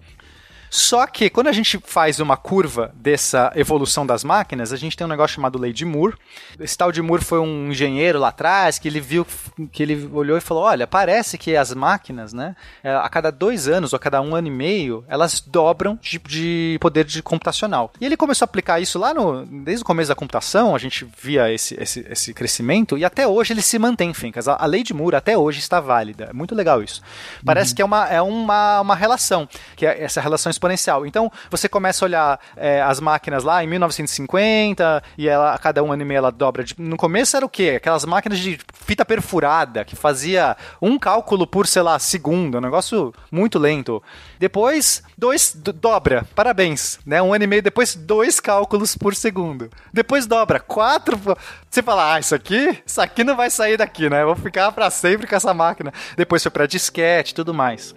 [0.69, 5.05] Só que quando a gente faz uma curva dessa evolução das máquinas, a gente tem
[5.05, 6.15] um negócio chamado Lei de Moore.
[6.59, 9.25] Esse tal de Moore foi um engenheiro lá atrás que ele viu,
[9.71, 13.67] que ele olhou e falou: olha, parece que as máquinas, né, é, a cada dois
[13.67, 17.91] anos ou a cada um ano e meio, elas dobram de, de poder de computacional.
[17.99, 21.07] E ele começou a aplicar isso lá no, desde o começo da computação, a gente
[21.21, 24.47] via esse, esse, esse crescimento e até hoje ele se mantém, Fincas.
[24.47, 26.27] A, a Lei de Moore até hoje está válida.
[26.29, 27.01] É muito legal isso.
[27.43, 31.05] Parece que é uma, é uma, uma relação, que é essa relação exponencial.
[31.05, 35.81] Então, você começa a olhar é, as máquinas lá em 1950 e ela, a cada
[35.83, 36.63] um ano e meio ela dobra.
[36.63, 37.73] De, no começo era o quê?
[37.77, 42.57] Aquelas máquinas de fita perfurada que fazia um cálculo por, sei lá, segundo.
[42.57, 44.03] Um negócio muito lento.
[44.37, 46.25] Depois, dois, do- dobra.
[46.35, 46.99] Parabéns.
[47.05, 47.21] Né?
[47.21, 49.69] Um ano e meio depois, dois cálculos por segundo.
[49.93, 50.59] Depois dobra.
[50.59, 51.19] Quatro.
[51.69, 54.21] Você fala, ah, isso aqui, isso aqui não vai sair daqui, né?
[54.23, 55.93] Eu vou ficar para sempre com essa máquina.
[56.17, 57.93] Depois foi para disquete e tudo mais.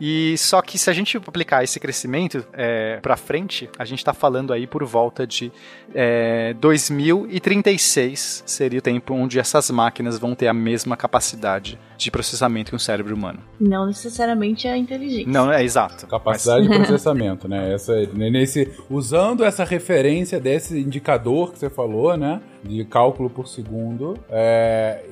[0.00, 4.12] E só que se a gente aplicar esse crescimento é, para frente, a gente está
[4.12, 5.52] falando aí por volta de
[5.94, 12.70] é, 2036 seria o tempo onde essas máquinas vão ter a mesma capacidade de processamento
[12.70, 13.40] que um cérebro humano.
[13.60, 15.30] Não necessariamente a inteligência.
[15.30, 16.06] Não, é exato.
[16.06, 17.72] Capacidade de processamento, né?
[17.72, 22.40] Essa, nesse, usando essa referência desse indicador que você falou, né?
[22.62, 24.18] De cálculo por segundo.
[24.28, 25.02] É,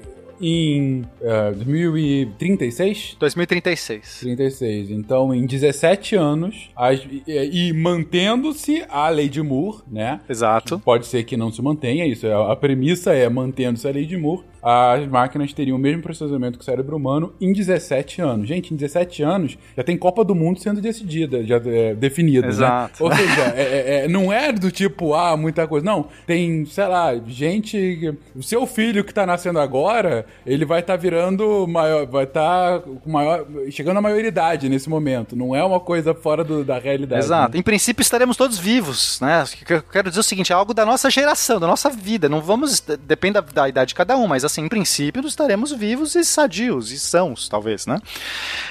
[0.43, 3.16] em é, 2036?
[3.19, 4.20] 2036.
[4.20, 4.90] 36.
[4.90, 10.20] Então, em 17 anos, as- e, e mantendo-se a lei de Moore, né?
[10.28, 10.78] Exato.
[10.81, 14.16] Pode ser que não se mantenha, isso é, a premissa é mantendo-se a lei de
[14.16, 18.47] Moore, as máquinas teriam o mesmo processamento que o cérebro humano em 17 anos.
[18.48, 23.05] Gente, em 17 anos já tem Copa do Mundo sendo decidida, já é, definida, Exato.
[23.05, 23.10] né?
[23.10, 25.84] Ou seja, é- é- é- não é do tipo, ah, muita coisa.
[25.84, 28.14] Não, tem, sei lá, gente...
[28.36, 33.10] O seu filho que tá nascendo agora, ele vai estar virando maior, vai estar com
[33.10, 35.34] maior, chegando à maioridade nesse momento.
[35.34, 37.24] Não é uma coisa fora do- da realidade.
[37.24, 37.55] Exato.
[37.55, 37.59] né?
[37.59, 39.44] Em princípio estaremos todos vivos, né?
[39.68, 42.28] Eu quero dizer o seguinte, é algo da nossa geração, da nossa vida.
[42.28, 46.14] Não vamos, depende da, da idade de cada um, mas assim, em princípio, estaremos vivos
[46.14, 47.98] e sadios, e sãos, talvez, né?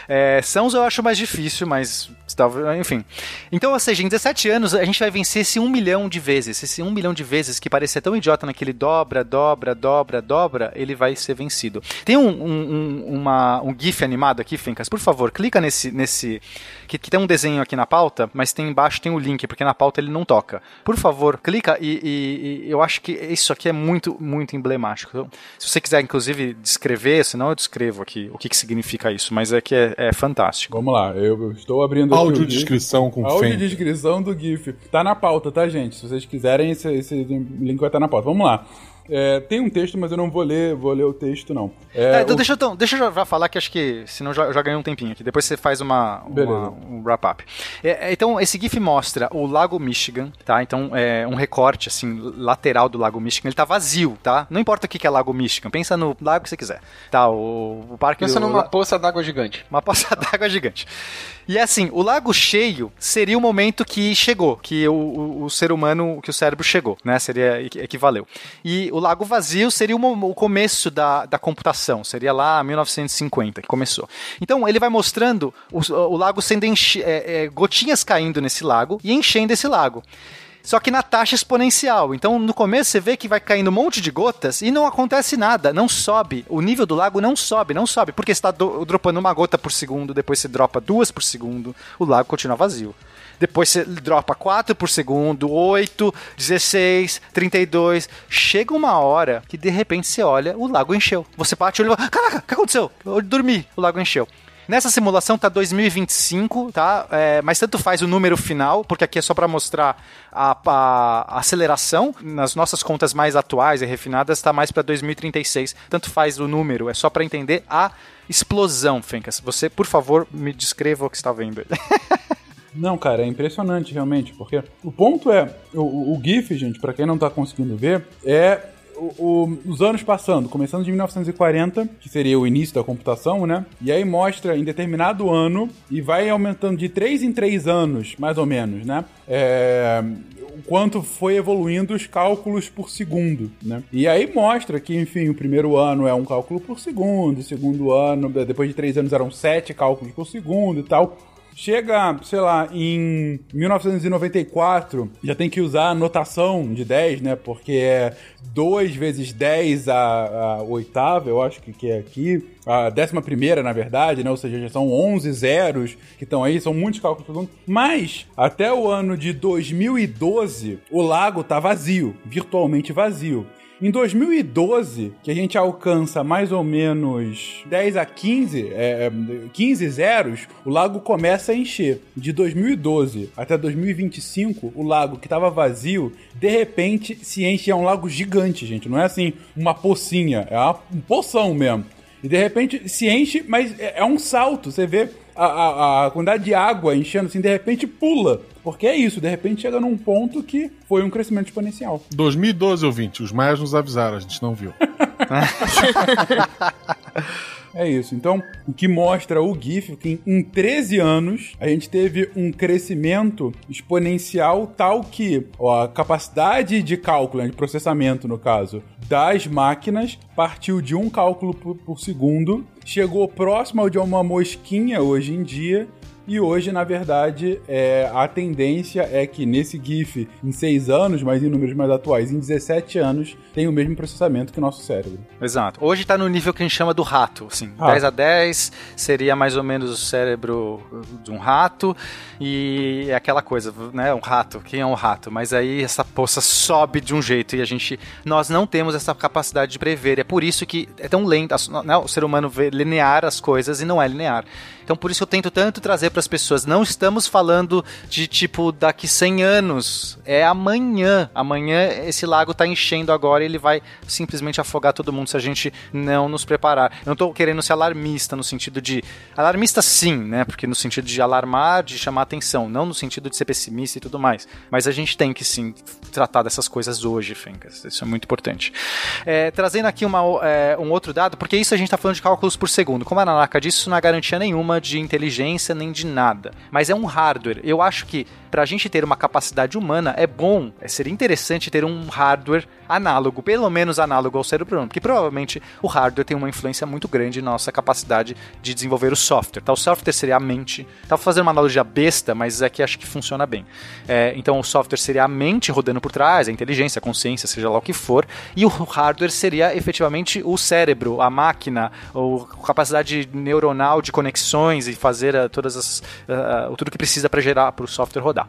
[0.07, 2.09] É, sãos eu acho mais difícil, mas
[2.79, 3.03] enfim.
[3.51, 6.61] Então, ou seja, em 17 anos a gente vai vencer esse um milhão de vezes.
[6.63, 10.95] Esse um milhão de vezes que parecia tão idiota naquele dobra, dobra, dobra, dobra, ele
[10.95, 11.81] vai ser vencido.
[12.05, 15.91] Tem um, um, uma, um GIF animado aqui, Fencas, por favor, clica nesse.
[15.91, 16.41] nesse
[16.91, 19.63] que, que, tem um desenho aqui na pauta, mas tem embaixo tem o link, porque
[19.63, 20.61] na pauta ele não toca.
[20.83, 25.11] Por favor, clica e, e, e eu acho que isso aqui é muito, muito emblemático.
[25.13, 29.33] Então, se você quiser, inclusive, descrever, senão eu descrevo aqui o que, que significa isso,
[29.33, 30.75] mas é que é, é fantástico.
[30.75, 34.73] Vamos lá, eu estou abrindo Audiodescrição com Audiodescrição do GIF.
[34.91, 35.95] Tá na pauta, tá, gente?
[35.95, 38.25] Se vocês quiserem, esse, esse link vai estar na pauta.
[38.25, 38.65] Vamos lá.
[39.13, 41.69] É, tem um texto, mas eu não vou ler, vou ler o texto, não.
[41.93, 42.37] É, é, então o...
[42.37, 44.81] deixa, eu, deixa eu já falar que acho que, senão já, eu já ganhei um
[44.81, 45.21] tempinho aqui.
[45.21, 47.43] Depois você faz uma, uma um wrap-up.
[47.83, 50.63] É, é, então, esse GIF mostra o Lago Michigan, tá?
[50.63, 53.49] Então, é um recorte, assim, lateral do Lago Michigan.
[53.49, 54.47] Ele tá vazio, tá?
[54.49, 56.79] Não importa o que é Lago Michigan, pensa no lago que você quiser.
[57.09, 58.23] Tá, o, o parque...
[58.23, 58.47] Pensa do...
[58.47, 59.65] numa poça d'água gigante.
[59.69, 60.87] Uma poça d'água gigante.
[61.51, 65.73] E assim, o lago cheio seria o momento que chegou, que o, o, o ser
[65.73, 67.19] humano, que o cérebro chegou, né?
[67.19, 68.25] Seria equivaleu.
[68.63, 73.67] E o lago vazio seria o, o começo da, da computação, seria lá 1950 que
[73.67, 74.07] começou.
[74.39, 78.97] Então ele vai mostrando o, o lago sendo enche, é, é, gotinhas caindo nesse lago
[79.03, 80.01] e enchendo esse lago
[80.63, 82.13] só que na taxa exponencial.
[82.13, 85.37] Então, no começo você vê que vai caindo um monte de gotas e não acontece
[85.37, 86.45] nada, não sobe.
[86.49, 90.13] O nível do lago não sobe, não sobe, porque está dropando uma gota por segundo,
[90.13, 92.95] depois você dropa duas por segundo, o lago continua vazio.
[93.41, 98.07] Depois você dropa 4 por segundo, 8, 16, 32.
[98.29, 101.25] Chega uma hora que de repente você olha, o lago encheu.
[101.35, 102.91] Você bate o olho e fala: Caraca, o que aconteceu?
[103.03, 104.27] Eu dormi, o lago encheu.
[104.71, 107.05] Nessa simulação tá 2025, tá?
[107.11, 111.39] É, mas tanto faz o número final, porque aqui é só para mostrar a, a,
[111.39, 112.15] aceleração.
[112.21, 115.75] Nas nossas contas mais atuais e refinadas, está mais para 2036.
[115.89, 117.91] Tanto faz o número, é só para entender a
[118.29, 119.41] explosão, Fencas.
[119.41, 121.65] Você, por favor, me descreva o que está vendo.
[122.73, 127.05] Não, cara, é impressionante realmente, porque o ponto é, o, o GIF, gente, para quem
[127.05, 128.61] não tá conseguindo ver, é
[129.17, 133.65] o, os anos passando, começando de 1940, que seria o início da computação, né?
[133.81, 138.37] E aí mostra em determinado ano e vai aumentando de 3 em 3 anos, mais
[138.37, 139.03] ou menos, né?
[139.27, 140.03] É,
[140.53, 143.81] o quanto foi evoluindo os cálculos por segundo, né?
[143.91, 147.91] E aí mostra que, enfim, o primeiro ano é um cálculo por segundo, o segundo
[147.91, 151.17] ano, depois de três anos eram sete cálculos por segundo e tal.
[151.55, 157.35] Chega, sei lá, em 1994, já tem que usar a notação de 10, né?
[157.35, 158.15] Porque é
[158.53, 162.47] 2 vezes 10 a, a oitava, eu acho que, que é aqui.
[162.65, 164.31] A décima primeira, na verdade, né?
[164.31, 167.49] Ou seja, já são 11 zeros que estão aí, são muitos cálculos por segundo.
[167.67, 173.45] Mas, até o ano de 2012, o lago tá vazio, virtualmente vazio.
[173.81, 179.11] Em 2012, que a gente alcança mais ou menos 10 a 15, é,
[179.51, 181.99] 15 é, zeros, o lago começa a encher.
[182.15, 187.71] De 2012 até 2025, o lago que estava vazio, de repente se enche.
[187.71, 188.87] É um lago gigante, gente.
[188.87, 191.83] Não é assim uma pocinha, é uma, um poção mesmo.
[192.23, 194.71] E de repente se enche, mas é, é um salto.
[194.71, 198.41] Você vê a, a, a, quantidade de água enchendo assim, de repente pula.
[198.63, 202.03] Porque é isso, de repente chega num ponto que foi um crescimento exponencial.
[202.13, 204.73] 2012, ouvinte, os maias nos avisaram, a gente não viu.
[207.73, 208.13] É isso.
[208.13, 213.53] Então, o que mostra o GIF que em 13 anos a gente teve um crescimento
[213.69, 220.81] exponencial tal que ó, a capacidade de cálculo, de processamento no caso, das máquinas partiu
[220.81, 225.87] de um cálculo por, por segundo, chegou próximo ao de uma mosquinha hoje em dia
[226.31, 231.43] e hoje, na verdade, é, a tendência é que nesse GIF, em 6 anos, mas
[231.43, 235.19] em números mais atuais, em 17 anos, tem o mesmo processamento que o nosso cérebro.
[235.41, 235.83] Exato.
[235.83, 237.47] Hoje está no nível que a gente chama do rato.
[237.51, 237.91] Assim, rato.
[237.91, 240.81] 10 a 10 seria mais ou menos o cérebro
[241.21, 241.93] de um rato.
[242.39, 244.13] E é aquela coisa, né?
[244.13, 244.61] Um rato.
[244.61, 245.29] Quem é um rato?
[245.29, 247.99] Mas aí essa poça sobe de um jeito e a gente.
[248.23, 250.17] Nós não temos essa capacidade de prever.
[250.17, 251.53] É por isso que é tão lento.
[251.83, 254.45] Né, o ser humano vê linear as coisas e não é linear.
[254.83, 256.65] Então por isso eu tento tanto trazer para as pessoas.
[256.65, 261.29] Não estamos falando de tipo daqui 100 anos, é amanhã.
[261.33, 265.39] Amanhã esse lago está enchendo agora e ele vai simplesmente afogar todo mundo se a
[265.39, 266.91] gente não nos preparar.
[267.01, 269.03] Eu não estou querendo ser alarmista no sentido de
[269.35, 270.45] alarmista sim, né?
[270.45, 274.01] Porque no sentido de alarmar, de chamar atenção, não no sentido de ser pessimista e
[274.01, 274.47] tudo mais.
[274.69, 275.73] Mas a gente tem que sim
[276.11, 277.83] tratar dessas coisas hoje, Fencas.
[277.83, 278.73] Isso é muito importante.
[279.25, 282.21] É, trazendo aqui uma, é, um outro dado, porque isso a gente está falando de
[282.21, 283.05] cálculos por segundo.
[283.05, 286.89] Como a Nanaka disse, isso não é garantia nenhuma de inteligência nem de nada, mas
[286.89, 287.59] é um hardware.
[287.63, 291.71] Eu acho que para a gente ter uma capacidade humana é bom, é, seria interessante
[291.71, 296.35] ter um hardware análogo, pelo menos análogo ao cérebro humano, porque provavelmente o hardware tem
[296.35, 299.61] uma influência muito grande na nossa capacidade de desenvolver o software.
[299.61, 299.71] Tá?
[299.71, 300.87] O software seria a mente.
[301.07, 303.65] Tava fazendo uma analogia besta, mas é que acho que funciona bem.
[304.07, 307.69] É, então o software seria a mente rodando por trás, a inteligência, a consciência, seja
[307.69, 313.29] lá o que for, e o hardware seria efetivamente o cérebro, a máquina, a capacidade
[313.33, 317.85] neuronal de conexões e fazer uh, todas as uh, tudo que precisa para gerar para
[317.85, 318.47] o software rodar.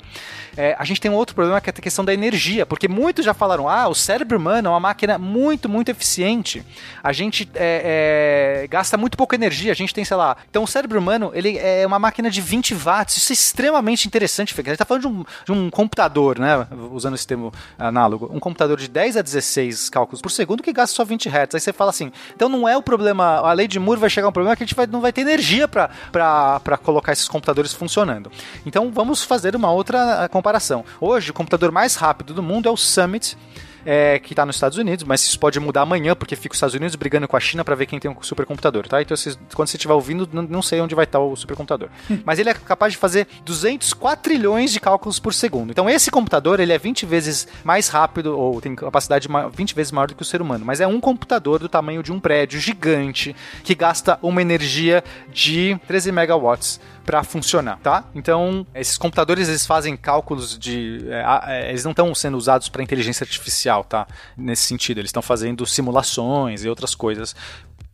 [0.56, 3.24] É, a gente tem um outro problema que é a questão da energia, porque muitos
[3.24, 6.64] já falaram, ah, o cérebro humano é uma máquina muito, muito eficiente.
[7.02, 10.36] A gente é, é, gasta muito pouca energia, a gente tem, sei lá.
[10.50, 13.16] Então o cérebro humano, ele é uma máquina de 20 watts.
[13.16, 14.62] Isso é extremamente interessante, Fê.
[14.62, 16.66] A gente tá falando de um, de um computador, né?
[16.92, 18.30] Usando esse termo análogo.
[18.32, 21.54] Um computador de 10 a 16 cálculos por segundo que gasta só 20 Hz.
[21.54, 24.28] Aí você fala assim, então não é o problema, a lei de Moore vai chegar
[24.28, 28.30] um problema que a gente vai, não vai ter energia para colocar esses computadores funcionando.
[28.64, 30.84] Então vamos fazer uma outra comparação.
[31.00, 33.36] Hoje, o computador mais rápido do mundo é o Summit
[33.84, 36.74] é, que está nos Estados Unidos, mas isso pode mudar amanhã, porque fica os Estados
[36.74, 39.02] Unidos brigando com a China para ver quem tem um supercomputador, tá?
[39.02, 41.88] Então, vocês, quando você estiver ouvindo, não, sei onde vai estar o supercomputador.
[42.24, 45.70] mas ele é capaz de fazer 204 trilhões de cálculos por segundo.
[45.70, 50.08] Então, esse computador, ele é 20 vezes mais rápido, ou tem capacidade 20 vezes maior
[50.08, 53.34] do que o ser humano, mas é um computador do tamanho de um prédio gigante,
[53.64, 55.02] que gasta uma energia
[55.32, 58.04] de 13 megawatts para funcionar, tá?
[58.14, 61.06] Então, esses computadores eles fazem cálculos de.
[61.08, 64.06] É, é, eles não estão sendo usados para inteligência artificial, tá?
[64.36, 67.34] Nesse sentido, eles estão fazendo simulações e outras coisas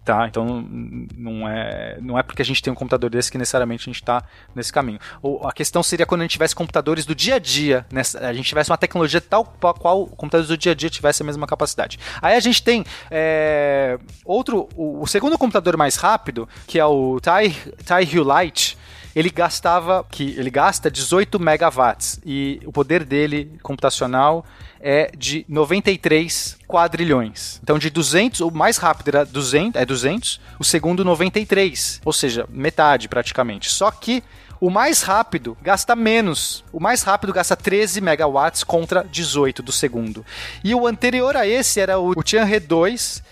[0.09, 0.27] Tá?
[0.27, 0.67] Então
[1.15, 4.01] não é, não é porque a gente tem um computador desse que necessariamente a gente
[4.01, 4.25] está
[4.55, 4.99] nesse caminho.
[5.21, 8.33] Ou a questão seria quando a gente tivesse computadores do dia a dia, nessa, a
[8.33, 11.99] gente tivesse uma tecnologia tal qual computadores do dia a dia tivesse a mesma capacidade.
[12.23, 17.21] Aí a gente tem é, outro, o, o, segundo computador mais rápido, que é o
[17.21, 17.55] Tai,
[18.01, 18.78] Lite,
[19.19, 24.47] ele gastava, que ele gasta 18 megawatts e o poder dele computacional
[24.81, 27.59] é de 93 quadrilhões.
[27.61, 32.47] Então de 200, o mais rápido era 200, é 200, o segundo 93, ou seja,
[32.49, 33.69] metade praticamente.
[33.69, 34.23] Só que
[34.61, 36.65] o mais rápido gasta menos.
[36.73, 40.25] O mais rápido gasta 13 megawatts contra 18 do segundo.
[40.63, 43.23] E o anterior a esse era o Tianhe 2,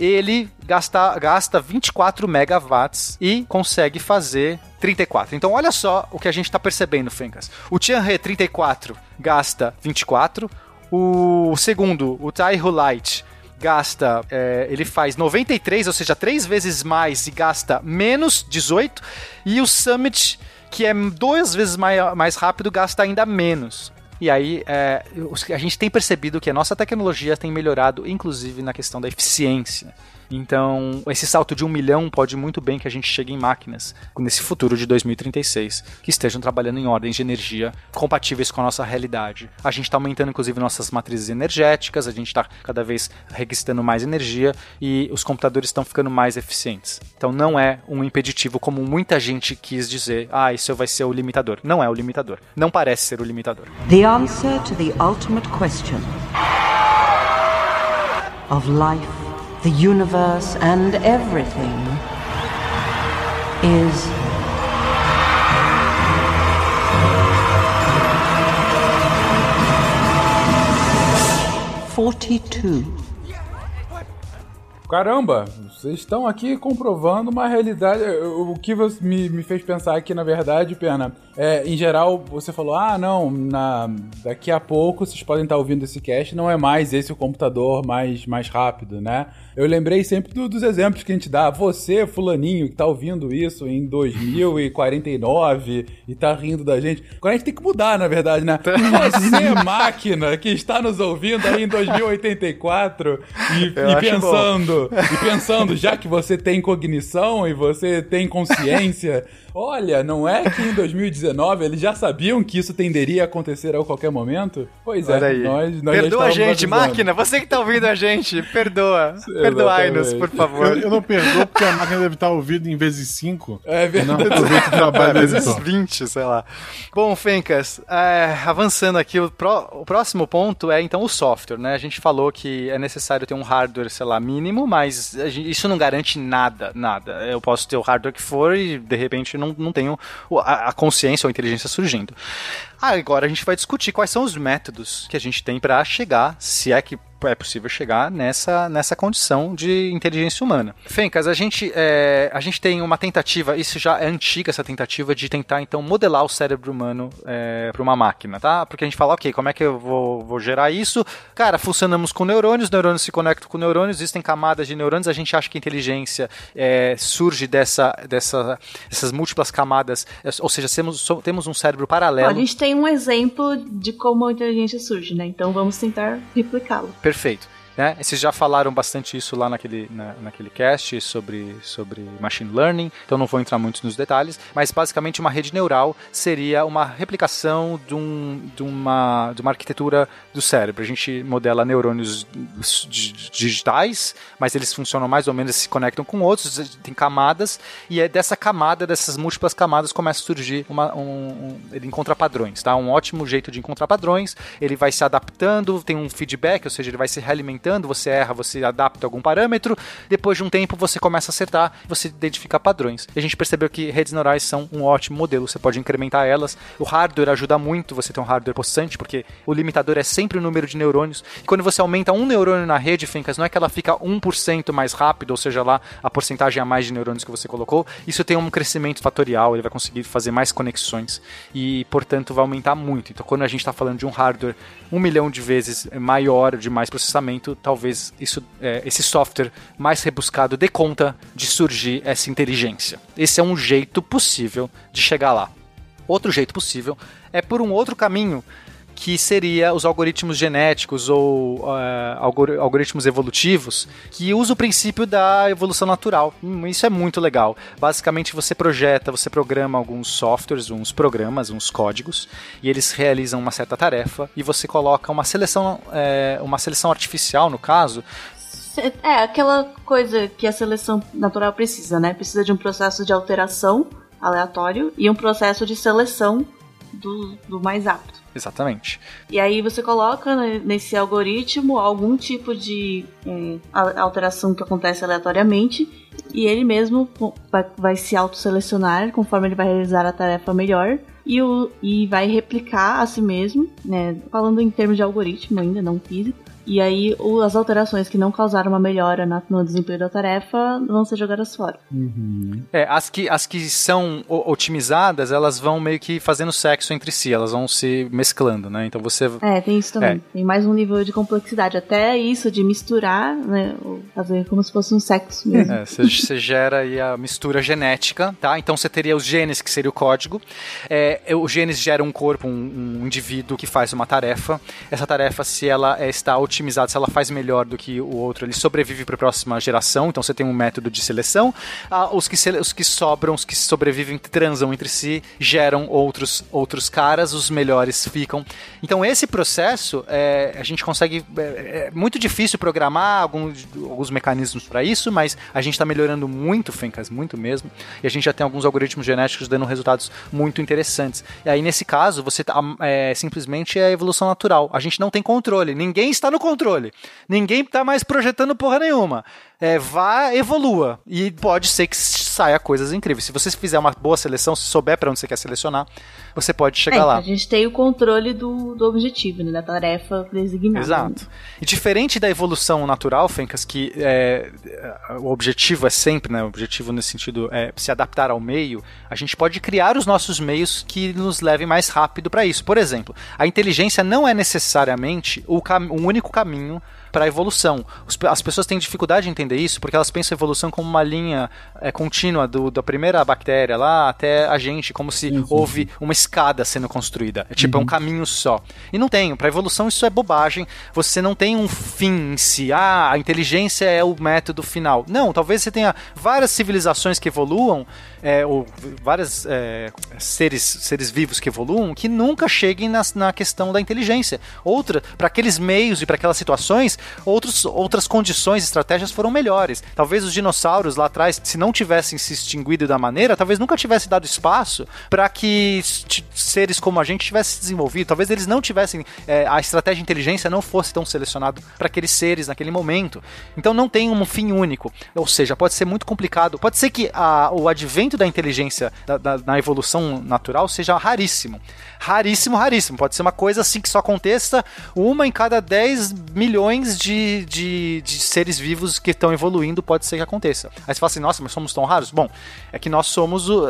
[0.00, 5.36] ele gasta, gasta 24 megawatts e consegue fazer 34.
[5.36, 7.50] Então olha só o que a gente está percebendo, Fencas.
[7.70, 10.50] O Tianhe 34 gasta 24,
[10.90, 13.24] o segundo, o Taihu Light,
[13.60, 19.02] gasta, é, ele faz 93, ou seja, três vezes mais e gasta menos 18,
[19.44, 20.40] e o Summit,
[20.70, 23.92] que é duas vezes mais, mais rápido, gasta ainda menos.
[24.20, 25.02] E aí, é,
[25.54, 29.94] a gente tem percebido que a nossa tecnologia tem melhorado, inclusive na questão da eficiência.
[30.30, 33.94] Então, esse salto de um milhão pode muito bem que a gente chegue em máquinas
[34.18, 38.84] nesse futuro de 2036 que estejam trabalhando em ordens de energia compatíveis com a nossa
[38.84, 39.50] realidade.
[39.64, 44.02] A gente está aumentando, inclusive, nossas matrizes energéticas, a gente está cada vez requisitando mais
[44.02, 47.00] energia e os computadores estão ficando mais eficientes.
[47.16, 51.12] Então, não é um impeditivo como muita gente quis dizer, ah, isso vai ser o
[51.12, 51.58] limitador.
[51.62, 52.38] Não é o limitador.
[52.54, 53.66] Não parece ser o limitador.
[53.88, 55.98] The answer to the ultimate question
[58.50, 59.19] of life
[59.62, 61.86] the universe, and everything
[63.62, 64.08] is
[71.94, 72.84] forty-two.
[74.88, 78.02] Caramba, vocês estão aqui comprovando uma realidade.
[78.02, 82.74] O que me, me fez pensar aqui, na verdade, Pena, é, em geral, você falou:
[82.74, 83.88] ah, não, na,
[84.24, 87.86] daqui a pouco vocês podem estar ouvindo esse cast, não é mais esse o computador
[87.86, 89.28] mais, mais rápido, né?
[89.56, 91.50] Eu lembrei sempre do, dos exemplos que a gente dá.
[91.50, 97.02] Você, fulaninho, que tá ouvindo isso em 2049 e tá rindo da gente.
[97.16, 98.58] Agora a gente tem que mudar, na verdade, né?
[98.62, 103.20] Você, máquina, que está nos ouvindo aí em 2084
[103.58, 109.24] e, e pensando, e pensando, já que você tem cognição e você tem consciência,
[109.54, 113.84] olha, não é que em 2019 eles já sabiam que isso tenderia a acontecer a
[113.84, 114.68] qualquer momento?
[114.84, 115.42] Pois é, aí.
[115.42, 116.70] nós, nós Perdoa a gente, avisando.
[116.70, 119.14] máquina, você que tá ouvindo a gente, perdoa.
[119.26, 120.66] Perdoai-nos, por favor.
[120.76, 123.62] Eu, eu, não perdoo porque a máquina deve estar ouvindo em vezes 5.
[123.64, 124.10] É verdade.
[124.10, 126.44] Não o trabalho é, vezes 20, sei lá.
[126.94, 131.74] Bom, Fencas, é, avançando aqui, o, pro, o próximo ponto é então o software, né?
[131.74, 135.68] A gente falou que é necessário ter um hardware, sei lá, mínimo, mas gente, isso
[135.68, 137.26] não garante nada, nada.
[137.26, 139.98] Eu posso ter o hardware que for e de repente não, não tenho
[140.44, 142.14] a, a consciência ou a inteligência surgindo.
[142.80, 146.36] Agora a gente vai discutir quais são os métodos que a gente tem para chegar,
[146.38, 146.98] se é que
[147.28, 150.74] é possível chegar nessa, nessa condição de inteligência humana.
[150.86, 155.14] Fencas, a gente, é, a gente tem uma tentativa, isso já é antiga essa tentativa
[155.14, 158.64] de tentar então modelar o cérebro humano é, para uma máquina, tá?
[158.64, 161.04] Porque a gente fala, ok, como é que eu vou, vou gerar isso?
[161.34, 165.34] Cara, funcionamos com neurônios, neurônios se conectam com neurônios, existem camadas de neurônios, a gente
[165.34, 168.58] acha que a inteligência é, surge dessa, dessa,
[168.88, 172.30] dessas múltiplas camadas, é, ou seja, temos, temos um cérebro paralelo.
[172.30, 175.26] a gente tem um exemplo de como a inteligência surge, né?
[175.26, 176.88] Então vamos tentar replicá-lo.
[177.02, 177.48] Perfeito.
[177.80, 177.96] Né?
[177.98, 183.16] Vocês já falaram bastante isso lá naquele, na, naquele cast sobre, sobre machine learning, então
[183.16, 187.94] não vou entrar muito nos detalhes, mas basicamente uma rede neural seria uma replicação de,
[187.94, 190.82] um, de, uma, de uma arquitetura do cérebro.
[190.82, 192.26] A gente modela neurônios
[193.32, 197.58] digitais, mas eles funcionam mais ou menos, se conectam com outros, tem camadas,
[197.88, 202.14] e é dessa camada, dessas múltiplas camadas, começa a surgir uma, um, um, ele encontra
[202.14, 202.76] padrões, tá?
[202.76, 206.90] Um ótimo jeito de encontrar padrões, ele vai se adaptando, tem um feedback, ou seja,
[206.90, 209.76] ele vai se realimentando você erra, você adapta algum parâmetro,
[210.08, 213.06] depois de um tempo você começa a acertar, você identifica padrões.
[213.14, 216.56] E a gente percebeu que redes neurais são um ótimo modelo, você pode incrementar elas.
[216.78, 220.40] O hardware ajuda muito você ter um hardware possante, porque o limitador é sempre o
[220.40, 221.22] número de neurônios.
[221.42, 224.72] E quando você aumenta um neurônio na rede, Fencas, não é que ela fica 1%
[224.72, 228.24] mais rápido, ou seja lá, a porcentagem a mais de neurônios que você colocou, isso
[228.24, 231.20] tem um crescimento fatorial, ele vai conseguir fazer mais conexões
[231.54, 233.12] e, portanto, vai aumentar muito.
[233.12, 234.54] Então, quando a gente está falando de um hardware
[234.92, 240.56] um milhão de vezes maior, de mais processamento, talvez isso, é, esse software mais rebuscado
[240.56, 243.00] dê conta de surgir essa inteligência.
[243.16, 245.50] Esse é um jeito possível de chegar lá.
[246.06, 246.96] Outro jeito possível
[247.32, 248.42] é por um outro caminho
[249.00, 255.88] que seria os algoritmos genéticos ou uh, algoritmos evolutivos, que usa o princípio da evolução
[255.88, 256.34] natural.
[256.42, 257.56] Hum, isso é muito legal.
[257.78, 262.28] Basicamente, você projeta, você programa alguns softwares, uns programas, uns códigos,
[262.62, 267.48] e eles realizam uma certa tarefa, e você coloca uma seleção, é, uma seleção artificial,
[267.48, 268.04] no caso,
[269.02, 272.12] é, aquela coisa que a seleção natural precisa, né?
[272.12, 273.86] Precisa de um processo de alteração
[274.20, 276.46] aleatório e um processo de seleção
[276.92, 278.19] do, do mais apto.
[278.34, 279.00] Exatamente.
[279.28, 285.88] E aí você coloca nesse algoritmo algum tipo de é, alteração que acontece aleatoriamente
[286.32, 287.08] e ele mesmo
[287.50, 292.26] vai, vai se autoselecionar conforme ele vai realizar a tarefa melhor e, o, e vai
[292.26, 297.16] replicar a si mesmo, né, falando em termos de algoritmo ainda, não físico, e aí
[297.44, 301.78] as alterações que não causaram uma melhora no desempenho da tarefa vão ser jogadas fora.
[301.92, 302.62] Uhum.
[302.72, 307.32] É, as que, as que são otimizadas, elas vão meio que fazendo sexo entre si,
[307.32, 308.86] elas vão se mesclando, né?
[308.86, 309.30] Então você.
[309.40, 310.16] É, tem isso também.
[310.16, 310.20] É.
[310.32, 311.76] Tem mais um nível de complexidade.
[311.76, 313.74] Até isso de misturar, né?
[314.14, 315.72] Fazer como se fosse um sexo mesmo.
[315.72, 318.58] É, você, você gera aí a mistura genética, tá?
[318.58, 320.40] Então você teria os genes, que seria o código.
[320.88, 324.60] É, os genes geram um corpo, um, um indivíduo que faz uma tarefa.
[324.90, 328.44] Essa tarefa, se ela é, está otimizada, se ela faz melhor do que o outro,
[328.44, 330.08] ele sobrevive para a próxima geração.
[330.08, 331.54] Então você tem um método de seleção.
[331.90, 336.88] Ah, os, que os que sobram, os que sobrevivem, transam entre si, geram outros, outros
[336.88, 338.44] caras, os melhores ficam.
[338.82, 341.24] Então esse processo, é, a gente consegue.
[341.36, 346.26] É, é muito difícil programar alguns, alguns mecanismos para isso, mas a gente está melhorando
[346.26, 347.70] muito, Fencas, muito mesmo.
[348.02, 351.24] E a gente já tem alguns algoritmos genéticos dando resultados muito interessantes.
[351.44, 354.68] E aí, nesse caso, você tá, é, simplesmente é evolução natural.
[354.72, 355.74] A gente não tem controle.
[355.74, 356.92] Ninguém está no controle.
[357.28, 359.24] Ninguém está mais projetando porra nenhuma.
[359.60, 360.98] É, vá, evolua.
[361.06, 363.24] E pode ser que saia coisas incríveis.
[363.24, 365.86] Se você fizer uma boa seleção, se souber para onde você quer selecionar,
[366.34, 367.18] você pode chegar é, lá.
[367.18, 370.82] A gente tem o controle do, do objetivo, né, da tarefa designada.
[370.82, 371.28] Exato.
[371.60, 374.50] E diferente da evolução natural, Fencas, que é,
[375.20, 379.14] o objetivo é sempre, né, o objetivo nesse sentido é se adaptar ao meio, a
[379.14, 382.64] gente pode criar os nossos meios que nos levem mais rápido para isso.
[382.64, 386.80] Por exemplo, a inteligência não é necessariamente o, o único caminho
[387.10, 387.84] para a evolução.
[388.28, 391.50] As pessoas têm dificuldade de entender isso porque elas pensam a evolução como uma linha
[391.80, 395.46] é, contínua do, da primeira bactéria lá até a gente, como se uhum.
[395.48, 397.46] houve uma escada sendo construída.
[397.50, 397.80] É tipo, uhum.
[397.80, 397.86] é um uhum.
[397.86, 398.60] caminho só.
[398.92, 399.34] E não tem.
[399.36, 400.66] Para a evolução isso é bobagem.
[400.92, 402.72] Você não tem um fim em si.
[402.72, 405.04] Ah, a inteligência é o método final.
[405.08, 407.86] Não, talvez você tenha várias civilizações que evoluam
[408.22, 408.66] é, ou
[409.02, 414.40] vários é, seres, seres vivos que evoluam que nunca cheguem na, na questão da inteligência.
[414.64, 419.82] Outra, para aqueles meios e para aquelas situações, outros, outras condições, estratégias foram melhores.
[419.94, 424.08] Talvez os dinossauros lá atrás, se não tivessem se extinguido da maneira, talvez nunca tivesse
[424.08, 425.82] dado espaço para que
[426.34, 428.08] seres como a gente tivessem desenvolvido.
[428.08, 432.10] Talvez eles não tivessem é, a estratégia de inteligência não fosse tão selecionado para aqueles
[432.10, 433.22] seres naquele momento.
[433.56, 434.92] Então não tem um fim único.
[435.14, 436.58] Ou seja, pode ser muito complicado.
[436.58, 441.60] Pode ser que a, o advento da inteligência da, da, na evolução natural seja raríssimo.
[441.98, 442.96] Raríssimo, raríssimo.
[442.96, 444.64] Pode ser uma coisa assim que só aconteça
[444.94, 450.16] uma em cada 10 milhões de, de, de seres vivos que estão evoluindo, pode ser
[450.16, 450.70] que aconteça.
[450.86, 452.10] Aí você fala assim, nossa, mas somos tão raros?
[452.10, 452.28] Bom,
[452.72, 453.66] é que nós somos o.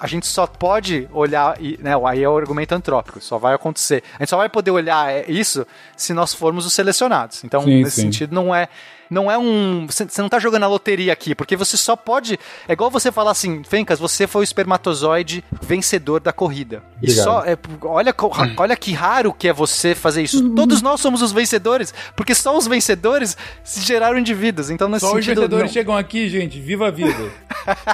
[0.00, 1.56] A gente só pode olhar.
[1.60, 4.02] e, Né, aí é o argumento antrópico, só vai acontecer.
[4.14, 7.44] A gente só vai poder olhar é, isso se nós formos os selecionados.
[7.44, 8.02] Então, Sim, nesse sim.
[8.02, 8.68] sentido, não é.
[9.10, 9.86] Não é um.
[9.86, 12.38] Você não tá jogando a loteria aqui, porque você só pode.
[12.66, 16.82] É igual você falar assim, Fencas, você foi o espermatozoide vencedor da corrida.
[17.02, 17.24] E Obrigado.
[17.24, 17.44] só.
[17.44, 18.14] é, olha,
[18.56, 20.50] olha que raro que é você fazer isso.
[20.50, 24.70] Todos nós somos os vencedores, porque só os vencedores se geraram indivíduos.
[24.70, 25.40] Então, nesse Só os sentido.
[25.40, 25.72] vencedores não.
[25.72, 26.60] chegam aqui, gente.
[26.60, 27.30] Viva a vida.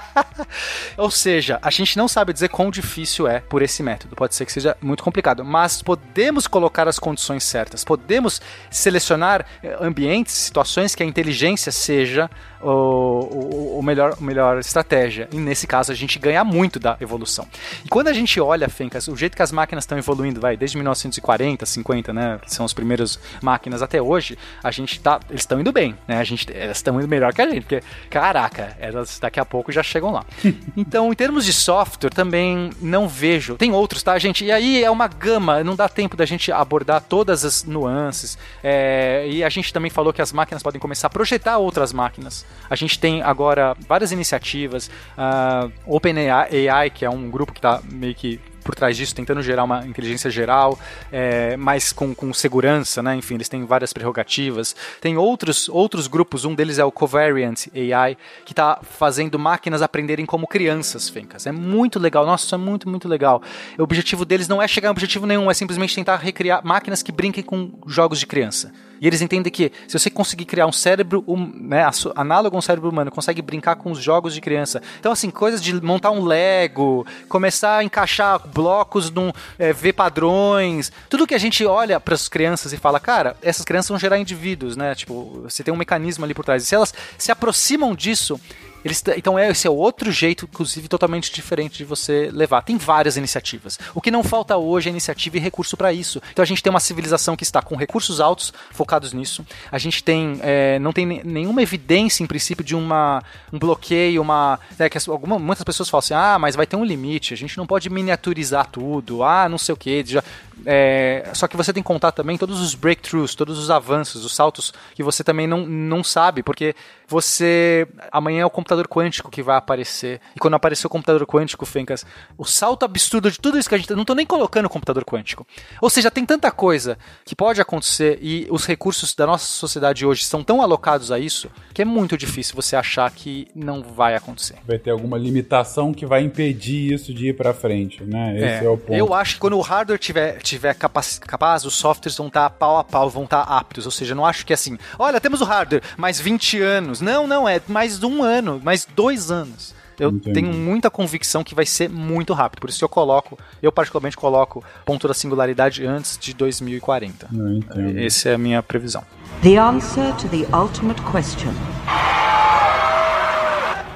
[0.97, 4.17] Ou seja, a gente não sabe dizer quão difícil é por esse método.
[4.17, 7.85] Pode ser que seja muito complicado, mas podemos colocar as condições certas.
[7.85, 12.31] Podemos selecionar eh, ambientes, situações que a inteligência seja
[12.71, 15.29] o, o, melhor, melhor estratégia.
[15.33, 17.47] E nesse caso a gente ganha muito da evolução.
[17.85, 20.77] E quando a gente olha, Fencas, o jeito que as máquinas estão evoluindo, vai, desde
[20.77, 25.61] 1940, 50, né, que são as primeiras máquinas até hoje, a gente tá, eles estão
[25.61, 26.19] indo bem, né?
[26.19, 29.71] A gente, elas estão indo melhor que a gente, porque caraca, elas daqui a pouco
[29.71, 30.25] já chegam lá.
[30.77, 33.57] então, em termos de software, também não vejo.
[33.57, 34.45] Tem outros, tá, gente?
[34.45, 38.39] E aí é uma gama, não dá tempo da gente abordar todas as nuances.
[38.63, 42.45] É, e a gente também falou que as máquinas podem começar a projetar outras máquinas.
[42.69, 48.15] A gente tem agora várias iniciativas, a OpenAI, que é um grupo que está meio
[48.15, 50.79] que por trás disso, tentando gerar uma inteligência geral,
[51.13, 53.15] é, mas com, com segurança, né?
[53.15, 54.75] Enfim, eles têm várias prerrogativas.
[55.01, 60.25] Tem outros, outros grupos, um deles é o Covariant AI, que está fazendo máquinas aprenderem
[60.25, 61.47] como crianças, Fencas.
[61.47, 63.43] É muito legal, nossa, isso é muito, muito legal.
[63.79, 67.13] O objetivo deles não é chegar a objetivo nenhum, é simplesmente tentar recriar máquinas que
[67.13, 68.73] brinquem com jogos de criança.
[69.05, 71.87] E eles entendem que se você conseguir criar um cérebro hum, né,
[72.17, 74.81] análogo a um cérebro humano, consegue brincar com os jogos de criança.
[74.99, 80.91] Então, assim, coisas de montar um Lego, começar a encaixar blocos, num, é, ver padrões,
[81.11, 84.17] tudo que a gente olha para as crianças e fala, cara, essas crianças vão gerar
[84.19, 84.95] indivíduos, né?
[84.95, 86.63] Tipo, você tem um mecanismo ali por trás.
[86.63, 88.41] E se elas se aproximam disso,
[88.85, 92.63] eles, então é, esse é outro jeito, inclusive, totalmente diferente de você levar.
[92.63, 93.79] Tem várias iniciativas.
[93.95, 96.21] O que não falta hoje é iniciativa e recurso para isso.
[96.33, 99.45] Então a gente tem uma civilização que está com recursos altos focados nisso.
[99.73, 104.21] A gente tem é, não tem ne- nenhuma evidência, em princípio, de uma, um bloqueio,
[104.21, 104.59] uma.
[104.79, 107.57] né, que alguma, muitas pessoas falam assim, ah, mas vai ter um limite, a gente
[107.57, 110.05] não pode miniaturizar tudo, ah, não sei o que.
[110.05, 110.23] Já,
[110.67, 114.35] é, só que você tem que contar também todos os breakthroughs, todos os avanços, os
[114.35, 116.75] saltos que você também não, não sabe, porque
[117.07, 117.87] você.
[118.11, 120.21] Amanhã é o computador quântico que vai aparecer.
[120.35, 122.05] E quando aparecer o computador quântico, Fencas,
[122.39, 123.93] o salto absurdo de tudo isso que a gente.
[123.95, 125.47] Não tô nem colocando o computador quântico.
[125.81, 130.25] Ou seja, tem tanta coisa que pode acontecer e os recursos da nossa sociedade hoje
[130.25, 134.57] são tão alocados a isso que é muito difícil você achar que não vai acontecer.
[134.67, 138.37] Vai ter alguma limitação que vai impedir isso de ir pra frente, né?
[138.37, 138.95] Esse é, o ponto.
[138.95, 142.79] Eu acho que quando o hardware tiver, tiver capaz, capaz, os softwares vão estar pau
[142.79, 143.87] a pau, vão estar aptos.
[143.87, 147.01] Ou seja, eu não acho que é assim, olha, temos o hardware, mais 20 anos.
[147.01, 149.75] Não, não, é mais um ano, mais dois anos.
[149.99, 150.33] Eu Entendi.
[150.33, 152.61] tenho muita convicção que vai ser muito rápido.
[152.61, 157.29] Por isso que eu coloco, eu particularmente coloco ponto da singularidade antes de 2040.
[157.31, 157.99] Não entendo.
[157.99, 159.05] Essa é a minha previsão.
[159.43, 161.53] The answer to the ultimate question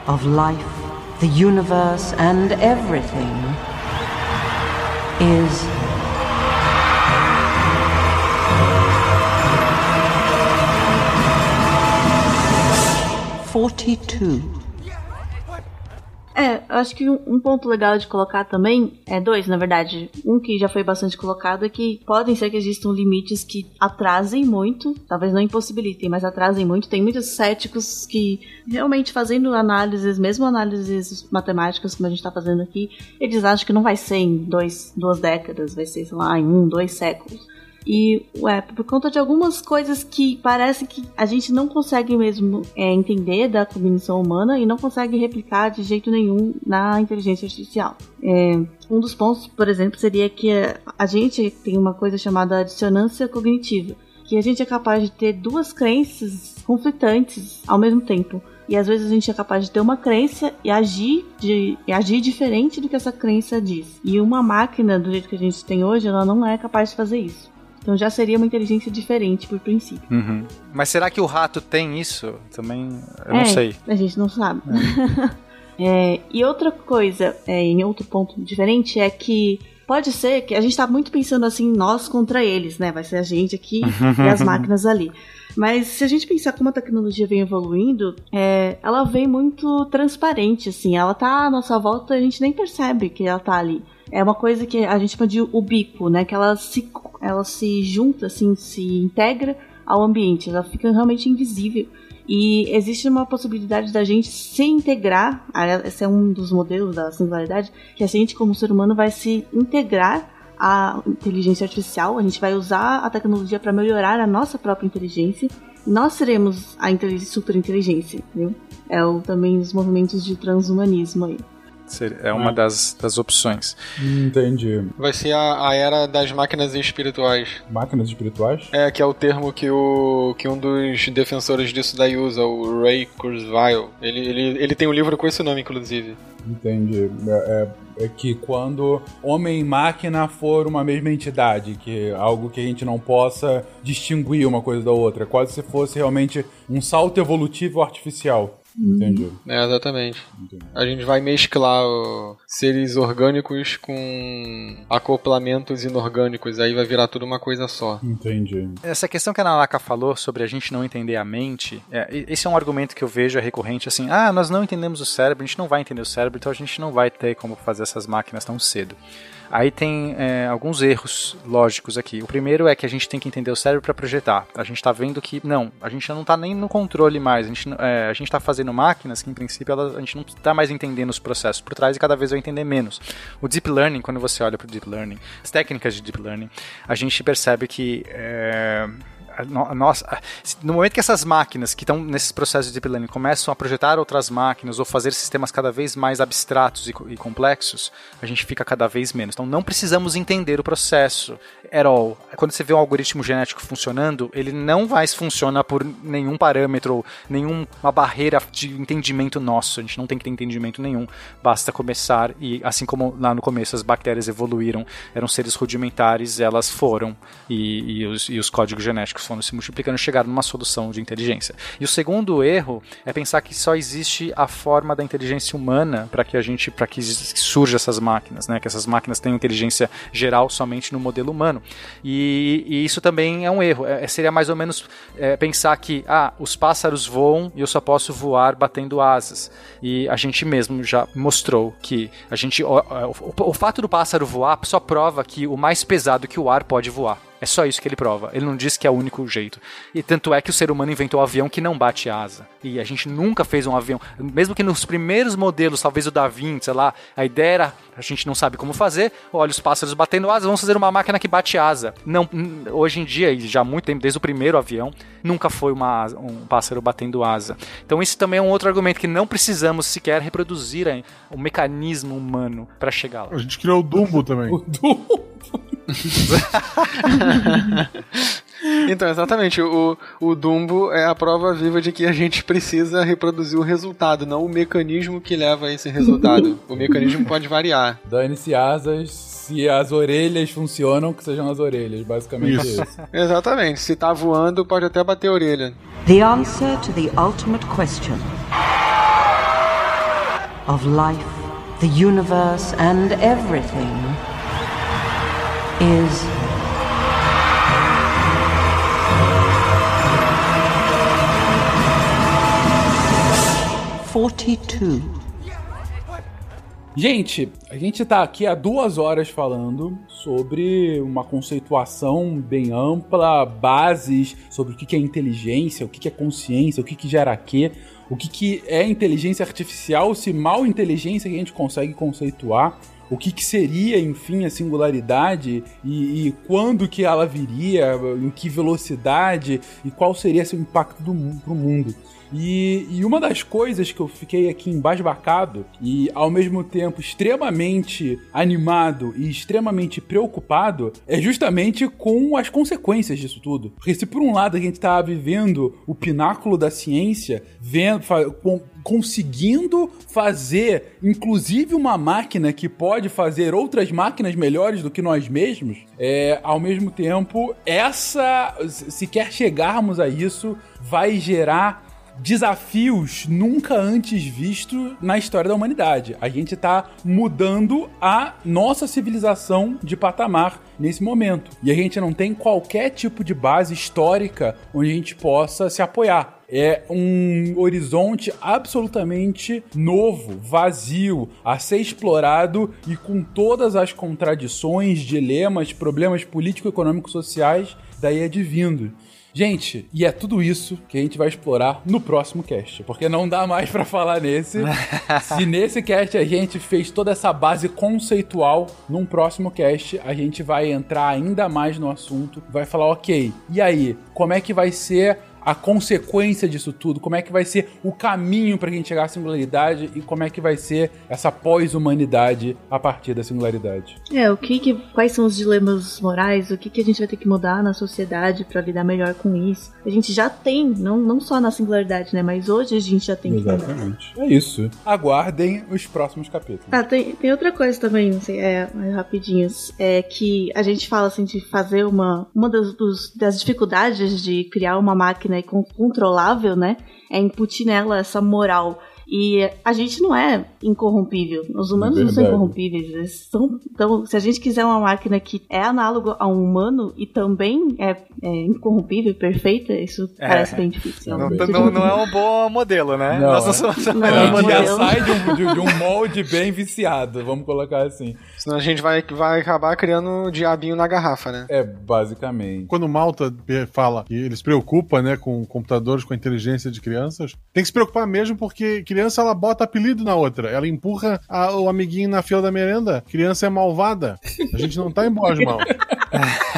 [0.06, 0.64] of life,
[1.20, 3.28] the universe, and everything
[5.20, 5.67] is
[13.68, 14.40] forty-two.
[16.34, 20.08] É, eu acho que um, um ponto legal de colocar também é dois, na verdade.
[20.24, 24.44] Um que já foi bastante colocado é que podem ser que existam limites que atrasem
[24.44, 26.88] muito, talvez não impossibilitem, mas atrasem muito.
[26.88, 32.62] Tem muitos céticos que realmente fazendo análises, mesmo análises matemáticas como a gente está fazendo
[32.62, 32.88] aqui,
[33.20, 36.46] eles acham que não vai ser em dois, duas décadas, vai ser, sei lá, em
[36.46, 37.46] um, dois séculos.
[37.88, 42.60] E, ué, por conta de algumas coisas que parece que a gente não consegue mesmo
[42.76, 47.96] é, entender da cognição humana e não consegue replicar de jeito nenhum na inteligência artificial.
[48.22, 48.60] É,
[48.90, 50.50] um dos pontos, por exemplo, seria que
[50.98, 53.96] a gente tem uma coisa chamada dissonância cognitiva,
[54.26, 58.42] que a gente é capaz de ter duas crenças conflitantes ao mesmo tempo.
[58.68, 61.92] E às vezes a gente é capaz de ter uma crença e agir, de, e
[61.94, 63.98] agir diferente do que essa crença diz.
[64.04, 66.96] E uma máquina, do jeito que a gente tem hoje, ela não é capaz de
[66.96, 67.56] fazer isso.
[67.80, 70.08] Então já seria uma inteligência diferente por princípio.
[70.10, 70.44] Uhum.
[70.72, 72.34] Mas será que o rato tem isso?
[72.54, 72.88] Também,
[73.26, 73.74] eu não É, sei.
[73.86, 74.62] A gente não sabe.
[75.80, 80.60] É, e outra coisa, é, em outro ponto diferente, é que pode ser que a
[80.60, 82.90] gente tá muito pensando assim, nós contra eles, né?
[82.90, 83.82] Vai ser a gente aqui
[84.18, 85.12] e as máquinas ali.
[85.56, 90.68] Mas se a gente pensar como a tecnologia vem evoluindo, é, ela vem muito transparente,
[90.68, 90.96] assim.
[90.96, 93.80] Ela tá à nossa volta e a gente nem percebe que ela tá ali.
[94.10, 96.24] É uma coisa que a gente chama de ubico, né?
[96.24, 96.90] Que ela se,
[97.20, 101.86] ela se junta, assim, se integra ao ambiente, ela fica realmente invisível.
[102.28, 105.46] E existe uma possibilidade da gente se integrar,
[105.82, 109.46] esse é um dos modelos da singularidade, que a gente como ser humano vai se
[109.50, 110.28] integrar
[110.58, 115.48] à inteligência artificial, a gente vai usar a tecnologia para melhorar a nossa própria inteligência.
[115.86, 116.88] Nós seremos a
[117.20, 118.54] super inteligência, viu?
[118.90, 121.38] É o, também os movimentos de transhumanismo aí.
[122.22, 123.76] É uma das, das opções.
[124.00, 124.84] Entendi.
[124.96, 127.48] Vai ser a, a era das máquinas espirituais.
[127.70, 128.68] Máquinas espirituais?
[128.72, 132.82] É, que é o termo que, o, que um dos defensores disso daí usa, o
[132.82, 133.90] Ray Kurzweil.
[134.00, 136.16] Ele, ele, ele tem um livro com esse nome, inclusive.
[136.46, 137.10] Entendi.
[137.26, 142.48] É, é, é que quando homem e máquina for uma mesma entidade, que é algo
[142.48, 146.80] que a gente não possa distinguir uma coisa da outra, quase se fosse realmente um
[146.80, 148.57] salto evolutivo artificial.
[148.78, 149.30] Entendi.
[149.46, 150.22] É, exatamente.
[150.40, 150.64] Entendi.
[150.74, 157.40] A gente vai mesclar o, seres orgânicos com acoplamentos inorgânicos, aí vai virar tudo uma
[157.40, 157.98] coisa só.
[158.02, 158.68] Entendi.
[158.82, 162.46] Essa questão que a Nanaka falou sobre a gente não entender a mente, é, esse
[162.46, 165.46] é um argumento que eu vejo recorrente assim: ah, nós não entendemos o cérebro, a
[165.46, 168.06] gente não vai entender o cérebro, então a gente não vai ter como fazer essas
[168.06, 168.94] máquinas tão cedo.
[169.50, 172.22] Aí tem é, alguns erros lógicos aqui.
[172.22, 174.46] O primeiro é que a gente tem que entender o cérebro para projetar.
[174.54, 177.46] A gente está vendo que, não, a gente não está nem no controle mais.
[177.46, 180.70] A gente é, está fazendo máquinas que, em princípio, ela, a gente não está mais
[180.70, 183.00] entendendo os processos por trás e cada vez vai entender menos.
[183.40, 186.50] O Deep Learning, quando você olha para o Deep Learning, as técnicas de Deep Learning,
[186.86, 188.04] a gente percebe que.
[188.08, 188.88] É,
[189.46, 190.18] nossa,
[190.62, 193.98] no momento que essas máquinas que estão nesses processos de deep learning começam a projetar
[193.98, 198.64] outras máquinas ou fazer sistemas cada vez mais abstratos e, e, complexos, a gente fica
[198.64, 199.34] cada vez menos.
[199.34, 201.38] Então não precisamos entender o processo
[201.72, 202.18] at all.
[202.36, 207.92] Quando você vê um algoritmo genético funcionando, ele não vai funcionar por nenhum parâmetro, nenhuma
[207.94, 209.80] barreira de entendimento nosso.
[209.80, 211.06] A gente não tem que ter entendimento nenhum.
[211.42, 216.68] Basta começar e assim como lá no começo as bactérias evoluíram, eram seres rudimentares, elas
[216.70, 217.16] foram
[217.48, 221.54] e, e, os, e os códigos genéticos se multiplicando chegaram numa solução de inteligência.
[221.80, 226.24] E o segundo erro é pensar que só existe a forma da inteligência humana para
[226.24, 228.60] que a gente, para que surja essas máquinas, né?
[228.60, 231.62] Que essas máquinas tenham inteligência geral somente no modelo humano.
[232.02, 233.86] E, e isso também é um erro.
[233.86, 234.84] É, seria mais ou menos
[235.16, 239.50] é, pensar que ah, os pássaros voam e eu só posso voar batendo asas.
[239.82, 244.26] E a gente mesmo já mostrou que a gente o, o, o fato do pássaro
[244.26, 247.27] voar só prova que o mais pesado que o ar pode voar.
[247.40, 248.30] É só isso que ele prova.
[248.32, 249.60] Ele não diz que é o único jeito.
[249.94, 252.46] E tanto é que o ser humano inventou um avião que não bate asa.
[252.62, 254.00] E a gente nunca fez um avião.
[254.18, 258.00] Mesmo que nos primeiros modelos, talvez o da Vinci, sei lá, a ideia era, a
[258.00, 261.28] gente não sabe como fazer, olha os pássaros batendo asa, vamos fazer uma máquina que
[261.28, 261.94] bate asa.
[262.04, 262.28] Não,
[262.70, 264.92] hoje em dia, e já há muito tempo, desde o primeiro avião,
[265.22, 267.56] nunca foi uma, um pássaro batendo asa.
[267.84, 272.68] Então isso também é um outro argumento que não precisamos sequer reproduzir o mecanismo humano
[272.78, 273.28] para chegar lá.
[273.32, 274.52] A gente criou o Dumbo também.
[274.52, 275.28] O Dumbo.
[278.88, 279.60] então, exatamente.
[279.60, 284.26] O, o Dumbo é a prova viva de que a gente precisa reproduzir o resultado,
[284.26, 286.58] não o mecanismo que leva a esse resultado.
[286.68, 288.00] o mecanismo pode variar.
[288.04, 292.02] Dane-se asas, se as orelhas funcionam, que sejam as orelhas.
[292.02, 292.82] Basicamente isso.
[292.82, 293.00] isso.
[293.12, 293.80] exatamente.
[293.80, 295.74] Se tá voando, pode até bater a orelha.
[296.06, 298.16] The answer to the ultimate question
[300.66, 301.24] of life,
[301.80, 303.88] the universe and everything
[305.80, 306.37] is
[314.18, 315.00] forty-two.
[316.96, 324.36] Gente, a gente está aqui há duas horas falando sobre uma conceituação bem ampla, bases
[324.50, 327.70] sobre o que é inteligência, o que é consciência, o que gera quê,
[328.10, 332.76] o que é inteligência artificial, se mal inteligência que a gente consegue conceituar
[333.10, 338.48] o que, que, seria, enfim, a singularidade e, e, quando que ela viria, em que
[338.48, 341.94] velocidade e qual seria seu impacto para o mundo.
[342.32, 348.18] E, e, uma das coisas que eu fiquei aqui embasbacado e ao mesmo tempo extremamente
[348.32, 353.70] animado e extremamente preocupado é justamente com as consequências disso tudo.
[353.76, 358.04] Porque se por um lado a gente está vivendo o pináculo da ciência, vendo,
[358.42, 365.28] com, conseguindo fazer, inclusive, uma máquina que pode fazer outras máquinas melhores do que nós
[365.28, 371.87] mesmos, é, ao mesmo tempo, essa, se quer chegarmos a isso, vai gerar
[372.18, 376.16] desafios nunca antes vistos na história da humanidade.
[376.20, 381.50] A gente está mudando a nossa civilização de patamar nesse momento.
[381.62, 385.82] E a gente não tem qualquer tipo de base histórica onde a gente possa se
[385.82, 386.38] apoiar.
[386.50, 395.74] É um horizonte absolutamente novo, vazio, a ser explorado e com todas as contradições, dilemas,
[395.74, 398.92] problemas político-econômicos sociais daí advindo.
[399.38, 403.28] Gente, e é tudo isso que a gente vai explorar no próximo cast, porque não
[403.28, 404.58] dá mais pra falar nesse.
[405.22, 410.42] Se nesse cast a gente fez toda essa base conceitual, num próximo cast a gente
[410.42, 414.72] vai entrar ainda mais no assunto, vai falar, ok, e aí, como é que vai
[414.72, 418.86] ser a consequência disso tudo, como é que vai ser o caminho para a gente
[418.86, 423.96] chegar à singularidade e como é que vai ser essa pós-humanidade a partir da singularidade.
[424.12, 427.08] É, o que, que quais são os dilemas morais, o que, que a gente vai
[427.08, 429.72] ter que mudar na sociedade para lidar melhor com isso.
[429.86, 433.16] A gente já tem, não, não só na singularidade, né, mas hoje a gente já
[433.16, 434.12] tem Exatamente.
[434.12, 434.70] Que é isso.
[434.84, 436.66] Aguardem os próximos capítulos.
[436.70, 440.86] Ah, tem, tem outra coisa também, não sei, é, mais rapidinhos, é que a gente
[440.86, 446.56] fala assim de fazer uma uma das, dos, das dificuldades de criar uma máquina controlável,
[446.56, 446.76] né?
[447.10, 448.78] É incutir nela essa moral
[449.08, 451.44] e a gente não é incorrompível.
[451.54, 452.90] Os humanos não são incorrompíveis.
[452.90, 456.92] Eles são, então, se a gente quiser uma máquina que é análogo a um humano
[456.96, 460.28] e também é, é incorrompível, perfeita, isso é.
[460.28, 461.16] parece bem difícil.
[461.16, 463.18] Não, não, não, é um bom modelo, né?
[463.18, 466.22] Não, Nós não somos não, é um já sai de um, de, de um molde
[466.24, 468.14] bem viciado, vamos colocar assim.
[468.36, 471.46] Senão a gente vai, vai acabar criando o diabinho na garrafa, né?
[471.48, 472.66] É, basicamente.
[472.66, 476.80] Quando o Malta preocupam que ele se preocupa né, com computadores, com a inteligência de
[476.80, 480.50] crianças, tem que se preocupar mesmo porque criança ela bota apelido na outra.
[480.50, 483.04] Ela empurra a, o amiguinho na fila da merenda.
[483.08, 484.18] Criança é malvada.
[484.52, 485.62] A gente não tá em boas mãos.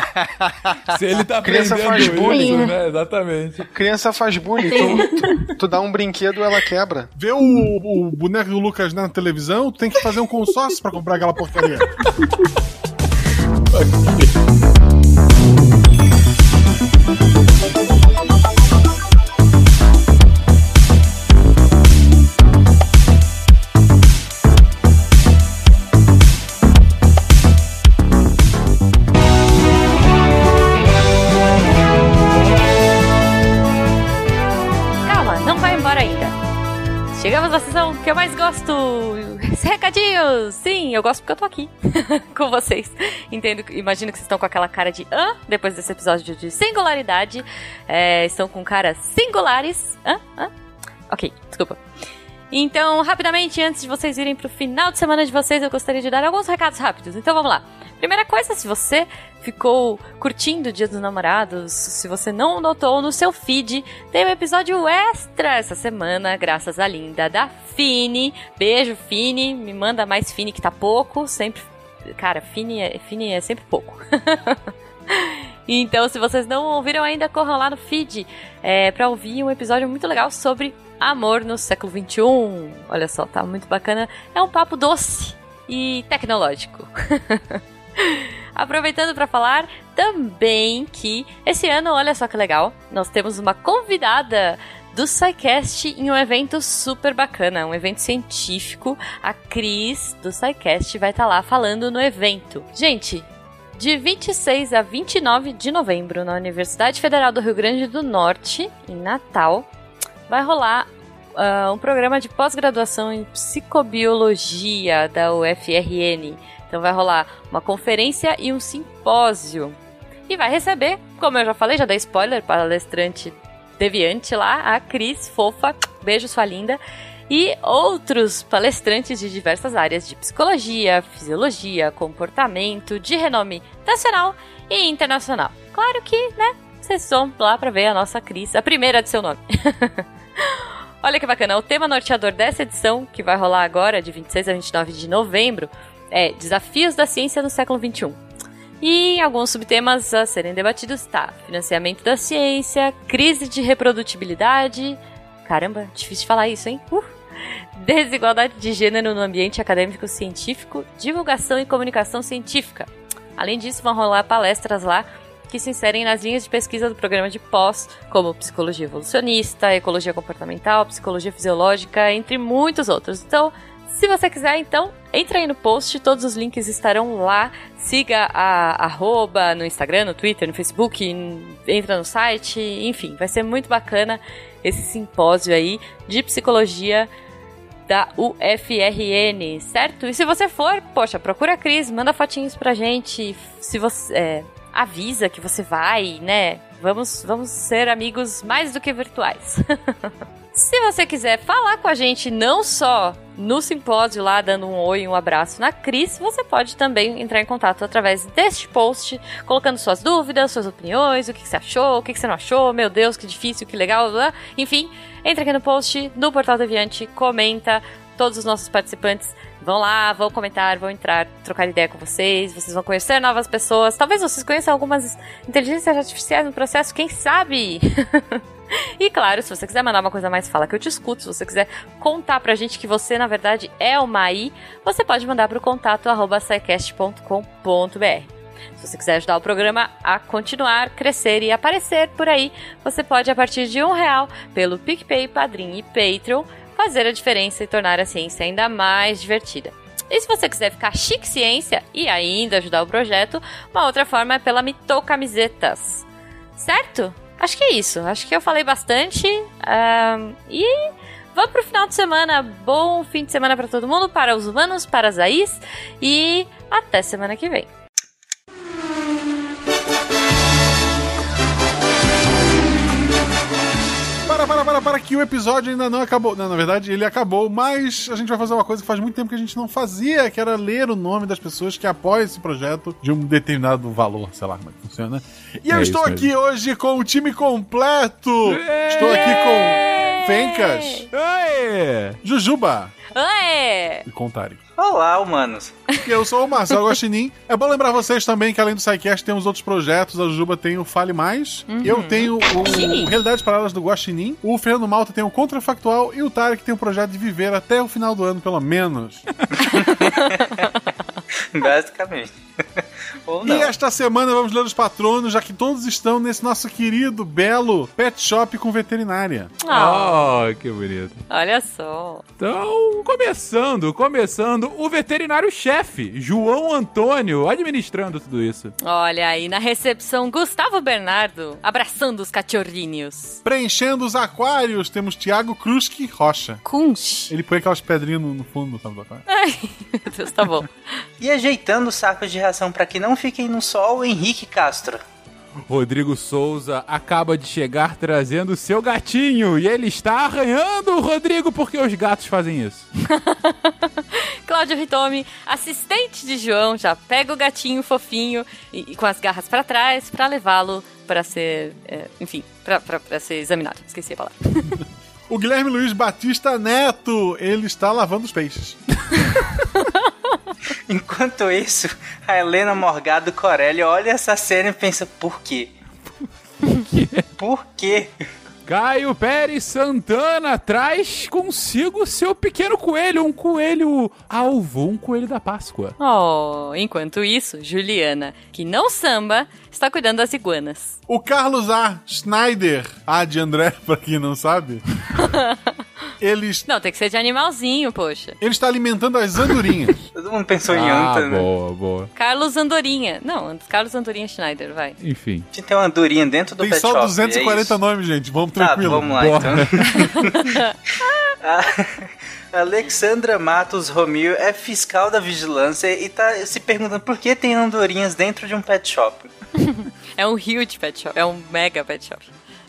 [0.98, 2.88] Se ele tá Criança faz bullying, isso, né?
[2.88, 3.62] Exatamente.
[3.74, 4.70] Criança faz bullying.
[4.70, 7.10] Tu, tu, tu, dá um brinquedo, ela quebra.
[7.14, 10.90] Vê o, o boneco do Lucas na televisão, tu tem que fazer um consórcio para
[10.90, 11.78] comprar aquela porcaria.
[37.50, 38.72] Chegamos na sessão que eu mais gosto.
[39.64, 40.54] Recadinhos!
[40.54, 41.68] Sim, eu gosto porque eu tô aqui
[42.36, 42.88] com vocês.
[43.32, 45.36] Entendo, imagino que vocês estão com aquela cara de hã?
[45.48, 47.44] Depois desse episódio de singularidade.
[47.88, 49.98] É, estão com caras singulares.
[50.06, 50.20] Hã?
[50.38, 50.50] Hã?
[51.10, 51.76] Ok, desculpa.
[52.52, 56.08] Então, rapidamente, antes de vocês irem pro final de semana de vocês, eu gostaria de
[56.10, 57.16] dar alguns recados rápidos.
[57.16, 57.64] Então vamos lá.
[58.00, 59.06] Primeira coisa, se você
[59.42, 64.30] ficou curtindo o Dia dos Namorados, se você não notou no seu feed, tem um
[64.30, 68.32] episódio extra essa semana, graças à linda da Fini.
[68.56, 69.52] Beijo, Fini.
[69.52, 71.28] Me manda mais Fini que tá pouco.
[71.28, 71.62] Sempre.
[72.16, 73.94] Cara, Fini é, Fini é sempre pouco.
[75.68, 78.26] então, se vocês não ouviram ainda, corram lá no feed
[78.62, 82.22] é, pra ouvir um episódio muito legal sobre amor no século XXI.
[82.88, 84.08] Olha só, tá muito bacana.
[84.34, 85.34] É um papo doce
[85.68, 86.88] e tecnológico.
[88.54, 94.58] Aproveitando para falar também que esse ano, olha só que legal, nós temos uma convidada
[94.94, 98.98] do SciCast em um evento super bacana, um evento científico.
[99.22, 102.62] A Cris do SciCast vai estar tá lá falando no evento.
[102.74, 103.24] Gente,
[103.78, 108.96] de 26 a 29 de novembro, na Universidade Federal do Rio Grande do Norte, em
[108.96, 109.68] Natal,
[110.28, 110.86] vai rolar
[111.30, 116.36] uh, um programa de pós-graduação em psicobiologia da UFRN.
[116.70, 119.74] Então vai rolar uma conferência e um simpósio.
[120.28, 123.34] E vai receber, como eu já falei, já dei spoiler, palestrante
[123.76, 125.74] deviante lá, a Cris Fofa.
[126.00, 126.78] Beijo, sua linda.
[127.28, 134.36] E outros palestrantes de diversas áreas de psicologia, fisiologia, comportamento, de renome nacional
[134.70, 135.50] e internacional.
[135.72, 139.20] Claro que, né, vocês vão lá para ver a nossa Cris, a primeira de seu
[139.20, 139.40] nome.
[141.02, 144.52] Olha que bacana, o tema norteador dessa edição, que vai rolar agora, de 26 a
[144.52, 145.68] 29 de novembro,
[146.10, 148.14] é Desafios da Ciência no Século XXI.
[148.82, 154.98] E alguns subtemas a serem debatidos tá: financiamento da ciência, crise de reprodutibilidade.
[155.46, 156.80] Caramba, difícil de falar isso, hein?
[156.90, 157.04] Uh!
[157.84, 162.86] Desigualdade de gênero no ambiente acadêmico científico, divulgação e comunicação científica.
[163.36, 165.04] Além disso, vão rolar palestras lá
[165.50, 170.14] que se inserem nas linhas de pesquisa do programa de pós, como psicologia evolucionista, ecologia
[170.14, 173.22] comportamental, psicologia fisiológica, entre muitos outros.
[173.22, 173.52] Então,
[174.00, 177.52] se você quiser, então, entra aí no post, todos os links estarão lá.
[177.76, 181.04] Siga a arroba no Instagram, no Twitter, no Facebook,
[181.68, 184.18] entra no site, enfim, vai ser muito bacana
[184.64, 185.78] esse simpósio aí
[186.08, 187.06] de psicologia
[187.86, 190.06] da UFRN, certo?
[190.06, 193.36] E se você for, poxa, procura a Cris, manda fotinhos pra gente.
[193.60, 196.58] Se você é, avisa que você vai, né?
[196.80, 199.62] Vamos, vamos ser amigos mais do que virtuais.
[200.52, 205.02] Se você quiser falar com a gente não só no simpósio lá, dando um oi
[205.02, 209.78] e um abraço na Cris, você pode também entrar em contato através deste post, colocando
[209.78, 213.16] suas dúvidas, suas opiniões, o que, você achou, o que, você não achou, meu Deus,
[213.16, 214.10] que difícil, que legal,
[214.58, 214.90] enfim,
[215.24, 217.80] entra aqui no post do Portal Deviante, comenta,
[218.18, 222.74] todos os nossos participantes vão lá, vão comentar, vão entrar, trocar ideia com vocês, vocês
[222.74, 225.16] vão conhecer novas pessoas, talvez vocês conheçam algumas
[225.48, 227.80] inteligências artificiais no processo, quem sabe?
[228.98, 231.22] E claro, se você quiser mandar uma coisa mais, fala que eu te escuto.
[231.22, 231.68] Se você quiser
[231.98, 234.52] contar pra gente que você, na verdade, é uma AI,
[234.84, 236.60] você pode mandar pro contato arroba Se
[238.86, 242.52] você quiser ajudar o programa a continuar, crescer e aparecer por aí,
[242.84, 246.44] você pode, a partir de um real, pelo PicPay, Padrim e Patreon,
[246.76, 249.72] fazer a diferença e tornar a ciência ainda mais divertida.
[250.10, 253.40] E se você quiser ficar chique ciência e ainda ajudar o projeto,
[253.70, 256.04] uma outra forma é pela Mitou Camisetas.
[256.56, 257.14] Certo?
[257.40, 258.00] Acho que é isso.
[258.00, 259.26] Acho que eu falei bastante.
[259.26, 260.90] Um, e
[261.34, 262.42] vamos pro final de semana.
[262.42, 265.58] Bom fim de semana para todo mundo, para os humanos, para as AIs.
[266.02, 267.79] E até semana que vem.
[274.50, 276.34] Para, para, para, que o episódio ainda não acabou.
[276.34, 279.14] Não, na verdade, ele acabou, mas a gente vai fazer uma coisa que faz muito
[279.14, 282.24] tempo que a gente não fazia, que era ler o nome das pessoas que apoiam
[282.24, 285.22] esse projeto de um determinado valor, sei lá como é que funciona.
[285.62, 288.52] E É eu estou aqui hoje com o time completo!
[288.88, 292.16] Estou aqui com Fencas, Oi!
[292.24, 294.02] Jujuba Aê!
[294.06, 294.56] e Contari.
[294.76, 295.72] Olá, humanos.
[296.06, 297.30] Eu sou o Marcelo Guaxinim.
[297.48, 300.18] É bom lembrar vocês também que além do SciCast tem os outros projetos.
[300.18, 301.66] A Jujuba tem o Fale Mais.
[301.84, 304.36] Eu tenho o Realidades Paralelas do Guaxinim.
[304.42, 306.14] O Fernando Malta tem o Contrafactual.
[306.14, 309.22] E o Tarek tem o projeto de viver até o final do ano, pelo menos.
[311.60, 312.32] Basicamente.
[313.26, 317.24] Ou E esta semana vamos ler os patronos, já que todos estão nesse nosso querido,
[317.24, 319.50] belo pet shop com veterinária.
[319.66, 321.12] Ah, Oh, que bonito.
[321.28, 322.20] olha só.
[322.36, 328.72] Então, começando, começando, o veterinário-chefe, João Antônio, administrando tudo isso.
[328.82, 333.40] Olha aí, na recepção, Gustavo Bernardo, abraçando os cachorrinhos.
[333.42, 336.60] Preenchendo os aquários, temos Thiago Kruski Rocha.
[336.62, 337.32] Kunch.
[337.32, 339.24] Ele põe aquelas pedrinhas no, no fundo sabe, do aquário.
[339.26, 339.54] Ai,
[339.92, 340.66] meu Deus, tá bom.
[341.20, 344.98] E ajeitando os sacos de ração para que não fiquem no sol, Henrique Castro.
[345.68, 351.78] Rodrigo Souza acaba de chegar trazendo seu gatinho e ele está arranhando o Rodrigo porque
[351.78, 352.86] os gatos fazem isso.
[354.46, 359.48] Cláudio Ritomi, assistente de João, já pega o gatinho fofinho e, e com as garras
[359.48, 363.80] pra trás pra levá-lo para ser, é, enfim, pra ser examinado.
[363.86, 364.36] Esqueci a palavra.
[365.30, 368.76] O Guilherme Luiz Batista Neto, ele está lavando os peixes.
[370.90, 371.88] Enquanto isso,
[372.26, 375.68] a Helena Morgado Corelli olha essa cena e pensa: por quê?
[377.38, 378.08] Por quê?
[378.66, 385.94] Caio Pérez Santana traz consigo seu pequeno coelho, um coelho alvo, um coelho da Páscoa.
[385.98, 391.00] Oh, enquanto isso, Juliana, que não samba, está cuidando das iguanas.
[391.08, 392.00] O Carlos A.
[392.06, 394.80] Schneider, A de André, pra quem não sabe,
[396.20, 398.34] ele, es- Não, tem que ser de animalzinho, poxa.
[398.40, 399.96] ele está alimentando as andorinhas.
[400.12, 401.38] Todo mundo pensou em ah, anta, né?
[401.38, 402.10] boa, boa.
[402.14, 403.20] Carlos Andorinha.
[403.24, 404.94] Não, Carlos Andorinha Schneider, vai.
[405.02, 405.44] Enfim.
[405.50, 408.30] A gente tem uma andorinha dentro do Tem pet só shop, 240 é nomes, gente.
[408.30, 408.90] Vamos Tá, tranquilo.
[408.92, 409.38] vamos lá Boa.
[409.38, 410.74] então.
[412.52, 418.14] Alexandra Matos Romil é fiscal da vigilância e tá se perguntando por que tem andorinhas
[418.14, 419.28] dentro de um pet shop.
[420.16, 421.18] É um huge pet shop.
[421.18, 422.20] É um mega pet shop.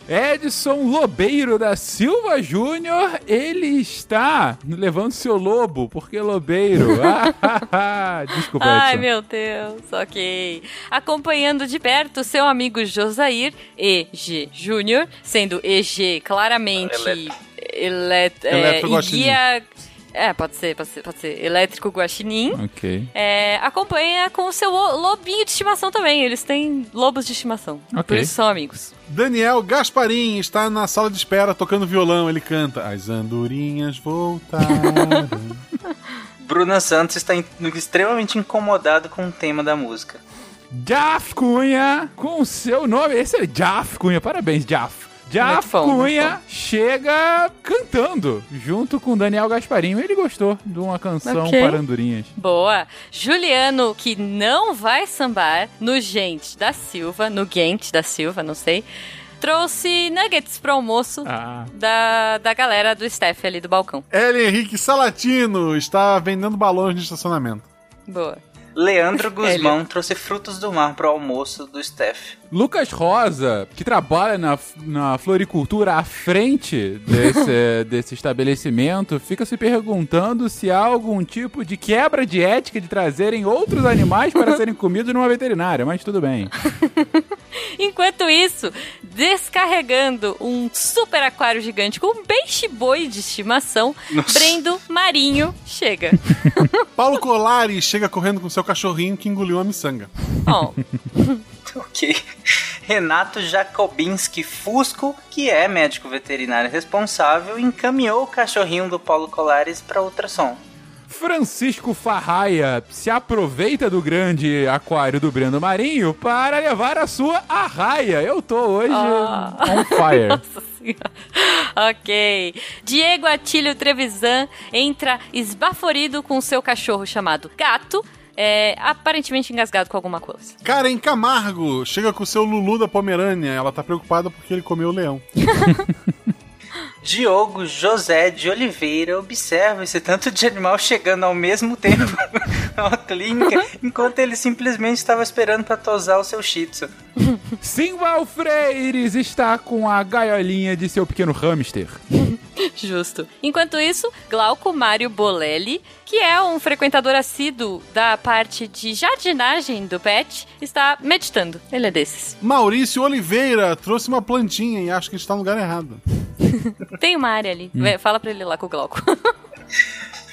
[0.07, 6.88] Edson Lobeiro da Silva Júnior, ele está levando seu lobo, porque Lobeiro.
[7.73, 9.02] Ah, Desculpa, Ai, Edson.
[9.02, 10.64] meu Deus, ok.
[10.90, 16.95] Acompanhando de perto seu amigo Josair, EG Júnior, sendo EG claramente
[17.73, 19.23] elet é, Eletro e Guaxinim.
[19.23, 19.64] guia...
[20.13, 21.43] É, pode ser, pode ser, pode ser.
[21.43, 22.53] Elétrico Guaxinim.
[22.65, 23.07] Ok.
[23.13, 26.23] É, acompanha com o seu lo- lobinho de estimação também.
[26.23, 27.79] Eles têm lobos de estimação.
[27.91, 28.03] Ok.
[28.03, 28.93] Por isso são amigos.
[29.07, 32.29] Daniel Gasparim está na sala de espera tocando violão.
[32.29, 34.67] Ele canta: As andorinhas voltaram.
[36.41, 37.33] Bruna Santos está
[37.75, 40.19] extremamente incomodado com o tema da música.
[40.88, 43.15] Jaf Cunha, com seu nome.
[43.15, 45.10] Esse é Jaf Cunha, parabéns, Jaf.
[45.32, 49.99] Jaf Muito bom, muito Cunha chega cantando junto com Daniel Gasparinho.
[49.99, 51.62] Ele gostou de uma canção Ok.
[51.62, 52.26] para andorinhas.
[52.36, 52.86] Boa.
[53.12, 58.84] Juliano, que não vai sambar no Gente da Silva, no Gente da Silva, não sei,
[59.40, 64.03] trouxe nuggets pro almoço Ah, da, da galera do staff ali do balcão.
[64.12, 67.64] Ellen Henrique Salatino está vendendo balões no estacionamento.
[68.08, 68.38] Boa.
[68.76, 72.40] Leandro Guzmão trouxe frutos do mar pro almoço do Steph.
[72.52, 80.49] Lucas Rosa, que trabalha na, na floricultura à frente desse, desse estabelecimento, fica se perguntando
[80.49, 85.14] se há algum tipo de quebra de ética de trazerem outros animais para serem comidos
[85.14, 86.49] numa veterinária, mas tudo bem.
[87.80, 88.69] Enquanto isso,
[89.02, 93.95] descarregando um super aquário gigante com um peixe boi de estimação,
[94.34, 96.11] Brendo Marinho chega.
[96.98, 100.10] Paulo Colari chega correndo com seu cachorrinho que engoliu uma miçanga.
[100.45, 100.73] Oh,
[101.81, 102.15] Ok.
[102.84, 110.02] Renato Jakobinski Fusco, que é médico veterinário responsável, encaminhou o cachorrinho do Paulo Colares para
[110.02, 110.57] ultrassom.
[111.07, 118.22] Francisco Farraia se aproveita do grande aquário do Brendo Marinho para levar a sua arraia.
[118.22, 119.56] Eu tô hoje Ah.
[119.69, 120.27] on fire.
[120.31, 121.89] Nossa senhora.
[121.91, 122.56] ok.
[122.84, 128.03] Diego Atílio Trevisan entra esbaforido com seu cachorro chamado Gato,
[128.36, 130.53] é, aparentemente engasgado com alguma coisa.
[130.64, 133.52] Karen Camargo chega com seu Lulu da Pomerânia.
[133.52, 135.22] Ela tá preocupada porque ele comeu o leão.
[137.03, 142.16] Diogo José de Oliveira observa esse tanto de animal chegando ao mesmo tempo
[142.78, 146.88] na clínica, enquanto ele simplesmente estava esperando para tosar o seu shih tzu.
[147.60, 151.88] Simval Freires está com a gaiolinha de seu pequeno hamster.
[152.75, 153.27] Justo.
[153.41, 159.99] Enquanto isso, Glauco Mário Bolelli, que é um frequentador assíduo da parte de jardinagem do
[159.99, 161.59] pet, está meditando.
[161.71, 162.38] Ele é desses.
[162.41, 166.01] Maurício Oliveira trouxe uma plantinha e acho que está no lugar errado.
[166.99, 167.71] Tem uma área ali.
[167.73, 169.01] Vai, Fala pra ele lá com o Glauco.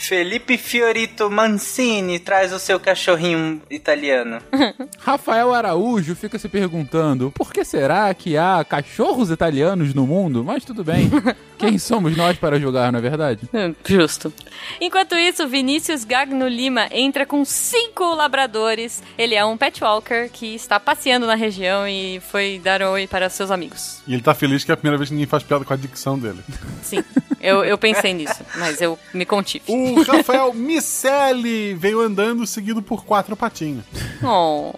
[0.09, 4.39] Felipe Fiorito Mancini traz o seu cachorrinho italiano.
[5.01, 10.43] Rafael Araújo fica se perguntando por que será que há cachorros italianos no mundo?
[10.43, 11.11] Mas tudo bem.
[11.59, 13.49] Quem somos nós para julgar, não é verdade?
[13.53, 14.33] Hum, Justo.
[14.81, 19.03] Enquanto isso, Vinícius Gagno Lima entra com cinco labradores.
[19.19, 23.29] Ele é um pet walker que está passeando na região e foi dar oi para
[23.29, 24.01] seus amigos.
[24.07, 25.77] E ele tá feliz que é a primeira vez que ninguém faz piada com a
[25.77, 26.39] dicção dele.
[26.81, 27.03] Sim,
[27.41, 29.65] eu, eu pensei nisso, mas eu me contive.
[29.98, 33.85] O Rafael Micelli veio andando seguido por quatro patinhos.
[34.23, 34.75] Oh.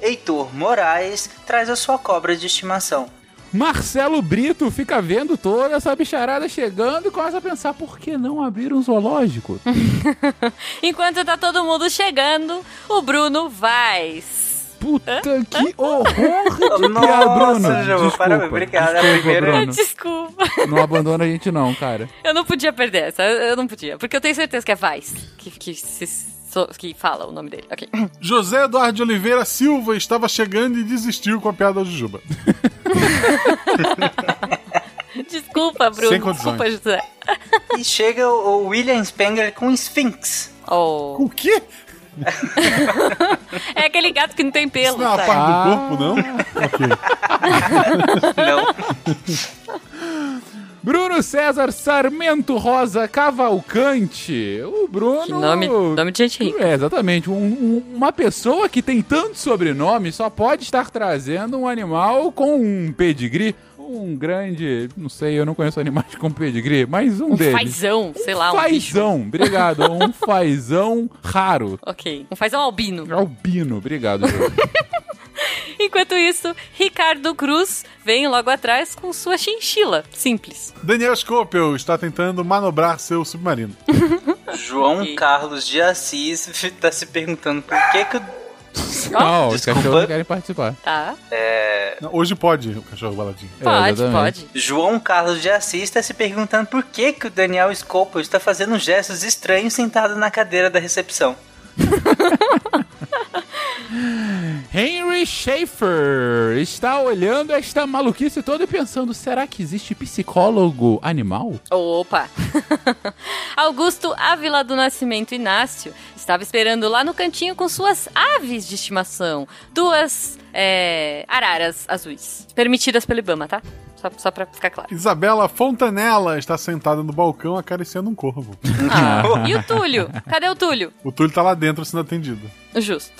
[0.00, 3.08] Heitor Moraes traz a sua cobra de estimação.
[3.52, 8.42] Marcelo Brito fica vendo toda essa bicharada chegando e começa a pensar por que não
[8.42, 9.60] abrir um zoológico?
[10.80, 14.22] Enquanto tá todo mundo chegando, o Bruno vai.
[14.80, 17.60] Puta que horror de Nossa, piada, Bruno.
[17.60, 18.96] João, Desculpa, parabéns, obrigado.
[18.96, 19.66] É a Desculpa, Bruno.
[19.72, 20.66] Desculpa.
[20.68, 22.08] Não abandona a gente não, cara.
[22.24, 23.98] Eu não podia perder essa, eu não podia.
[23.98, 25.74] Porque eu tenho certeza que é Vais que, que,
[26.78, 27.66] que fala o nome dele.
[27.70, 27.88] Ok.
[28.20, 32.20] José Eduardo de Oliveira Silva estava chegando e desistiu com a piada da Jujuba.
[35.28, 36.08] Desculpa, Bruno.
[36.08, 36.56] Sem condições.
[36.56, 37.00] Desculpa, José.
[37.78, 40.52] E chega o o William Spengler com Sphinx.
[40.68, 41.16] Oh.
[41.18, 41.62] O quê?
[43.74, 45.28] É aquele gato que não tem pelo, Isso não é uma sabe?
[45.28, 45.64] parte Ah.
[45.64, 46.16] do corpo, não?
[48.36, 48.74] Não.
[50.82, 54.60] Bruno César Sarmento Rosa Cavalcante.
[54.64, 55.26] O Bruno.
[55.26, 56.64] Que nome, nome de gente rica.
[56.64, 57.28] É, exatamente.
[57.28, 62.56] Um- um- uma pessoa que tem tanto sobrenome só pode estar trazendo um animal com
[62.56, 63.54] um pedigree.
[63.92, 64.88] Um grande.
[64.96, 67.52] Não sei, eu não conheço animais com pedigree, mas um, Um deles.
[67.52, 68.88] fazão, sei lá, um bicho.
[68.92, 69.82] Fazão, obrigado.
[69.90, 71.78] Um fazão raro.
[71.84, 72.26] Ok.
[72.30, 73.12] Um fazão albino.
[73.12, 74.24] Albino, obrigado.
[75.78, 80.04] Enquanto isso, Ricardo Cruz vem logo atrás com sua chinchila.
[80.12, 80.74] Simples.
[80.82, 83.74] Daniel Scopel está tentando manobrar seu submarino.
[84.54, 85.14] João.
[85.14, 86.50] Carlos de Assis
[86.80, 88.39] tá se perguntando por que que o...
[89.10, 90.74] Não, os cachorros não querem participar.
[90.82, 91.14] Tá?
[91.30, 93.50] É, Não, Hoje pode o cachorro baladinho.
[93.60, 94.40] É, Pode, exatamente.
[94.44, 94.60] pode.
[94.60, 98.78] João Carlos de Assis está se perguntando por que que o Daniel Scopel está fazendo
[98.78, 101.34] gestos estranhos sentado na cadeira da recepção.
[104.72, 111.54] Henry Schaefer está olhando esta maluquice toda e pensando: será que existe psicólogo animal?
[111.70, 112.28] Opa!
[113.56, 119.46] Augusto Ávila do Nascimento Inácio estava esperando lá no cantinho com suas aves de estimação.
[119.72, 122.46] Duas é, araras azuis.
[122.54, 123.60] Permitidas pelo Ibama, tá?
[124.00, 124.92] Só, só pra ficar claro.
[124.92, 128.56] Isabela Fontanella está sentada no balcão acariciando um corvo.
[128.90, 130.10] Ah, e o Túlio?
[130.28, 130.92] Cadê o Túlio?
[131.04, 132.50] O Túlio tá lá dentro sendo atendido.
[132.76, 133.12] Justo.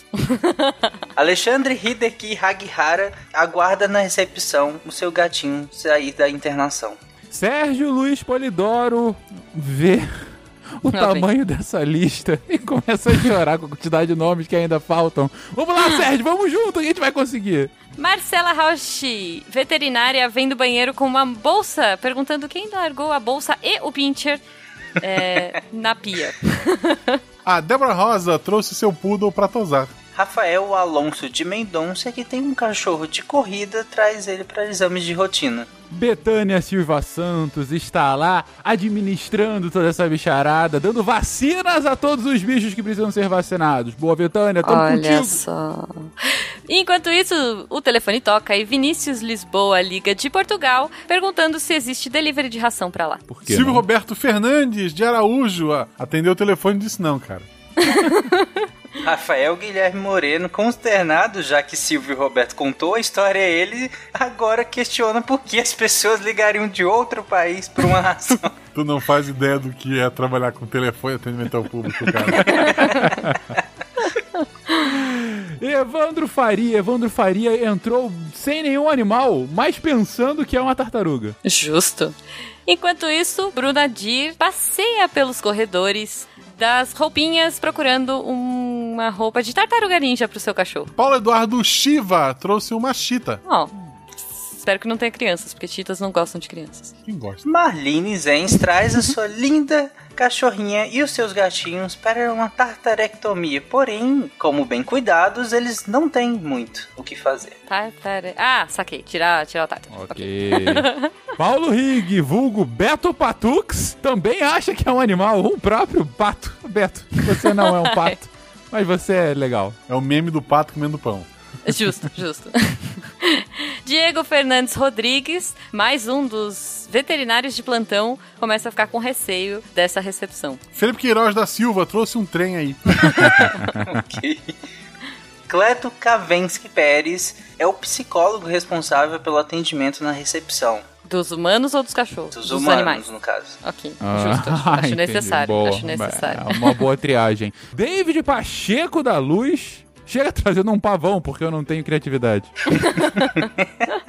[1.15, 6.95] Alexandre Hideki Hagihara aguarda na recepção o seu gatinho sair da internação.
[7.31, 9.15] Sérgio Luiz Polidoro
[9.55, 10.03] vê
[10.83, 14.57] o Não, tamanho dessa lista e começa a chorar com a quantidade de nomes que
[14.57, 15.31] ainda faltam.
[15.53, 17.71] Vamos lá, Sérgio, vamos junto, a gente vai conseguir.
[17.97, 23.81] Marcela Rauchi, veterinária, vem do banheiro com uma bolsa, perguntando quem largou a bolsa e
[23.81, 24.41] o pincher
[25.03, 26.35] é, na pia.
[27.45, 29.89] A Débora Rosa trouxe seu poodle pra tosar.
[30.21, 35.15] Rafael Alonso de Mendonça, que tem um cachorro de corrida, traz ele para exames de
[35.15, 35.67] rotina.
[35.91, 42.75] Betânia Silva Santos está lá administrando toda essa bicharada, dando vacinas a todos os bichos
[42.75, 43.95] que precisam ser vacinados.
[43.95, 45.25] Boa, Betânia, tamo Olha contigo.
[45.25, 45.89] só.
[46.69, 52.51] Enquanto isso, o telefone toca e Vinícius Lisboa liga de Portugal, perguntando se existe delivery
[52.51, 53.19] de ração pra lá.
[53.27, 53.55] Por quê?
[53.55, 53.73] Silvio não?
[53.73, 57.43] Roberto Fernandes, de Araújo, atendeu o telefone e disse não, cara.
[59.05, 65.23] Rafael Guilherme Moreno, consternado, já que Silvio Roberto contou a história a ele, agora questiona
[65.23, 68.39] por que as pessoas ligariam de outro país por uma ração.
[68.73, 73.35] Tu não faz ideia do que é trabalhar com telefone e atendimento ao público, cara.
[75.61, 81.37] Evandro Faria, Evandro Faria entrou sem nenhum animal, mas pensando que é uma tartaruga.
[81.45, 82.15] Justo.
[82.67, 86.29] Enquanto isso, Bruna Dir passeia pelos corredores
[86.61, 90.91] das roupinhas procurando uma roupa de tartaruga ninja pro seu cachorro.
[90.95, 93.41] Paulo Eduardo Shiva trouxe uma chita.
[93.47, 93.67] Ó,
[94.71, 96.95] espero que não tenha crianças, porque cheetahs não gostam de crianças.
[97.05, 97.49] Quem gosta?
[97.49, 103.61] Marlene Zenz traz a sua linda cachorrinha e os seus gatinhos para uma tartarectomia.
[103.61, 107.57] Porém, como bem cuidados, eles não têm muito o que fazer.
[107.67, 108.35] Tartare...
[108.37, 109.03] Ah, saquei.
[109.03, 110.01] Tirar, tirar o tartar.
[110.03, 110.53] Ok.
[111.37, 116.53] Paulo Rig, vulgo Beto Patux, também acha que é um animal, o próprio pato.
[116.69, 118.29] Beto, você não é um pato,
[118.71, 119.75] mas você é legal.
[119.89, 121.25] É o meme do pato comendo pão.
[121.67, 122.51] Justo, justo.
[123.85, 130.01] Diego Fernandes Rodrigues, mais um dos veterinários de plantão, começa a ficar com receio dessa
[130.01, 130.59] recepção.
[130.73, 132.77] Felipe Queiroz da Silva trouxe um trem aí.
[133.99, 134.41] ok.
[135.49, 140.81] Cleto Kavensky Pérez é o psicólogo responsável pelo atendimento na recepção.
[141.05, 142.37] Dos humanos ou dos cachorros?
[142.37, 143.09] Dos, dos humanos, animais.
[143.09, 143.47] no caso.
[143.65, 144.51] Ok, Ah, justo.
[144.51, 144.95] Acho entendi.
[144.97, 145.47] necessário.
[145.49, 145.69] Boa.
[145.71, 146.41] Acho necessário.
[146.49, 147.53] É uma boa triagem.
[147.73, 152.51] David Pacheco da Luz chega trazendo um pavão, porque eu não tenho criatividade.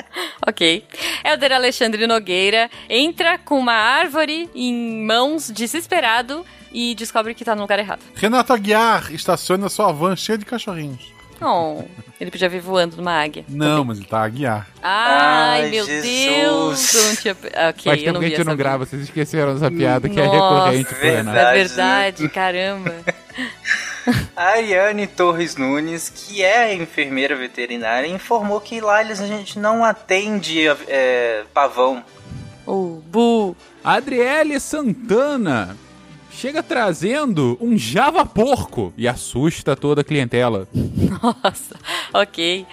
[0.45, 0.83] Ok.
[1.23, 7.61] Helder Alexandre Nogueira entra com uma árvore em mãos, desesperado, e descobre que tá no
[7.61, 7.99] lugar errado.
[8.15, 11.13] Renato Aguiar estaciona sua van cheia de cachorrinhos.
[11.39, 11.83] Oh,
[12.19, 13.43] ele podia vir voando numa águia.
[13.49, 14.67] Não, mas ele tá Aguiar.
[14.81, 16.03] Ai, Ai, meu Jesus.
[16.03, 16.93] Deus!
[16.93, 17.33] Eu não tinha...
[17.33, 20.19] Ok, Faz eu tempo não que a gente não grava, vocês esqueceram dessa piada que
[20.19, 21.37] é Nossa, recorrente Renato.
[21.37, 21.57] É Verdade.
[21.57, 22.29] verdade,
[24.05, 24.31] caramba.
[24.35, 30.67] Ariane Torres Nunes, que é enfermeira veterinária, informou que lá eles, a gente não atende
[30.87, 32.03] é, pavão.
[32.65, 33.55] O Bu.
[33.83, 35.75] Adriele Santana
[36.31, 40.67] chega trazendo um Java porco e assusta toda a clientela.
[40.73, 41.75] Nossa,
[42.13, 42.65] ok.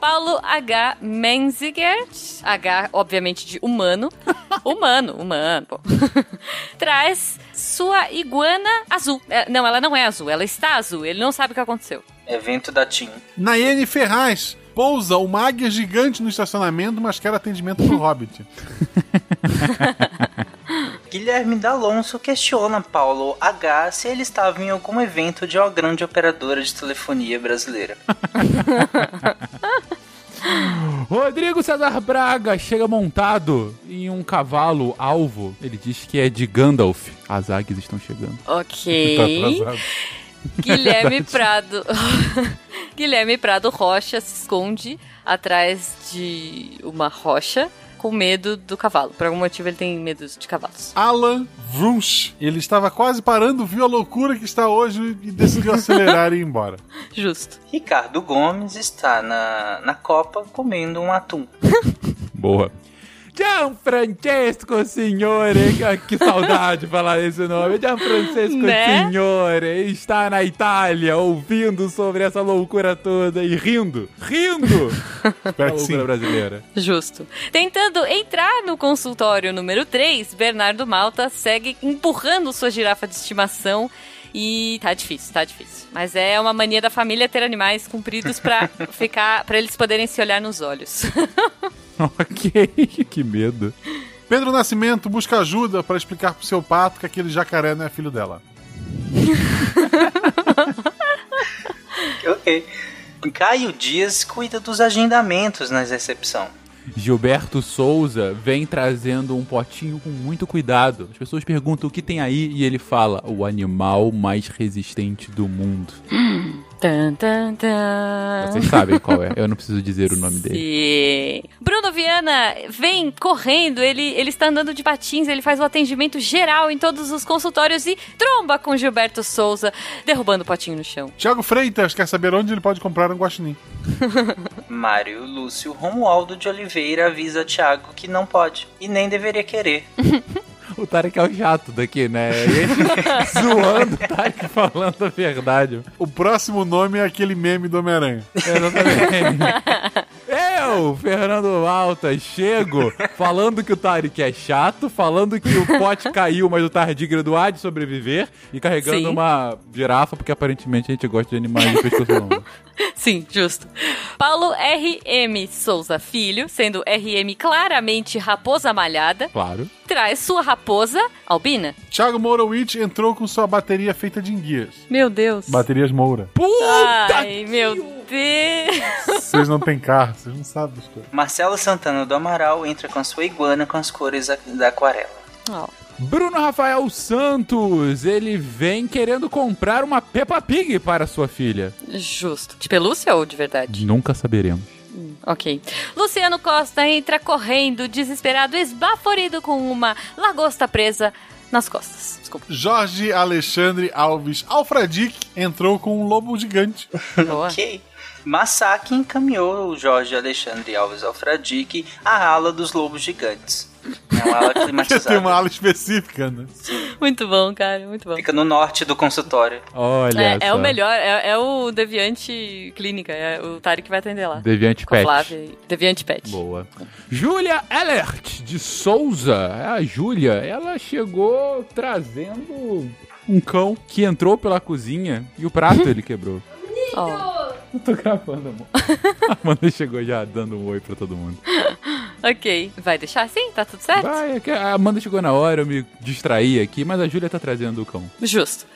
[0.00, 0.98] Paulo H.
[1.00, 2.06] Menziger,
[2.42, 4.10] H, obviamente, de humano.
[4.64, 5.80] humano, humano, pô.
[6.78, 9.20] Traz sua iguana azul.
[9.28, 11.04] É, não, ela não é azul, ela está azul.
[11.04, 12.04] Ele não sabe o que aconteceu.
[12.26, 13.10] Evento da TIM.
[13.36, 18.44] Nayene Ferraz pousa uma águia gigante no estacionamento, mas quer atendimento pro Hobbit.
[21.10, 26.62] Guilherme D'Alonso questiona Paulo H se ele estava em algum evento de uma grande operadora
[26.62, 27.96] de telefonia brasileira.
[31.08, 35.56] Rodrigo César Braga chega montado em um cavalo alvo.
[35.62, 37.08] Ele diz que é de Gandalf.
[37.28, 38.38] As águias estão chegando.
[38.46, 39.16] Ok.
[39.16, 39.80] Tá atrasado.
[40.60, 41.84] Guilherme Prado.
[42.94, 49.10] Guilherme Prado Rocha se esconde atrás de uma rocha com medo do cavalo.
[49.10, 50.92] Por algum motivo ele tem medo de cavalos.
[50.94, 52.34] Alan Vrunch.
[52.40, 56.42] Ele estava quase parando, viu a loucura que está hoje e decidiu acelerar e ir
[56.42, 56.76] embora.
[57.12, 57.58] Justo.
[57.72, 61.46] Ricardo Gomes está na, na Copa comendo um atum.
[62.32, 62.70] Boa.
[63.36, 65.74] Gianfrancesco Signore,
[66.08, 67.78] que- saudade falar esse nome.
[67.78, 69.04] Gianfrancesco Né?
[69.04, 74.90] Signore está na Itália ouvindo sobre essa loucura toda e rindo, rindo
[75.56, 76.64] da loucura brasileira.
[76.74, 77.26] Justo.
[77.52, 83.90] Tentando entrar no consultório número 3, Bernardo Malta segue empurrando sua girafa de estimação.
[84.38, 85.86] E tá difícil, tá difícil.
[85.92, 90.20] Mas é uma mania da família ter animais compridos pra ficar, para eles poderem se
[90.20, 91.04] olhar nos olhos.
[92.18, 92.66] ok,
[93.08, 93.72] que medo.
[94.28, 98.10] Pedro Nascimento busca ajuda para explicar pro seu pato que aquele jacaré não é filho
[98.10, 98.42] dela.
[102.26, 102.66] Ok.
[103.32, 106.48] Caio Dias cuida dos agendamentos na recepção.
[106.96, 111.08] Gilberto Souza vem trazendo um potinho com muito cuidado.
[111.10, 115.48] As pessoas perguntam o que tem aí e ele fala: o animal mais resistente do
[115.48, 115.92] mundo.
[116.80, 118.50] Tan, tan, tan.
[118.52, 121.48] Vocês sabem qual é, eu não preciso dizer o nome dele.
[121.60, 126.70] Bruno Viana vem correndo, ele, ele está andando de patins, ele faz o atendimento geral
[126.70, 129.72] em todos os consultórios e tromba com Gilberto Souza,
[130.04, 131.10] derrubando o potinho no chão.
[131.16, 133.56] Tiago Freitas quer saber onde ele pode comprar um guaxinim.
[134.68, 139.84] Mário Lúcio Romualdo de Oliveira avisa Thiago que não pode e nem deveria querer.
[140.76, 142.30] O Tarek é o chato daqui, né?
[142.46, 142.74] E ele
[143.32, 145.80] zoando o Tarek falando a verdade.
[145.98, 148.22] O próximo nome é aquele meme do Homem-Aranha.
[148.34, 150.06] Exatamente.
[150.58, 156.48] Eu, Fernando Malta, chego falando que o Tarek é chato, falando que o pote caiu,
[156.48, 159.06] mas o tardigrado há de sobreviver, e carregando Sim.
[159.08, 162.42] uma girafa, porque aparentemente a gente gosta de animais de pescoço longo.
[162.94, 163.66] Sim, justo.
[164.18, 169.68] Paulo RM Souza Filho, sendo RM claramente raposa malhada, Claro.
[169.86, 171.74] traz sua raposa albina.
[171.90, 174.74] Thiago Mourowitz entrou com sua bateria feita de enguias.
[174.90, 175.48] Meu Deus.
[175.48, 176.28] Baterias Moura.
[176.34, 177.16] Puta!
[177.16, 177.95] Ai, meu Deus.
[179.06, 181.10] Vocês não têm carro, vocês não sabem das coisas.
[181.12, 185.08] Marcelo Santana do Amaral entra com sua iguana com as cores da- aquarela.
[185.50, 185.68] Ó.
[185.98, 191.72] Bruno Rafael Santos, ele vem querendo comprar uma Peppa Pig para sua filha.
[191.88, 192.54] Justo.
[192.58, 193.86] De pelúcia ou de verdade?
[193.86, 194.62] Nunca saberemos.
[195.24, 195.60] Ok.
[195.96, 201.12] Luciano Costa entra correndo, desesperado, esbaforido com uma lagosta presa
[201.50, 202.18] nas costas.
[202.20, 202.46] Desculpa.
[202.48, 206.88] Jorge Alexandre Alves Alfradic entrou com um lobo gigante.
[207.26, 207.48] Boa.
[207.48, 207.80] Ok.
[208.26, 213.70] Massacre encaminhou o Jorge Alexandre Alves Alfradique à ala dos lobos gigantes.
[214.10, 215.04] É uma ala climatizada.
[215.06, 216.44] tem uma ala específica, né?
[217.00, 217.86] Muito bom, cara.
[217.86, 218.16] Muito bom.
[218.16, 219.60] Fica no norte do consultório.
[219.72, 224.00] Olha É, é o melhor, é, é o Deviante Clínica, é o Tarek que vai
[224.00, 224.40] atender lá.
[224.40, 225.04] Deviante Pet.
[225.04, 225.48] Flávia.
[225.68, 226.28] Deviante Pet.
[226.28, 226.66] Boa.
[227.08, 229.72] Júlia Ellert, de Souza.
[229.72, 232.90] A Júlia, ela chegou trazendo
[233.28, 236.42] um cão que entrou pela cozinha e o prato ele quebrou.
[236.94, 237.52] Ó.
[237.74, 238.66] Eu tô gravando, amor.
[239.28, 241.38] A Amanda chegou já dando um oi pra todo mundo.
[242.22, 242.72] Ok.
[242.78, 243.50] Vai deixar assim?
[243.52, 244.04] Tá tudo certo?
[244.04, 247.28] Vai, é que a Amanda chegou na hora, eu me distraí aqui, mas a Júlia
[247.28, 248.10] tá trazendo o cão.
[248.22, 248.66] Justo.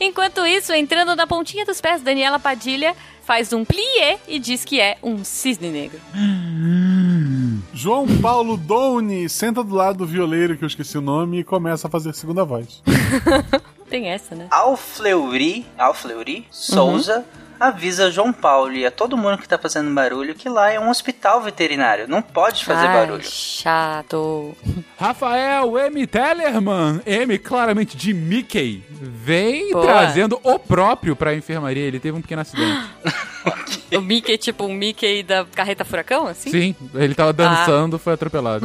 [0.00, 4.80] Enquanto isso, entrando na pontinha dos pés, Daniela Padilha faz um plié e diz que
[4.80, 6.00] é um cisne negro.
[7.72, 11.86] João Paulo Douni senta do lado do violeiro, que eu esqueci o nome, e começa
[11.86, 12.82] a fazer segunda voz.
[13.88, 14.46] Tem essa, né?
[14.50, 17.24] Alfleury, Alfleury Souza
[17.68, 20.90] avisa João Paulo e a todo mundo que tá fazendo barulho que lá é um
[20.90, 22.08] hospital veterinário.
[22.08, 23.22] Não pode fazer Ai, barulho.
[23.24, 24.56] chato.
[24.98, 26.06] Rafael M.
[26.06, 29.84] Tellerman, M claramente de Mickey, vem Boa.
[29.84, 31.82] trazendo o próprio pra enfermaria.
[31.84, 32.80] Ele teve um pequeno acidente.
[33.92, 36.50] O Mickey, tipo um Mickey da carreta furacão, assim?
[36.50, 38.64] Sim, ele tava dançando, foi atropelado.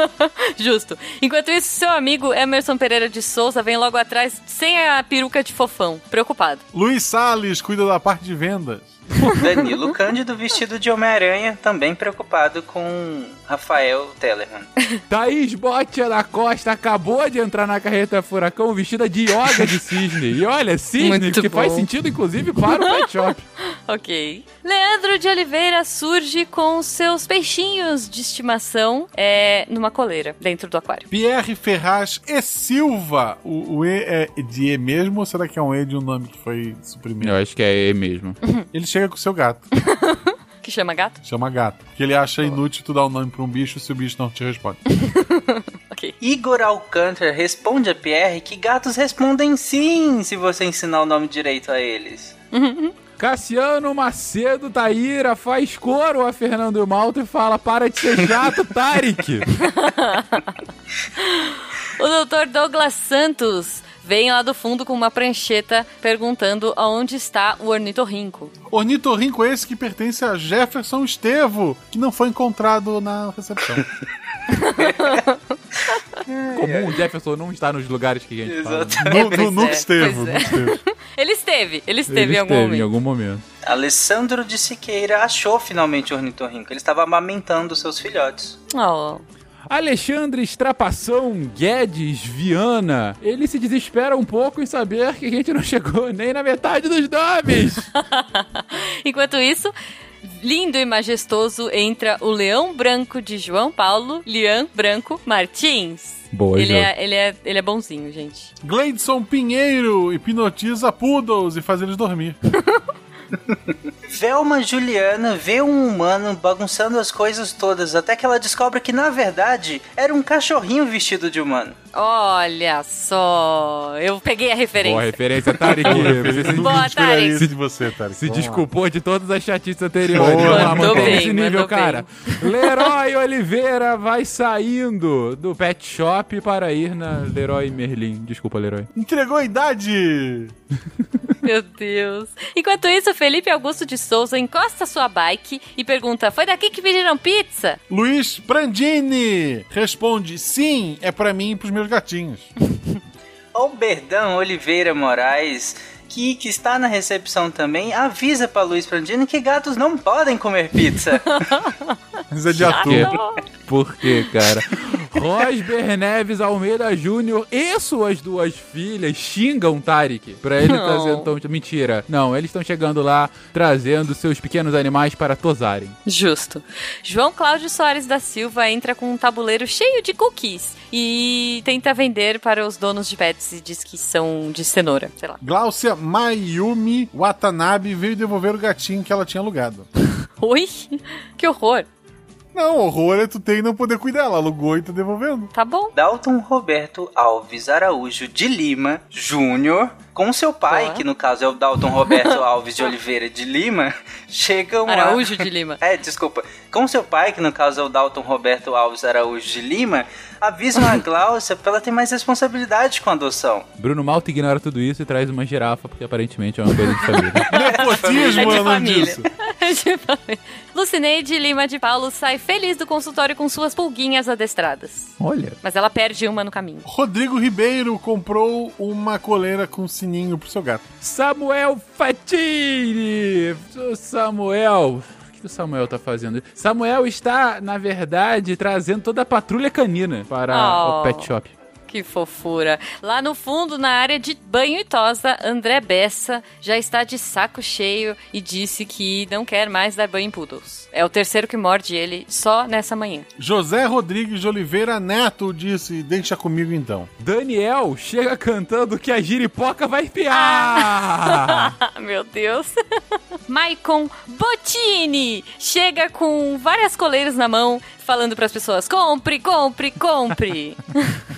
[0.56, 0.98] Justo.
[1.22, 5.52] Enquanto isso, seu amigo Emerson Pereira de Souza vem logo atrás sem a peruca de
[5.52, 6.60] fofão, preocupado.
[6.74, 8.95] Luiz Salles cuida da parte de vendas.
[9.42, 14.62] Danilo Cândido vestido de Homem-Aranha, também preocupado com Rafael Tellerman.
[15.08, 20.32] Thaís Botia da Costa acabou de entrar na carreta furacão vestida de yoga de cisne.
[20.32, 21.78] E olha, cisne, Muito que faz bom.
[21.78, 23.42] sentido inclusive para o pet shop.
[23.88, 24.44] Ok.
[24.64, 31.08] Leandro de Oliveira surge com seus peixinhos de estimação é, numa coleira, dentro do aquário.
[31.08, 33.38] Pierre Ferraz e Silva.
[33.44, 36.00] O, o E é de E mesmo ou será que é um E de um
[36.00, 37.28] nome que foi suprimido?
[37.28, 38.34] Eu acho que é mesmo.
[38.74, 39.68] Ele chega com o seu gato.
[40.62, 41.20] Que chama gato?
[41.22, 41.84] Chama gato.
[41.84, 44.28] Porque ele acha inútil tu dar o nome pra um bicho se o bicho não
[44.28, 44.78] te responde.
[46.20, 51.70] Igor Alcântara responde a Pierre que gatos respondem sim se você ensinar o nome direito
[51.70, 52.34] a eles.
[53.16, 59.38] Cassiano Macedo Taíra faz coro a Fernando Malta e fala: para de ser chato, Tarek.
[61.98, 67.66] O doutor Douglas Santos vem lá do fundo com uma prancheta perguntando aonde está o
[67.68, 68.50] ornitorrinco.
[68.70, 73.76] Ornitorrinco esse que pertence a Jefferson Estevo, que não foi encontrado na recepção.
[76.24, 78.84] Comum o Jefferson não estar nos lugares que a gente fala.
[78.84, 78.90] né?
[79.12, 80.36] Nu- nu- pois nunca é, esteve, é.
[80.38, 80.80] esteve.
[81.16, 82.78] Ele esteve, ele esteve Ele em algum esteve momento.
[82.78, 83.42] em algum momento.
[83.66, 86.72] Alessandro de Siqueira achou finalmente o ornitorrinco.
[86.72, 88.58] Ele estava amamentando seus filhotes.
[88.74, 89.18] Oh.
[89.68, 95.62] Alexandre Estrapação Guedes Viana, ele se desespera um pouco em saber que a gente não
[95.62, 97.76] chegou nem na metade dos nomes.
[99.04, 99.72] Enquanto isso,
[100.42, 106.16] lindo e majestoso entra o leão branco de João Paulo, Lian Branco Martins.
[106.32, 108.52] Boa, ele é, ele, é, ele é bonzinho, gente.
[108.64, 112.36] Gleidson Pinheiro hipnotiza poodles e faz eles dormir.
[114.08, 119.10] Velma Juliana vê um humano bagunçando as coisas todas, até que ela descobre que na
[119.10, 121.74] verdade era um cachorrinho vestido de humano.
[121.92, 124.96] Olha só, eu peguei a referência.
[124.96, 125.88] Boa referência, Tarek.
[126.44, 127.26] Se, Boa, Tarek.
[127.28, 128.14] isso de você, Tarek.
[128.14, 128.34] se lá.
[128.34, 130.34] desculpou de todas as chatices anteriores.
[130.36, 132.04] Boa, lá, mandou bem, esse nível, mandou cara.
[132.42, 138.24] Leroy Oliveira vai saindo do pet shop para ir na Leroy Merlin.
[138.24, 138.86] Desculpa, Leroy.
[138.96, 140.48] Entregou a idade!
[141.46, 142.28] Meu Deus.
[142.56, 147.16] Enquanto isso, Felipe Augusto de Souza encosta sua bike e pergunta: Foi daqui que pediram
[147.16, 147.78] pizza?
[147.88, 152.40] Luiz Brandini responde: sim, é pra mim e pros meus gatinhos.
[153.54, 155.76] O Berdão Oliveira Moraes,
[156.08, 160.70] que, que está na recepção também, avisa para Luiz Prandino que gatos não podem comer
[160.70, 161.20] pizza.
[162.30, 163.34] Mas é de ator.
[163.66, 164.62] Por quê, cara?
[165.18, 170.86] Rosber Neves Almeida Júnior e suas duas filhas xingam Tarek pra ele Não.
[170.86, 171.12] trazer.
[171.20, 172.04] Então, mentira.
[172.08, 175.90] Não, eles estão chegando lá trazendo seus pequenos animais para tosarem.
[176.06, 176.62] Justo.
[177.02, 182.38] João Cláudio Soares da Silva entra com um tabuleiro cheio de cookies e tenta vender
[182.38, 185.36] para os donos de pets e diz que são de cenoura, sei lá.
[185.42, 189.86] Glaucia Mayumi Watanabe veio devolver o gatinho que ela tinha alugado.
[190.40, 190.68] Oi?
[191.36, 191.84] Que horror.
[192.54, 194.24] Não, horror é tu ter e não poder cuidar.
[194.24, 195.46] Ela alugou e tá devolvendo.
[195.48, 195.90] Tá bom.
[195.94, 200.94] Dalton Roberto Alves Araújo de Lima Júnior, com seu pai, Boa.
[200.94, 203.92] que no caso é o Dalton Roberto Alves de Oliveira de Lima,
[204.26, 204.92] chegam a...
[204.92, 205.76] Araújo de Lima.
[205.86, 206.42] É, desculpa.
[206.72, 210.06] Com seu pai, que no caso é o Dalton Roberto Alves Araújo de Lima,
[210.40, 213.62] avisam a Glaucia pra ela ter mais responsabilidade com a adoção.
[213.78, 217.00] Bruno Malta ignora tudo isso e traz uma girafa, porque aparentemente é uma coisa de
[217.06, 217.32] família.
[217.52, 219.04] Nepotismo, É de é o nome família.
[219.04, 219.22] disso.
[220.74, 225.06] Lucineide Lima de Paulo sai feliz do consultório com suas pulguinhas adestradas.
[225.18, 225.52] Olha.
[225.62, 226.80] Mas ela perde uma no caminho.
[226.84, 230.84] Rodrigo Ribeiro comprou uma coleira com sininho pro seu gato.
[231.00, 233.56] Samuel Fatini!
[233.90, 235.02] O Samuel.
[235.28, 236.42] O que o Samuel tá fazendo?
[236.54, 241.00] Samuel está, na verdade, trazendo toda a patrulha canina para Oh.
[241.00, 241.50] o pet shop.
[241.86, 242.78] Que fofura.
[243.00, 247.62] Lá no fundo, na área de banho e tosa, André Bessa já está de saco
[247.62, 250.88] cheio e disse que não quer mais dar banho em poodles.
[250.92, 253.22] É o terceiro que morde ele só nessa manhã.
[253.38, 257.08] José Rodrigues de Oliveira Neto disse: Deixa comigo então.
[257.18, 260.34] Daniel chega cantando que a giripoca vai piar!
[260.36, 262.66] Ah, meu Deus.
[263.48, 270.76] Maicon Bottini chega com várias coleiras na mão, falando para as pessoas: compre, compre, compre.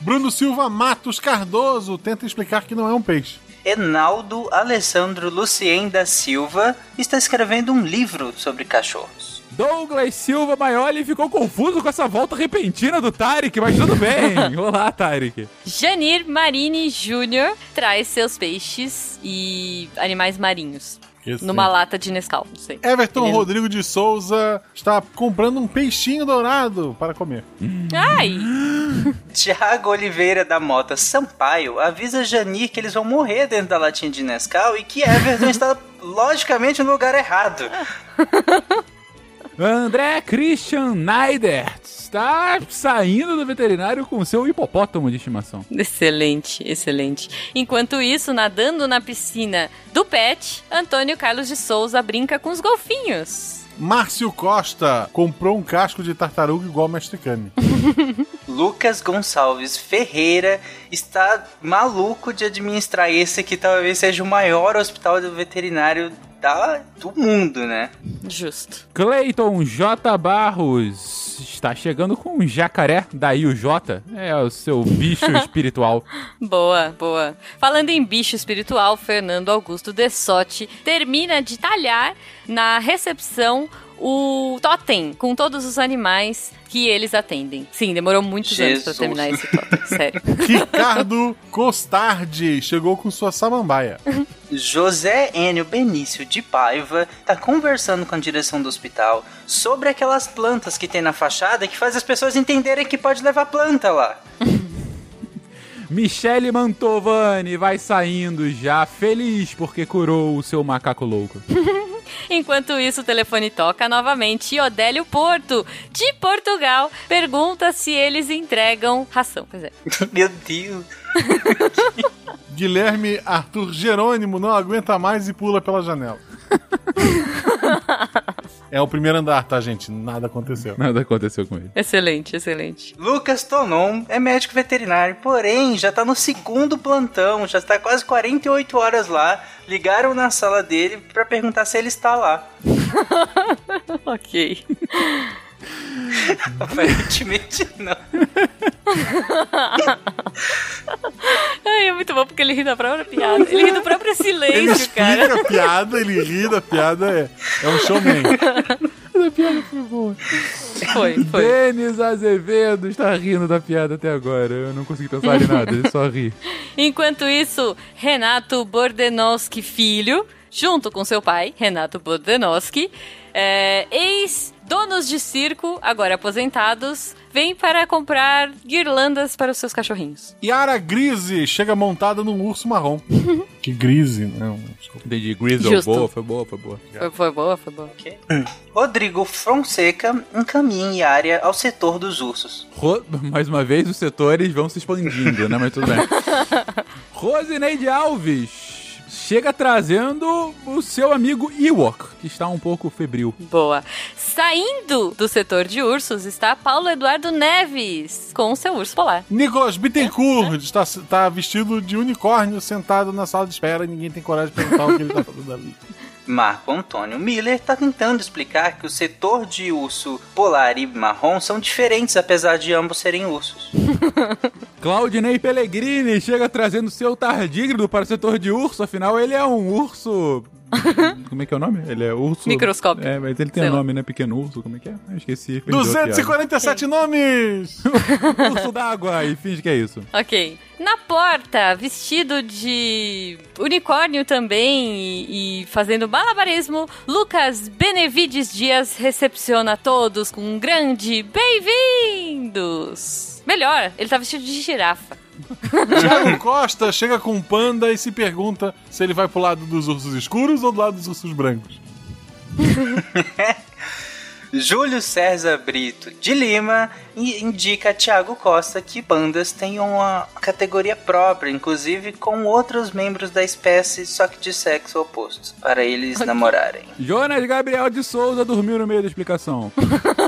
[0.00, 3.38] Bruno Silva Matos Cardoso tenta explicar que não é um peixe.
[3.64, 9.42] Enaldo Alessandro Lucien da Silva está escrevendo um livro sobre cachorros.
[9.50, 14.36] Douglas Silva Maioli ficou confuso com essa volta repentina do Tarek, mas tudo bem.
[14.56, 15.48] Olá, Tarek.
[15.66, 17.56] Janir Marini Jr.
[17.74, 21.00] traz seus peixes e animais marinhos.
[21.30, 22.78] Esse- Numa lata de Nescau, não sei.
[22.82, 27.44] Everton Ele- Rodrigo de Souza está comprando um peixinho dourado para comer.
[27.94, 28.38] Ai!
[29.32, 34.22] Tiago Oliveira da Mota Sampaio avisa Janir que eles vão morrer dentro da latinha de
[34.22, 37.64] Nescau e que Everton está logicamente no lugar errado.
[39.60, 45.66] André Christian Neidert está saindo do veterinário com seu hipopótamo de estimação.
[45.68, 47.28] Excelente, excelente.
[47.52, 53.64] Enquanto isso, nadando na piscina do pet, Antônio Carlos de Souza brinca com os golfinhos.
[53.76, 57.52] Márcio Costa comprou um casco de tartaruga igual ao Mestre Kami.
[58.46, 66.12] Lucas Gonçalves Ferreira está maluco de administrar esse que talvez seja o maior hospital veterinário
[66.40, 67.90] da, do mundo, né?
[68.28, 68.86] Justo.
[68.94, 70.16] Clayton J.
[70.16, 74.02] Barros está chegando com um jacaré, daí o J.
[74.14, 76.04] É o seu bicho espiritual.
[76.40, 77.36] Boa, boa.
[77.58, 82.14] Falando em bicho espiritual, Fernando Augusto Dessotti termina de talhar
[82.46, 83.68] na recepção
[84.00, 87.66] o totem com todos os animais que eles atendem.
[87.72, 88.98] Sim, demorou muitos anos pra Jesus.
[88.98, 90.22] terminar esse totem, sério.
[90.46, 93.98] Ricardo Costardi chegou com sua samambaia.
[94.50, 100.78] José Enio Benício de Paiva tá conversando com a direção do hospital sobre aquelas plantas
[100.78, 104.20] que tem na fachada que faz as pessoas entenderem que pode levar planta lá.
[105.90, 111.42] Michele Mantovani vai saindo já, feliz porque curou o seu macaco louco.
[112.30, 119.06] Enquanto isso, o telefone toca novamente e Odélio Porto, de Portugal, pergunta se eles entregam
[119.10, 119.46] ração.
[119.50, 119.72] Pois é.
[120.12, 120.84] Meu Deus.
[122.52, 126.18] Guilherme Arthur Jerônimo não aguenta mais e pula pela janela.
[128.70, 129.90] É o primeiro andar, tá, gente?
[129.90, 130.74] Nada aconteceu.
[130.76, 131.70] Nada aconteceu com ele.
[131.74, 132.94] Excelente, excelente.
[132.98, 138.76] Lucas Tonon é médico veterinário, porém já tá no segundo plantão, já está quase 48
[138.76, 139.42] horas lá.
[139.66, 142.46] Ligaram na sala dele pra perguntar se ele está lá.
[144.04, 144.64] ok.
[146.60, 147.96] Aparentemente não.
[151.64, 153.44] Ai, é muito bom porque ele ri da própria piada.
[153.48, 155.40] Ele ri do próprio Ele silêncio, explica cara.
[155.40, 157.28] a piada, ele ri da piada, é,
[157.62, 158.22] é um showman.
[159.26, 160.16] A piada foi boa.
[160.92, 161.42] Foi, foi.
[161.42, 164.54] Denis Azevedo está rindo da piada até agora.
[164.54, 166.32] Eu não consegui pensar em nada, ele só ri.
[166.78, 172.90] Enquanto isso, Renato Bordenowski Filho, junto com seu pai, Renato Bordenowski,
[173.34, 173.86] é,
[174.68, 180.36] ex-donos de circo, agora aposentados, vêm para comprar guirlandas para os seus cachorrinhos.
[180.44, 182.98] Yara Grise chega montada num urso marrom.
[183.62, 184.60] que grise, não.
[184.78, 185.06] Desculpa.
[185.06, 185.34] Entendi.
[185.34, 185.90] Grizzle, Justo.
[185.94, 186.80] boa, foi boa, foi boa.
[186.98, 187.90] Foi, foi boa, foi boa.
[188.74, 192.66] Rodrigo Fonseca encaminha Yária ao setor dos ursos.
[192.76, 195.56] Ro- Mais uma vez, os setores vão se expandindo, né?
[195.58, 195.96] Mas tudo bem.
[197.12, 198.67] Rosineide Alves
[199.28, 203.34] chega trazendo o seu amigo Ewok, que está um pouco febril.
[203.38, 203.84] Boa.
[204.16, 209.22] Saindo do setor de ursos está Paulo Eduardo Neves, com seu urso polar.
[209.28, 214.22] Nicolas Bittencourt está, está vestido de unicórnio sentado na sala de espera e ninguém tem
[214.22, 215.76] coragem de perguntar o que ele está fazendo ali.
[216.28, 221.58] Marco Antônio Miller está tentando explicar que o setor de urso polar e marrom são
[221.58, 223.70] diferentes, apesar de ambos serem ursos.
[224.80, 229.72] Claudinei Pellegrini chega trazendo seu tardígrado para o setor de urso, afinal ele é um
[229.72, 230.44] urso...
[231.28, 231.82] Como é que é o nome?
[231.86, 232.48] Ele é urso...
[232.48, 233.06] Microscópio.
[233.06, 233.78] É, mas ele tem Sei um lá.
[233.78, 234.02] nome, né?
[234.02, 234.94] Pequeno urso, como é que é?
[235.10, 235.60] Eu esqueci.
[235.60, 236.06] perdi a piada.
[236.08, 237.82] 247 nomes!
[238.52, 240.00] urso d'água, e finge que é isso.
[240.12, 240.58] Ok.
[240.78, 250.30] Na porta, vestido de unicórnio também e, e fazendo malabarismo, Lucas Benevides Dias recepciona todos
[250.30, 251.22] com um grande
[252.28, 253.42] bem-vindos.
[253.46, 255.16] Melhor, ele tá vestido de girafa.
[256.00, 259.88] Thiago Costa chega com um panda e se pergunta se ele vai pro lado dos
[259.88, 261.80] ursos escuros ou do lado dos ursos brancos.
[264.52, 271.50] Júlio César Brito de Lima indica a Thiago Costa que pandas têm uma categoria própria,
[271.50, 276.82] inclusive com outros membros da espécie, só que de sexo oposto, para eles namorarem.
[276.98, 279.70] Jonas Gabriel de Souza dormiu no meio da explicação.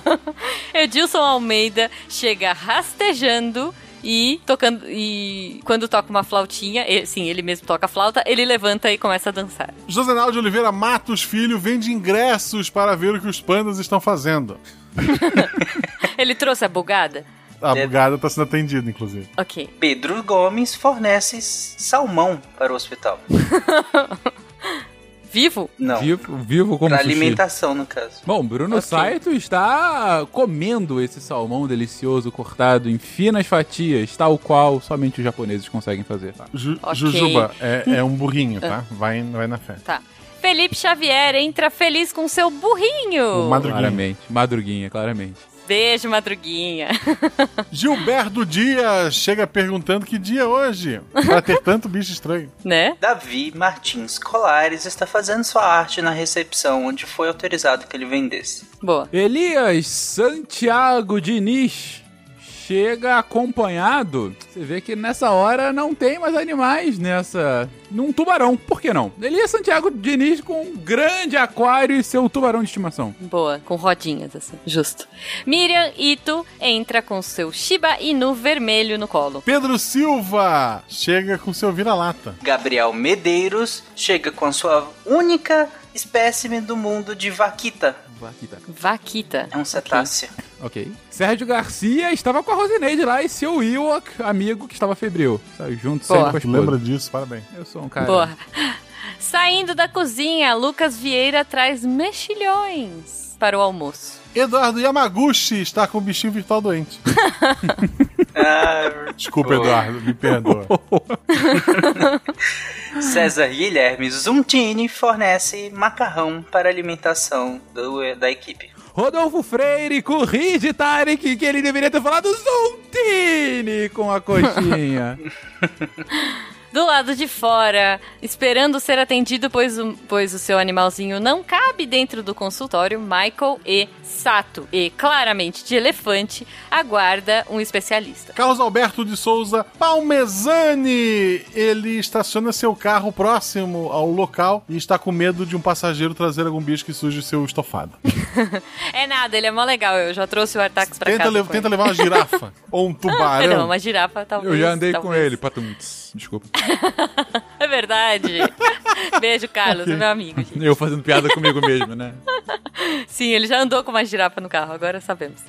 [0.75, 7.67] Edilson Almeida chega rastejando e tocando e quando toca uma flautinha, ele, sim, ele mesmo
[7.67, 9.73] toca a flauta, ele levanta e começa a dançar.
[9.87, 14.59] Josenal de Oliveira Matos Filho vende ingressos para ver o que os pandas estão fazendo.
[16.19, 17.25] Ele trouxe a bugada?
[17.63, 19.29] A bugada está sendo atendida, inclusive.
[19.37, 19.69] Ok.
[19.79, 23.21] Pedro Gomes fornece salmão para o hospital.
[25.33, 25.71] Vivo?
[25.79, 27.11] Não, Vivo, vivo como para sushi.
[27.11, 28.21] alimentação no caso.
[28.27, 28.89] Bom, Bruno Ok.
[28.89, 35.69] Saito está comendo esse salmão delicioso cortado em finas fatias, tal qual somente os japoneses
[35.69, 36.33] conseguem fazer.
[36.33, 36.47] Tá?
[36.53, 36.95] Ju- Ok.
[36.95, 38.85] Jujuba é, é um burrinho, tá?
[38.91, 39.77] Vai, vai na fé.
[39.85, 40.01] Tá.
[40.41, 43.49] Felipe Xavier entra feliz com seu burrinho.
[43.51, 43.79] Madruguinha.
[43.81, 44.19] Claramente.
[44.31, 45.35] Madruguinha, claramente.
[45.71, 46.89] Beijo, madruguinha.
[47.71, 52.51] Gilberto Dias chega perguntando que dia é hoje, para ter tanto bicho estranho.
[52.65, 52.97] né?
[53.01, 58.65] Davi Martins Colares está fazendo sua arte na recepção, onde foi autorizado que ele vendesse.
[58.83, 59.09] Boa.
[59.13, 62.03] Elias Santiago Diniz
[62.71, 64.33] chega acompanhado.
[64.49, 67.69] Você vê que nessa hora não tem mais animais nessa.
[67.91, 69.11] Num tubarão, por que não?
[69.21, 73.13] Elias Santiago Diniz com um grande aquário e seu tubarão de estimação.
[73.19, 75.09] Boa, com rodinhas assim, justo.
[75.45, 79.43] Miriam Ito entra com seu Shiba Inu vermelho no colo.
[79.43, 82.37] Pedro Silva chega com seu vira-lata.
[82.41, 87.97] Gabriel Medeiros chega com a sua única espécime do mundo de vaquita.
[88.27, 88.57] Aqui tá.
[88.69, 89.49] Vaquita.
[89.51, 90.29] É um cetáceo.
[90.61, 90.93] Ok.
[91.11, 95.41] Sérgio Garcia estava com a Rosineide lá e seu Ewok, amigo que estava febril.
[95.57, 96.31] Sabe, junto sempre Boa.
[96.31, 96.59] com a esposa.
[96.59, 97.11] Lembra disso?
[97.11, 97.45] Parabéns.
[97.57, 98.07] Eu sou um cara.
[98.07, 98.31] Boa.
[99.19, 104.21] Saindo da cozinha, Lucas Vieira traz mexilhões para o almoço.
[104.35, 107.01] Eduardo Yamaguchi está com o bichinho virtual doente.
[108.35, 109.55] Ah, Desculpa.
[109.55, 110.67] Eduardo, me perdoa.
[113.01, 118.71] César Guilherme Zuntini fornece macarrão para alimentação do- da equipe.
[118.93, 125.19] Rodolfo Freire corrige Tarek que ele deveria ter falado Zontini com a coxinha.
[126.73, 131.85] Do lado de fora, esperando ser atendido, pois o, pois o seu animalzinho não cabe
[131.85, 138.33] dentro do consultório, Michael e Sato, e claramente de elefante, aguarda um especialista.
[138.35, 141.45] Carlos Alberto de Souza Palmezani.
[141.55, 146.47] Ele estaciona seu carro próximo ao local e está com medo de um passageiro trazer
[146.47, 147.93] algum bicho que suje seu estofado.
[148.93, 149.97] é nada, ele é mó legal.
[149.97, 151.31] Eu já trouxe o Artax pra tenta casa.
[151.31, 153.59] Le tenta levar uma girafa ou um tubarão.
[153.59, 154.53] Não, uma girafa talvez.
[154.53, 155.15] Eu já andei talvez.
[155.15, 155.37] com ele,
[156.15, 156.47] Desculpa.
[157.61, 158.39] É verdade.
[159.21, 160.41] Beijo, Carlos, é meu amigo.
[160.41, 160.65] Gente.
[160.65, 162.15] Eu fazendo piada comigo mesmo, né?
[163.07, 165.43] Sim, ele já andou com uma girafa no carro, agora sabemos.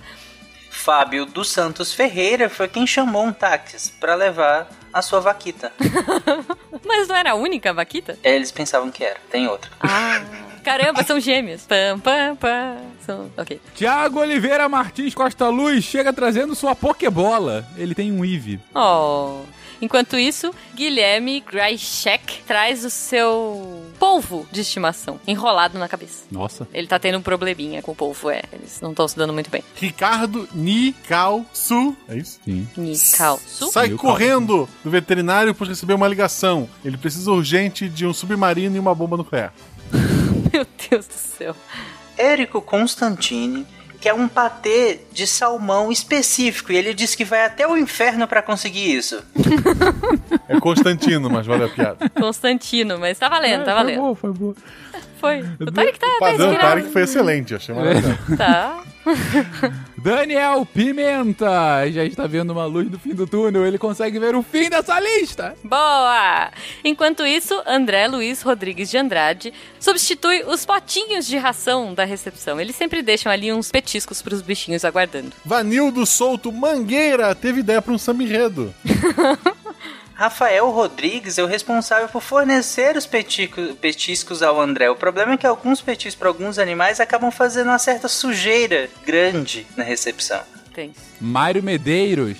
[0.70, 5.72] Fábio dos Santos Ferreira foi quem chamou um táxi para levar a sua vaquita.
[6.86, 8.20] Mas não era a única vaquita?
[8.24, 9.72] É, Eles pensavam que era, tem outra.
[9.80, 10.22] Ah,
[10.62, 11.64] caramba, são gêmeos.
[11.66, 12.78] Pam, pam, pam.
[13.06, 13.32] São...
[13.38, 13.62] Ok.
[13.74, 17.66] Tiago Oliveira Martins Costa Luz chega trazendo sua Pokébola.
[17.78, 18.60] Ele tem um Eevee.
[18.76, 19.44] Oh.
[19.82, 26.26] Enquanto isso, Guilherme Graichek traz o seu polvo de estimação enrolado na cabeça.
[26.32, 26.68] Nossa.
[26.74, 28.44] Ele tá tendo um probleminha com o polvo, é.
[28.54, 29.64] Eles não estão se dando muito bem.
[29.76, 31.96] Ricardo Nikalsu.
[32.08, 32.40] É isso?
[32.46, 32.68] Sim.
[32.78, 33.72] Nikalsu?
[33.72, 36.70] Sai correndo do veterinário por receber uma ligação.
[36.86, 39.54] Ele precisa urgente de um submarino e uma bomba nuclear.
[40.54, 41.56] Meu Deus do céu.
[42.18, 43.66] Érico Constantini
[44.02, 48.42] quer um patê de salmão específico e ele disse que vai até o inferno para
[48.42, 49.24] conseguir isso.
[50.50, 52.10] É Constantino, mas valeu a piada.
[52.10, 54.00] Constantino, mas tá valendo, tá É, Foi valendo.
[54.02, 54.56] boa, foi boa.
[55.22, 55.40] Foi.
[55.62, 56.70] O Tarek tá, O tá padrão inspirado.
[56.70, 58.18] Tarek foi excelente, achei maravilhoso.
[58.36, 58.84] Tá.
[59.98, 63.66] Daniel Pimenta já está vendo uma luz no fim do túnel.
[63.66, 65.56] Ele consegue ver o fim dessa lista.
[65.64, 66.52] Boa!
[66.84, 72.60] Enquanto isso, André Luiz Rodrigues de Andrade substitui os potinhos de ração da recepção.
[72.60, 75.32] Eles sempre deixam ali uns petiscos pros bichinhos aguardando.
[75.46, 78.74] Vanildo Souto Mangueira teve ideia para um samba enredo.
[80.26, 84.88] Rafael Rodrigues é o responsável por fornecer os petico- petiscos ao André.
[84.88, 89.66] O problema é que alguns petiscos para alguns animais acabam fazendo uma certa sujeira grande
[89.76, 90.40] na recepção.
[90.76, 90.94] Tem.
[91.20, 92.38] Mário Medeiros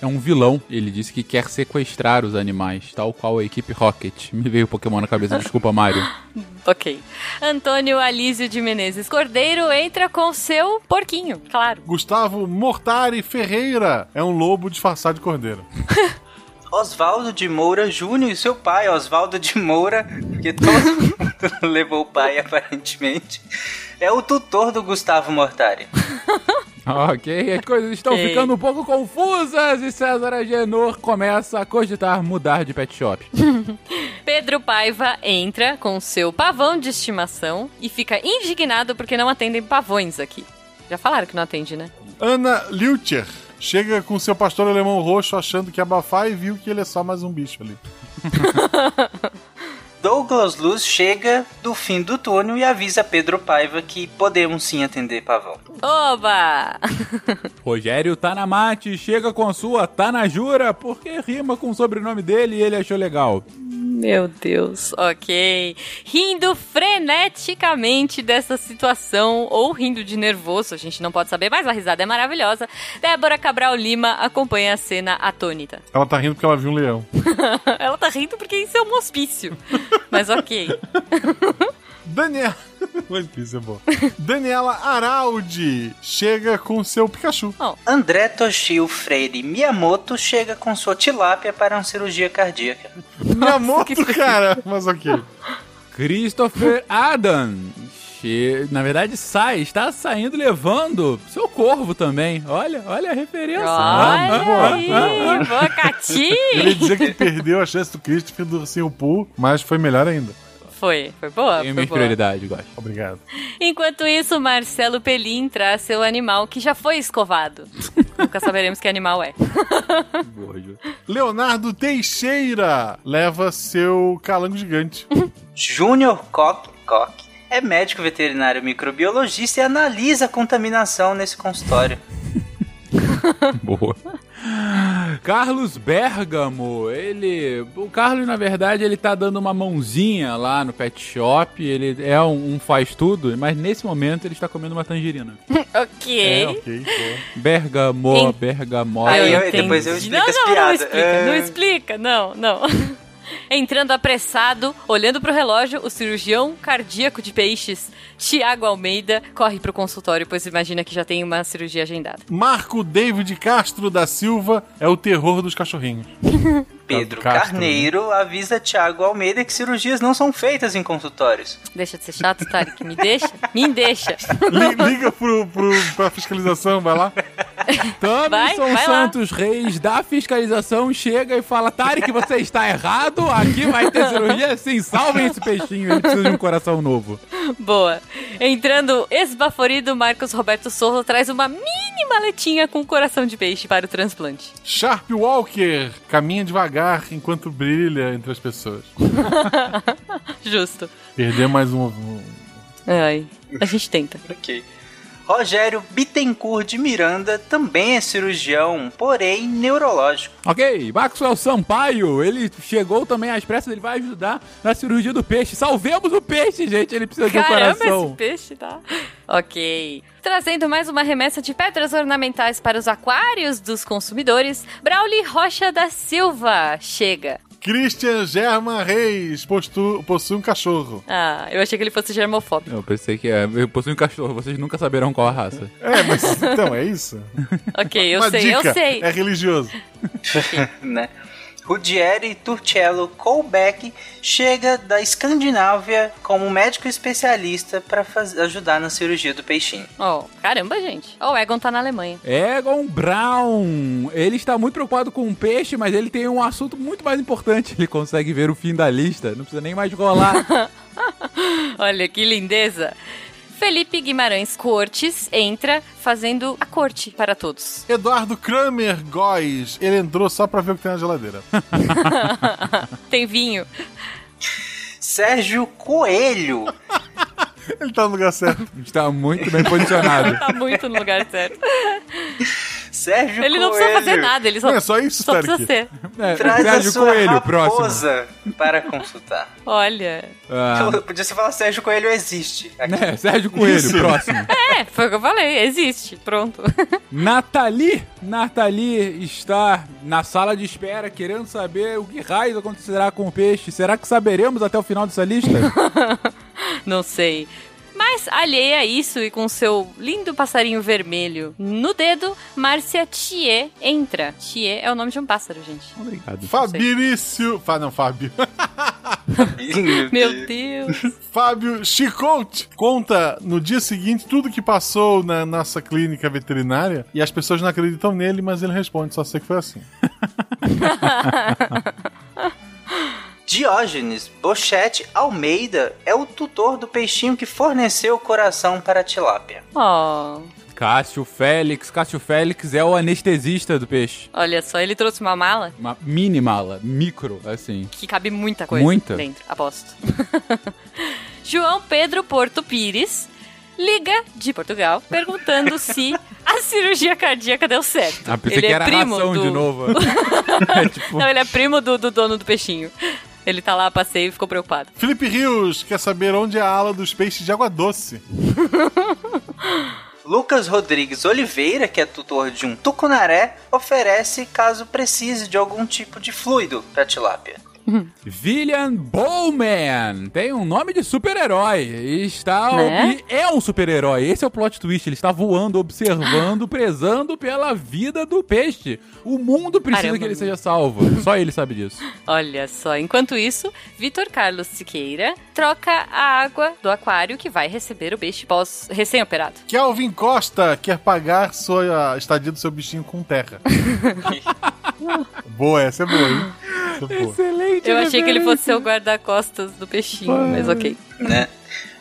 [0.00, 0.62] é um vilão.
[0.70, 4.32] Ele disse que quer sequestrar os animais, tal qual a equipe Rocket.
[4.32, 6.06] Me veio o Pokémon na cabeça, desculpa, Mário.
[6.66, 7.00] Ok.
[7.40, 11.80] Antônio Alísio de Menezes Cordeiro entra com seu porquinho, claro.
[11.86, 15.64] Gustavo Mortari Ferreira é um lobo disfarçado de cordeiro.
[16.80, 20.68] Oswaldo de Moura Júnior e seu pai, Oswaldo de Moura, porque todo
[21.00, 21.16] mundo
[21.62, 23.40] levou o pai aparentemente,
[23.98, 25.88] é o tutor do Gustavo Mortari.
[26.86, 28.28] ok, as coisas estão Ok.
[28.28, 33.24] ficando um pouco confusas e César Agenor começa a cogitar mudar de pet shop.
[34.26, 40.20] Pedro Paiva entra com seu pavão de estimação e fica indignado porque não atendem pavões
[40.20, 40.44] aqui.
[40.90, 41.90] Já falaram que não atende, né?
[42.20, 43.26] Ana Lutcher
[43.58, 47.02] chega com seu pastor alemão roxo achando que abafar e viu que ele é só
[47.02, 47.76] mais um bicho ali.
[50.06, 55.20] Douglas Luz chega do fim do túnel e avisa Pedro Paiva que podemos sim atender
[55.22, 55.58] pavão.
[55.82, 56.78] Oba!
[57.64, 62.96] Rogério Tanamate chega com sua Tanajura porque rima com o sobrenome dele e ele achou
[62.96, 63.42] legal.
[63.96, 65.74] Meu Deus, ok.
[66.04, 71.72] Rindo freneticamente dessa situação, ou rindo de nervoso, a gente não pode saber, mas a
[71.72, 72.68] risada é maravilhosa.
[73.00, 75.80] Débora Cabral Lima acompanha a cena atônita.
[75.94, 77.06] Ela tá rindo porque ela viu um leão.
[77.78, 79.56] Ela tá rindo porque isso é um hospício.
[80.16, 80.68] Mas ok.
[82.06, 82.56] Daniela.
[83.36, 83.78] Isso é bom.
[84.18, 87.54] Daniela Araldi chega com seu Pikachu.
[87.86, 92.90] André Toshio Freire Miyamoto chega com sua tilápia para uma cirurgia cardíaca.
[93.22, 94.58] Miyamoto, cara.
[94.64, 95.20] Mas ok.
[95.92, 97.54] Christopher Adam.
[98.26, 102.42] Che- Na verdade, sai, está saindo levando seu corvo também.
[102.48, 103.62] Olha, olha a referência.
[103.62, 105.44] Olha Ah, aí, ah, ah, ah.
[105.44, 106.28] boa Cati.
[106.52, 110.32] Ele dizia que perdeu a chance do Christopher do Ursinho Poo, mas foi melhor ainda.
[110.78, 111.96] Foi, foi boa, Tem minha boa.
[111.98, 112.66] prioridade, gosto.
[112.76, 113.18] Obrigado.
[113.58, 117.64] Enquanto isso, Marcelo Pelim traz seu animal que já foi escovado.
[118.18, 119.32] Nunca saberemos que animal é.
[121.08, 125.06] Leonardo Teixeira leva seu calango gigante.
[125.54, 126.68] Júnior Koch
[127.50, 131.98] é médico veterinário microbiologista e analisa a contaminação nesse consultório.
[133.62, 133.96] Boa.
[135.22, 137.66] Carlos Bergamo, ele.
[137.74, 141.62] O Carlos, na verdade, ele tá dando uma mãozinha lá no pet shop.
[141.64, 145.34] Ele é um, um faz tudo, mas nesse momento ele está comendo uma tangerina.
[145.74, 146.42] ok.
[146.42, 146.84] É, ok.
[146.84, 147.40] pô.
[147.40, 149.06] Bergamo, Em- Bergamo.
[149.06, 151.26] Aí eu- depois eu explico não, as não, não explica, É.
[151.26, 152.60] não explica, não, não.
[153.50, 160.26] Entrando apressado, olhando pro relógio, o cirurgião cardíaco de peixes, Tiago Almeida, corre pro consultório,
[160.26, 162.18] pois imagina que já tem uma cirurgia agendada.
[162.30, 166.06] Marco David Castro da Silva é o terror dos cachorrinhos.
[166.86, 171.58] Pedro Castro, Carneiro avisa Tiago Almeida que cirurgias não são feitas em consultórios.
[171.74, 172.84] Deixa de ser chato, Tarek.
[172.84, 173.28] Me deixa?
[173.52, 174.16] Me deixa.
[174.52, 177.12] Li- liga pro, pro, pra fiscalização, vai lá.
[178.00, 178.76] Thomson.
[178.84, 184.56] Santos Reis da fiscalização chega e fala: Tarek, você está errado, aqui vai ter cirurgia.
[184.56, 187.18] Sim, salvem esse peixinho, ele precisa de um coração novo.
[187.58, 188.00] Boa.
[188.40, 191.62] Entrando esbaforido, Marcos Roberto Sorro traz uma mini
[192.08, 194.52] maletinha com coração de peixe para o transplante.
[194.64, 198.84] Sharp Walker caminha devagar enquanto brilha entre as pessoas.
[200.44, 200.88] Justo.
[201.14, 201.86] Perder mais um.
[201.86, 202.20] um-
[202.86, 203.26] Ai,
[203.60, 204.18] a gente tenta.
[204.30, 204.62] Ok.
[205.26, 210.34] Rogério Bittencourt de Miranda também é cirurgião, porém neurológico.
[210.46, 215.56] Ok, Maxwell Sampaio, ele chegou também às pressas, ele vai ajudar na cirurgia do peixe.
[215.56, 218.06] Salvemos o peixe, gente, ele precisa de um Caramba, coração.
[218.06, 218.78] esse peixe tá.
[219.26, 220.02] Ok.
[220.22, 225.90] Trazendo mais uma remessa de pedras ornamentais para os aquários dos consumidores, Brauli Rocha da
[225.90, 227.40] Silva chega.
[227.66, 231.02] Christian Germa Reis postu- possui um cachorro.
[231.08, 232.76] Ah, eu achei que ele fosse germofóbico.
[232.76, 235.68] Eu pensei que é, eu possui um cachorro, vocês nunca saberão qual a raça.
[235.80, 237.20] É, mas então, é isso?
[237.76, 239.02] Ok, eu Uma sei, dica, eu sei.
[239.02, 239.70] É religioso.
[240.80, 241.08] né?
[241.66, 248.06] Rudieri Turcello Colbeck chega da Escandinávia como médico especialista para
[248.44, 249.84] ajudar na cirurgia do peixinho.
[249.98, 251.16] Oh, caramba, gente.
[251.20, 252.20] Oh, o Egon tá na Alemanha.
[252.24, 257.04] Egon Brown, ele está muito preocupado com o peixe, mas ele tem um assunto muito
[257.04, 257.74] mais importante.
[257.76, 260.70] Ele consegue ver o fim da lista, não precisa nem mais rolar.
[261.78, 262.94] Olha que lindeza.
[263.58, 267.88] Felipe Guimarães Cortes entra fazendo a corte para todos.
[267.88, 271.42] Eduardo Kramer Góes, ele entrou só pra ver o que tem na geladeira.
[273.08, 273.66] Tem vinho.
[275.00, 276.66] Sérgio Coelho.
[277.80, 278.66] Ele tá no lugar certo.
[278.84, 280.38] Está muito bem posicionado.
[280.38, 281.58] Tá muito no lugar certo.
[282.90, 283.84] Sérgio Ele não Coelho.
[283.84, 285.88] precisa fazer nada, ele só, Não, é só isso, só precisa ser.
[286.18, 288.52] É, Traz Sérgio a sua Coelho, próximo.
[288.56, 289.48] para consultar.
[289.66, 290.24] Olha.
[290.50, 292.72] Ah, Podia você falar Sérgio Coelho existe.
[292.78, 292.92] Aqui.
[292.92, 293.98] né, Sérgio Coelho, Isso.
[293.98, 294.38] próximo.
[294.78, 296.16] É, foi o que eu falei, existe.
[296.16, 296.62] Pronto.
[297.12, 303.32] Nathalie, Nathalie está na sala de espera querendo saber o que raios acontecerá com o
[303.32, 303.70] peixe.
[303.70, 305.50] Será que saberemos até o final dessa lista?
[306.84, 307.48] Não sei.
[307.96, 314.32] Mas, alheia a isso e com seu lindo passarinho vermelho no dedo, Márcia Thier entra.
[314.32, 315.86] Thier é o nome de um pássaro, gente.
[315.98, 316.46] Obrigado.
[316.46, 317.58] Fabrício.
[317.60, 318.30] Fá, não, Fábio.
[320.12, 321.02] Meu Deus.
[321.32, 327.30] Fábio Chicote conta no dia seguinte tudo que passou na nossa clínica veterinária e as
[327.30, 329.80] pessoas não acreditam nele, mas ele responde, só sei que foi assim.
[333.46, 339.62] Diógenes Bochete Almeida é o tutor do peixinho que forneceu o coração para a tilápia.
[339.72, 340.42] Oh,
[340.74, 341.88] Cássio Félix.
[341.88, 344.28] Cássio Félix é o anestesista do peixe.
[344.32, 347.88] olha só, ele trouxe uma mala Uma mini mala, micro, assim.
[347.90, 349.14] que cabe muita coisa Muita?
[349.14, 349.94] dentro, aposto.
[351.44, 353.28] João Pedro Porto Pires
[353.78, 358.28] liga de Portugal perguntando se a cirurgia cardíaca deu certo.
[358.28, 359.40] Ah, pensei ele que é era primo ração do...
[359.42, 359.86] de novo.
[360.74, 362.90] é tipo, Não, ele é primo do, do dono do peixinho.
[363.46, 364.90] Ele tá lá a passeio e ficou preocupado.
[364.96, 368.20] Felipe Rios quer saber onde é a ala dos peixes de água doce.
[370.26, 376.18] Lucas Rodrigues Oliveira, que é tutor de um tucunaré, oferece caso precise de algum tipo
[376.18, 377.60] de fluido para tilápia.
[378.44, 381.82] William Bowman tem um nome de super-herói.
[382.24, 383.18] Está Né?
[383.28, 384.24] e é um super-herói.
[384.24, 385.08] Esse é o plot twist.
[385.08, 388.98] Ele está voando, observando, prezando pela vida do peixe.
[389.24, 391.22] O mundo precisa Caramba, que ele seja salvo.
[391.22, 391.98] Só ele sabe disso.
[392.26, 398.12] Olha só, enquanto isso, Vitor Carlos Siqueira troca a água do aquário que vai receber
[398.12, 399.54] o peixe pós recém-operado.
[399.66, 403.60] Kelvin Costa quer pagar sua estadia do seu bichinho com terra.
[405.56, 406.52] boa, essa é boa, hein?
[406.96, 407.30] Essa é boa.
[407.32, 407.88] Excelente.
[407.90, 410.96] Eu achei que ele fosse ser o guarda-costas do peixinho, mas ok.
[411.18, 411.48] né?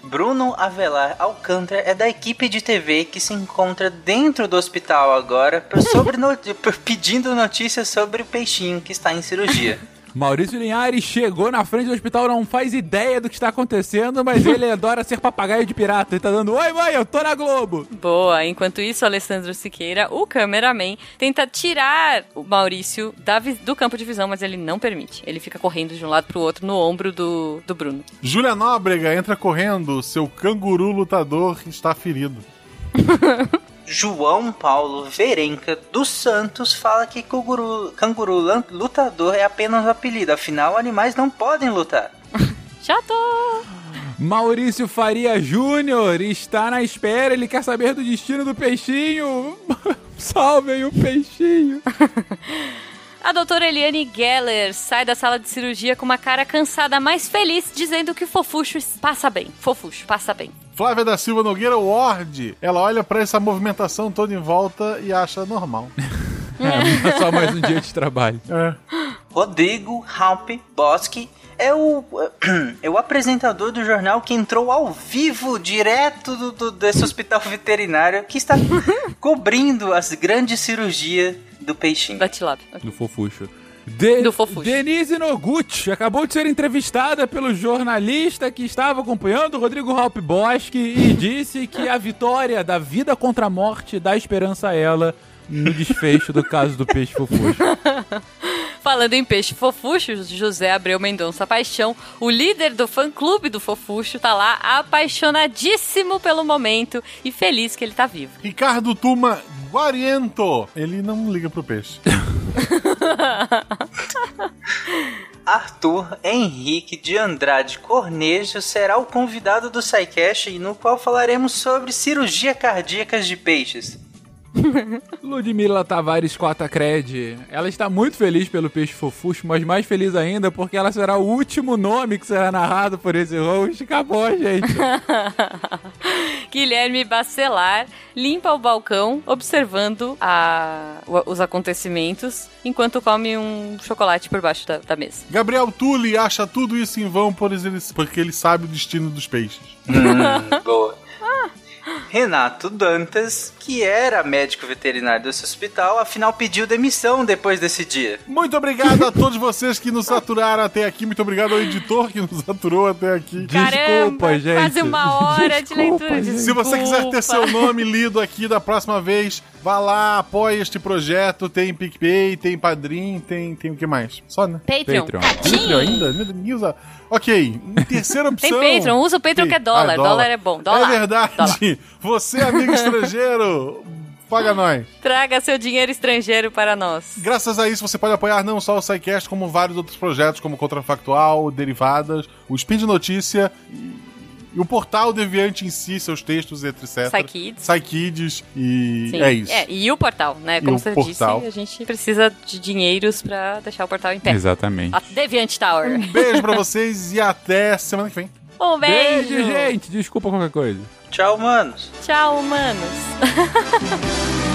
[0.04, 5.62] Bruno Avelar Alcântara é da equipe de TV que se encontra dentro do hospital agora
[5.62, 9.80] por- sobre no- por- pedindo notícias sobre o peixinho que está em cirurgia.
[10.16, 14.46] Maurício Linhares chegou na frente do hospital, não faz ideia do que está acontecendo, mas
[14.46, 16.16] ele adora ser papagaio de pirata.
[16.16, 17.86] Ele tá dando, oi mãe, eu tô na Globo.
[18.02, 24.06] Boa, enquanto isso, Alessandro Siqueira, o cameraman, tenta tirar o Maurício da do campo de
[24.06, 25.22] visão, mas ele não permite.
[25.28, 28.02] Ele fica correndo de um lado pro outro no ombro do, do Bruno.
[28.22, 32.42] Júlia Nóbrega entra correndo, seu canguru lutador está ferido.
[33.86, 38.40] João Paulo Verenca dos Santos fala que canguru, canguru
[38.72, 42.12] lutador é apenas um apelido, afinal animais não podem lutar.
[42.82, 43.14] Chato!
[44.18, 49.58] Maurício Faria Júnior está na espera, ele quer saber do destino do peixinho.
[50.18, 51.82] Salvem o peixinho.
[53.26, 57.72] A doutora Eliane Geller sai da sala de cirurgia com uma cara cansada, mas feliz,
[57.74, 59.48] dizendo que o fofucho passa bem.
[59.60, 60.52] Fofucho, passa bem.
[60.76, 62.56] Flávia da Silva Nogueira Ward.
[62.62, 65.90] Ela olha pra essa movimentação toda em volta e acha normal.
[66.58, 68.40] É, só mais um dia de trabalho.
[68.50, 68.74] É.
[69.30, 71.30] Rodrigo Halpe Bosque
[71.60, 72.02] é o,
[72.82, 78.24] é o apresentador do jornal que entrou ao vivo, direto do, do- desse hospital veterinário,
[78.24, 78.56] que está
[79.20, 82.18] cobrindo as grandes cirurgias do peixinho.
[82.20, 82.66] Da tilápia.
[82.84, 83.50] Do fofucho.
[83.88, 84.64] De- Do fofucho.
[84.64, 90.78] Denise Noguchi acabou de ser entrevistada pelo jornalista que estava acompanhando o Rodrigo Halp Bosque
[90.80, 95.14] e disse que a vitória da vida contra a morte dá esperança a ela
[95.48, 97.60] no desfecho do caso do peixe fofucho.
[98.86, 104.32] Falando em peixe fofucho, José Abreu Mendonça Paixão, o líder do fã-clube do fofucho, tá
[104.32, 108.34] lá apaixonadíssimo pelo momento e feliz que ele tá vivo.
[108.44, 109.42] Ricardo Tuma
[109.72, 110.70] Guariento.
[110.76, 112.00] Ele não liga pro peixe.
[115.44, 122.54] Arthur Henrique de Andrade Cornejo será o convidado do SciCast, no qual falaremos sobre cirurgia
[122.54, 124.05] cardíacas de peixes.
[125.22, 127.38] Ludmila Tavares Cota Cred.
[127.50, 131.24] Ela está muito feliz pelo peixe fofucho, mas mais feliz ainda porque ela será o
[131.26, 133.84] último nome que será narrado por esse host.
[133.84, 134.68] Acabou, gente.
[136.52, 137.86] Guilherme Bacelar
[138.16, 144.96] limpa o balcão observando a- os acontecimentos enquanto come um chocolate por baixo da, da
[144.96, 145.24] mesa.
[145.30, 147.34] Gabriel Tulli acha tudo isso em vão
[147.94, 149.60] porque ele sabe o destino dos peixes.
[150.64, 150.98] Boa.
[152.10, 158.20] Renato Dantas, que era médico veterinário desse hospital, afinal pediu demissão depois desse dia.
[158.28, 161.06] Muito obrigado a todos vocês que nos aturaram até aqui.
[161.06, 163.48] Muito obrigado ao editor que nos aturou até aqui.
[163.48, 166.24] Caramba, quase uma hora de leitura.
[166.24, 170.80] Se você quiser ter seu nome lido aqui da próxima vez, vá lá, apoie este
[170.80, 171.50] projeto.
[171.50, 174.22] Tem PicPay, tem Padrim, tem, tem o que mais?
[174.28, 174.62] Só, né?
[174.66, 175.06] Patreon.
[175.06, 175.22] Patreon.
[175.22, 176.14] Patreon ainda?
[176.14, 176.76] Meu Deus,
[177.10, 178.74] Ok, terceira Tem opção.
[178.74, 179.94] Patreon, usa o Patreon que é dólar.
[179.94, 180.30] Ah, dólar.
[180.30, 180.62] é bom.
[180.62, 180.92] Dólar.
[180.92, 181.80] É verdade.
[182.02, 183.84] Você, amigo estrangeiro,
[184.30, 184.86] paga nós.
[185.02, 187.14] Traga seu dinheiro estrangeiro para nós.
[187.18, 190.58] Graças a isso, você pode apoiar não só o SciCast, como vários outros projetos, como
[190.58, 194.05] Contrafactual, Derivadas, o Spin de Notícia e,
[194.56, 197.12] e o portal Deviante em si, seus textos, etc.
[197.12, 197.62] Psykids.
[197.68, 199.22] Psykids, e Sim.
[199.22, 199.52] é isso.
[199.68, 200.62] e o portal, né?
[200.62, 201.40] Como o você portal.
[201.42, 204.32] disse, a gente precisa de dinheiros pra deixar o portal em pé.
[204.32, 204.96] Exatamente.
[204.96, 206.00] A Deviant Tower.
[206.00, 208.30] Um beijo pra vocês e até semana que vem.
[208.60, 209.30] Um beijo.
[209.30, 209.92] Beijo, gente.
[209.92, 210.80] Desculpa qualquer coisa.
[211.12, 211.92] Tchau, manos.
[212.06, 212.90] Tchau, humanos.